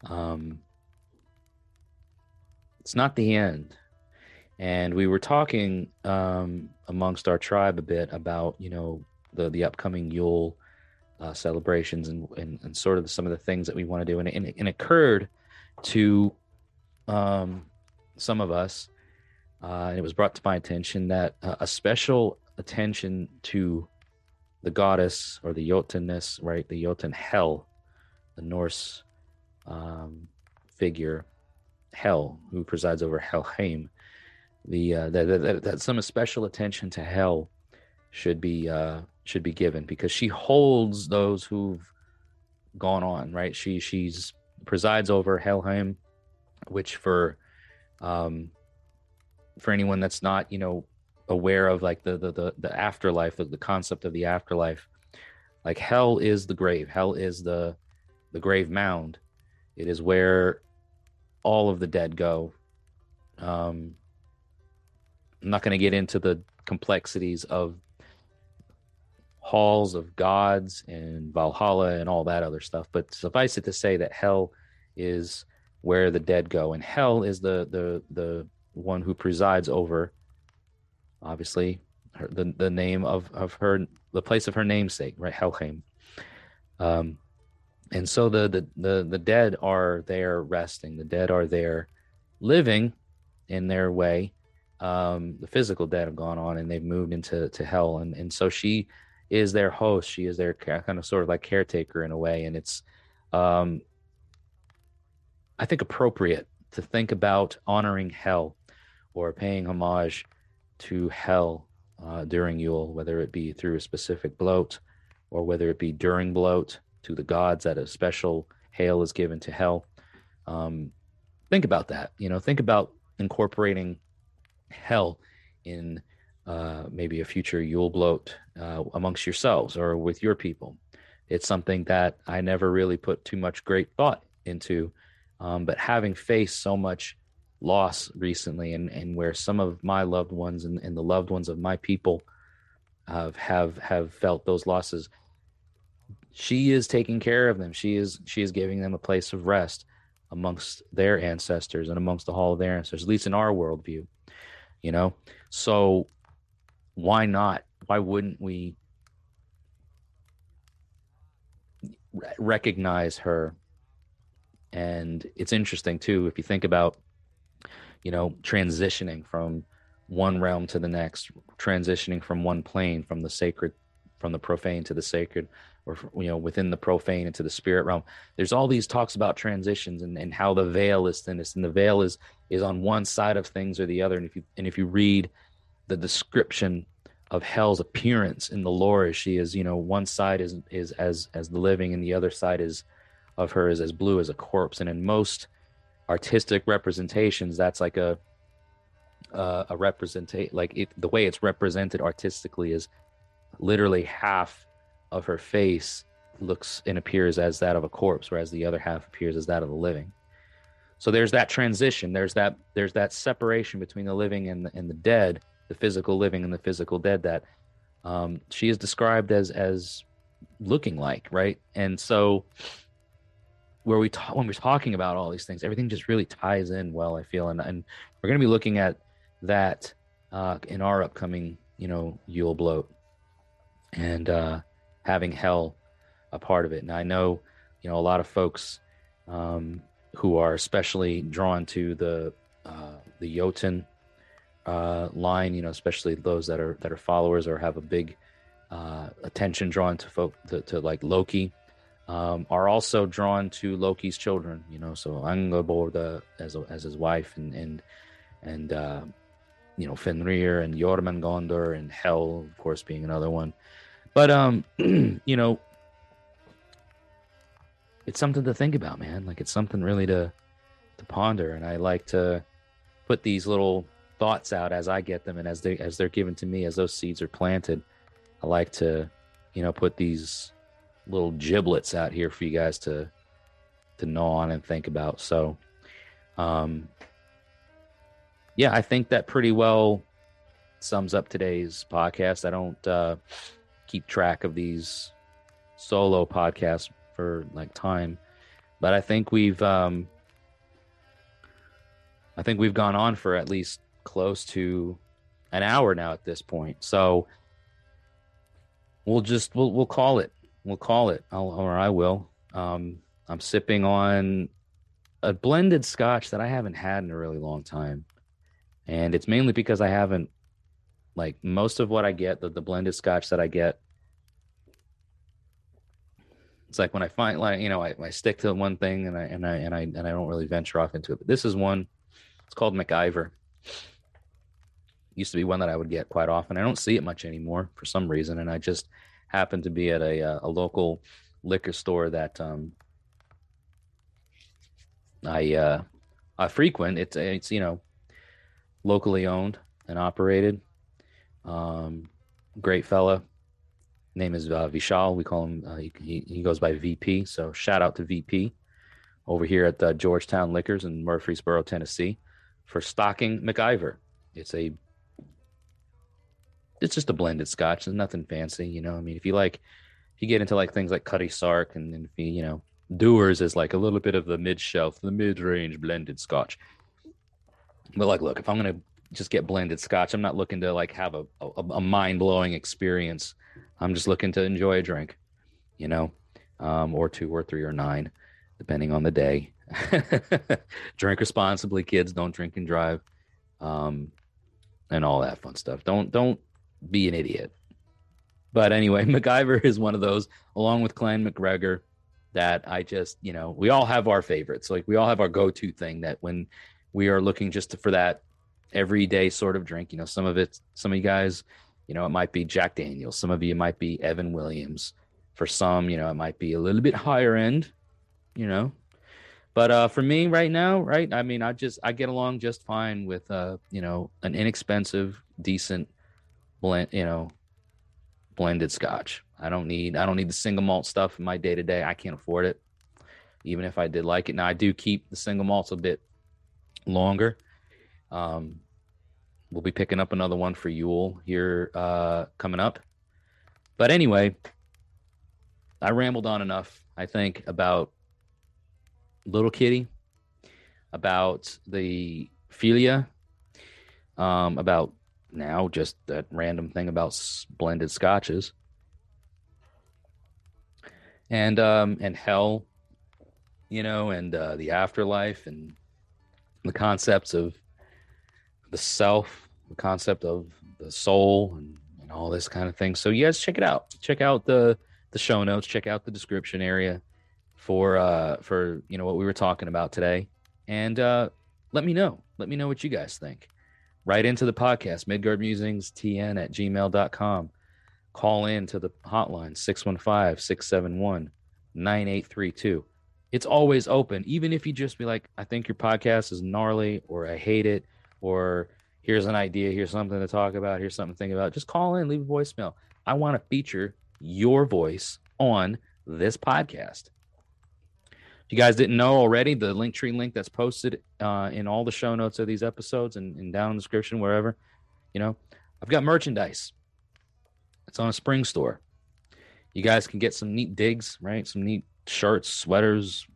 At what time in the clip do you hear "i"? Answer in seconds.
105.58-105.66, 132.26-132.40, 227.16-227.24, 236.92-237.02, 271.64-271.76, 274.88-275.00, 278.42-278.46, 288.72-288.82, 292.44-292.50, 298.94-299.02, 302.36-302.42, 311.76-311.90, 316.40-316.46, 319.80-319.88, 322.04-322.12, 323.40-323.46, 327.02-327.08, 327.82-327.94, 328.02-328.10, 329.16-329.24, 329.46-329.56, 329.74-329.80, 330.08-330.10, 335.68-335.76, 336.56-336.62, 338.50-338.56, 345.26-345.54, 346.38-346.48, 368.96-369.00, 402.66-402.82, 421.12-421.22, 421.42-421.52, 421.82-421.92, 429.38-429.48, 429.96-430.06, 431.82-431.94, 433.76-433.88, 434.46-434.52, 445.80-445.90, 446.96-447.06, 495.38-495.44, 497.26-497.38, 503.04-503.14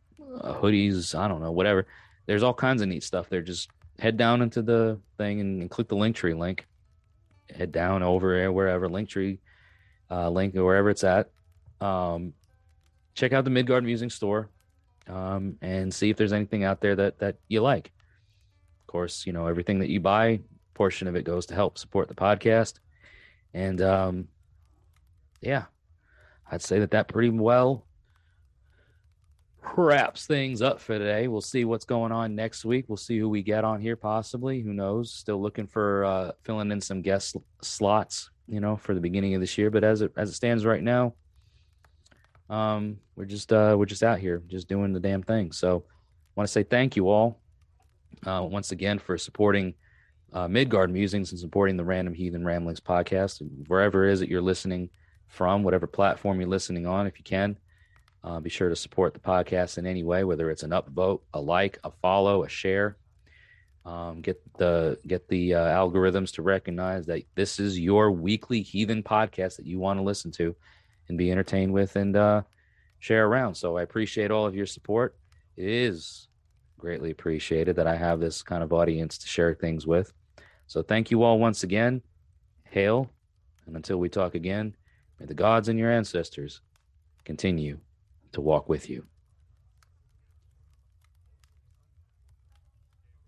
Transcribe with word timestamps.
uh, 0.40 0.54
hoodies, 0.54 1.18
I 1.18 1.28
don't 1.28 1.40
know, 1.42 1.52
whatever. 1.52 1.86
There's 2.26 2.42
all 2.42 2.54
kinds 2.54 2.82
of 2.82 2.88
neat 2.88 3.02
stuff 3.02 3.28
there. 3.28 3.42
Just 3.42 3.70
head 3.98 4.16
down 4.16 4.42
into 4.42 4.62
the 4.62 5.00
thing 5.18 5.40
and, 5.40 5.62
and 5.62 5.70
click 5.70 5.88
the 5.88 5.96
Linktree 5.96 6.38
link. 6.38 6.66
Head 7.54 7.72
down 7.72 8.02
over 8.02 8.50
wherever 8.50 8.88
Linktree 8.88 9.38
uh, 10.10 10.28
link 10.30 10.54
or 10.56 10.64
wherever 10.64 10.90
it's 10.90 11.04
at. 11.04 11.30
Um, 11.80 12.32
check 13.14 13.32
out 13.32 13.44
the 13.44 13.50
Midgard 13.50 13.84
Musing 13.84 14.10
store 14.10 14.50
um, 15.08 15.56
and 15.60 15.92
see 15.92 16.10
if 16.10 16.16
there's 16.16 16.32
anything 16.32 16.64
out 16.64 16.80
there 16.80 16.96
that 16.96 17.18
that 17.18 17.36
you 17.48 17.60
like. 17.62 17.92
Of 18.82 18.86
course, 18.88 19.26
you 19.26 19.32
know 19.32 19.46
everything 19.46 19.78
that 19.80 19.88
you 19.88 20.00
buy, 20.00 20.40
portion 20.74 21.08
of 21.08 21.16
it 21.16 21.24
goes 21.24 21.46
to 21.46 21.54
help 21.54 21.78
support 21.78 22.08
the 22.08 22.14
podcast, 22.14 22.74
and 23.54 23.80
um, 23.80 24.28
yeah, 25.40 25.64
I'd 26.50 26.62
say 26.62 26.80
that 26.80 26.92
that 26.92 27.08
pretty 27.08 27.30
well 27.30 27.85
wraps 29.76 30.26
things 30.26 30.62
up 30.62 30.80
for 30.80 30.98
today. 30.98 31.28
We'll 31.28 31.40
see 31.40 31.64
what's 31.64 31.84
going 31.84 32.12
on 32.12 32.34
next 32.34 32.64
week. 32.64 32.86
We'll 32.88 32.96
see 32.96 33.18
who 33.18 33.28
we 33.28 33.42
get 33.42 33.64
on 33.64 33.80
here, 33.80 33.96
possibly. 33.96 34.60
Who 34.60 34.72
knows? 34.72 35.12
Still 35.12 35.40
looking 35.40 35.66
for 35.66 36.04
uh, 36.04 36.32
filling 36.42 36.70
in 36.70 36.80
some 36.80 37.02
guest 37.02 37.36
slots, 37.62 38.30
you 38.48 38.60
know, 38.60 38.76
for 38.76 38.94
the 38.94 39.00
beginning 39.00 39.34
of 39.34 39.40
this 39.40 39.56
year. 39.58 39.70
But 39.70 39.84
as 39.84 40.00
it 40.02 40.12
as 40.16 40.30
it 40.30 40.34
stands 40.34 40.64
right 40.64 40.82
now, 40.82 41.14
um, 42.48 42.98
we're 43.16 43.24
just 43.24 43.52
uh, 43.52 43.76
we're 43.78 43.86
just 43.86 44.02
out 44.02 44.18
here, 44.18 44.42
just 44.46 44.68
doing 44.68 44.92
the 44.92 45.00
damn 45.00 45.22
thing. 45.22 45.52
So, 45.52 45.84
want 46.34 46.46
to 46.46 46.52
say 46.52 46.62
thank 46.62 46.96
you 46.96 47.08
all 47.08 47.40
uh, 48.26 48.46
once 48.48 48.72
again 48.72 48.98
for 48.98 49.18
supporting 49.18 49.74
uh, 50.32 50.48
Midgard 50.48 50.92
Musings 50.92 51.32
and 51.32 51.40
supporting 51.40 51.76
the 51.76 51.84
Random 51.84 52.14
Heathen 52.14 52.44
Ramblings 52.44 52.80
podcast, 52.80 53.42
wherever 53.68 54.06
it 54.06 54.12
is 54.12 54.20
that 54.20 54.28
you're 54.28 54.42
listening 54.42 54.90
from, 55.28 55.62
whatever 55.62 55.86
platform 55.86 56.40
you're 56.40 56.48
listening 56.48 56.86
on. 56.86 57.06
If 57.06 57.18
you 57.18 57.24
can, 57.24 57.56
uh, 58.24 58.40
be 58.40 58.50
sure 58.50 58.68
to 58.68 58.76
support 58.76 59.14
the 59.14 59.20
podcast 59.20 59.78
in 59.78 59.86
any 59.86 60.02
way, 60.02 60.24
whether 60.24 60.50
it's 60.50 60.62
an 60.62 60.70
upvote, 60.70 61.20
a 61.32 61.40
like, 61.40 61.78
a 61.84 61.90
follow, 62.02 62.44
a 62.44 62.48
share. 62.48 62.96
Um, 63.84 64.20
get 64.20 64.42
the 64.58 64.98
get 65.06 65.28
the 65.28 65.54
uh, 65.54 65.66
algorithms 65.66 66.32
to 66.34 66.42
recognize 66.42 67.06
that 67.06 67.22
this 67.36 67.60
is 67.60 67.78
your 67.78 68.10
weekly 68.10 68.60
heathen 68.62 69.04
podcast 69.04 69.56
that 69.56 69.66
you 69.66 69.78
want 69.78 70.00
to 70.00 70.02
listen 70.02 70.32
to 70.32 70.56
and 71.08 71.16
be 71.16 71.30
entertained 71.30 71.72
with 71.72 71.94
and 71.94 72.16
uh, 72.16 72.42
share 72.98 73.26
around. 73.26 73.54
So 73.54 73.76
I 73.76 73.82
appreciate 73.82 74.32
all 74.32 74.44
of 74.44 74.56
your 74.56 74.66
support. 74.66 75.16
It 75.56 75.68
is 75.68 76.26
greatly 76.78 77.12
appreciated 77.12 77.76
that 77.76 77.86
I 77.86 77.96
have 77.96 78.18
this 78.18 78.42
kind 78.42 78.64
of 78.64 78.72
audience 78.72 79.18
to 79.18 79.28
share 79.28 79.54
things 79.54 79.86
with. 79.86 80.12
So 80.66 80.82
thank 80.82 81.12
you 81.12 81.22
all 81.22 81.38
once 81.38 81.62
again. 81.62 82.02
Hail. 82.64 83.08
And 83.66 83.76
until 83.76 83.98
we 83.98 84.08
talk 84.08 84.34
again, 84.34 84.74
may 85.20 85.26
the 85.26 85.34
gods 85.34 85.68
and 85.68 85.78
your 85.78 85.92
ancestors 85.92 86.60
continue 87.24 87.78
to 88.36 88.42
walk 88.42 88.68
with 88.68 88.88
you. 88.88 89.06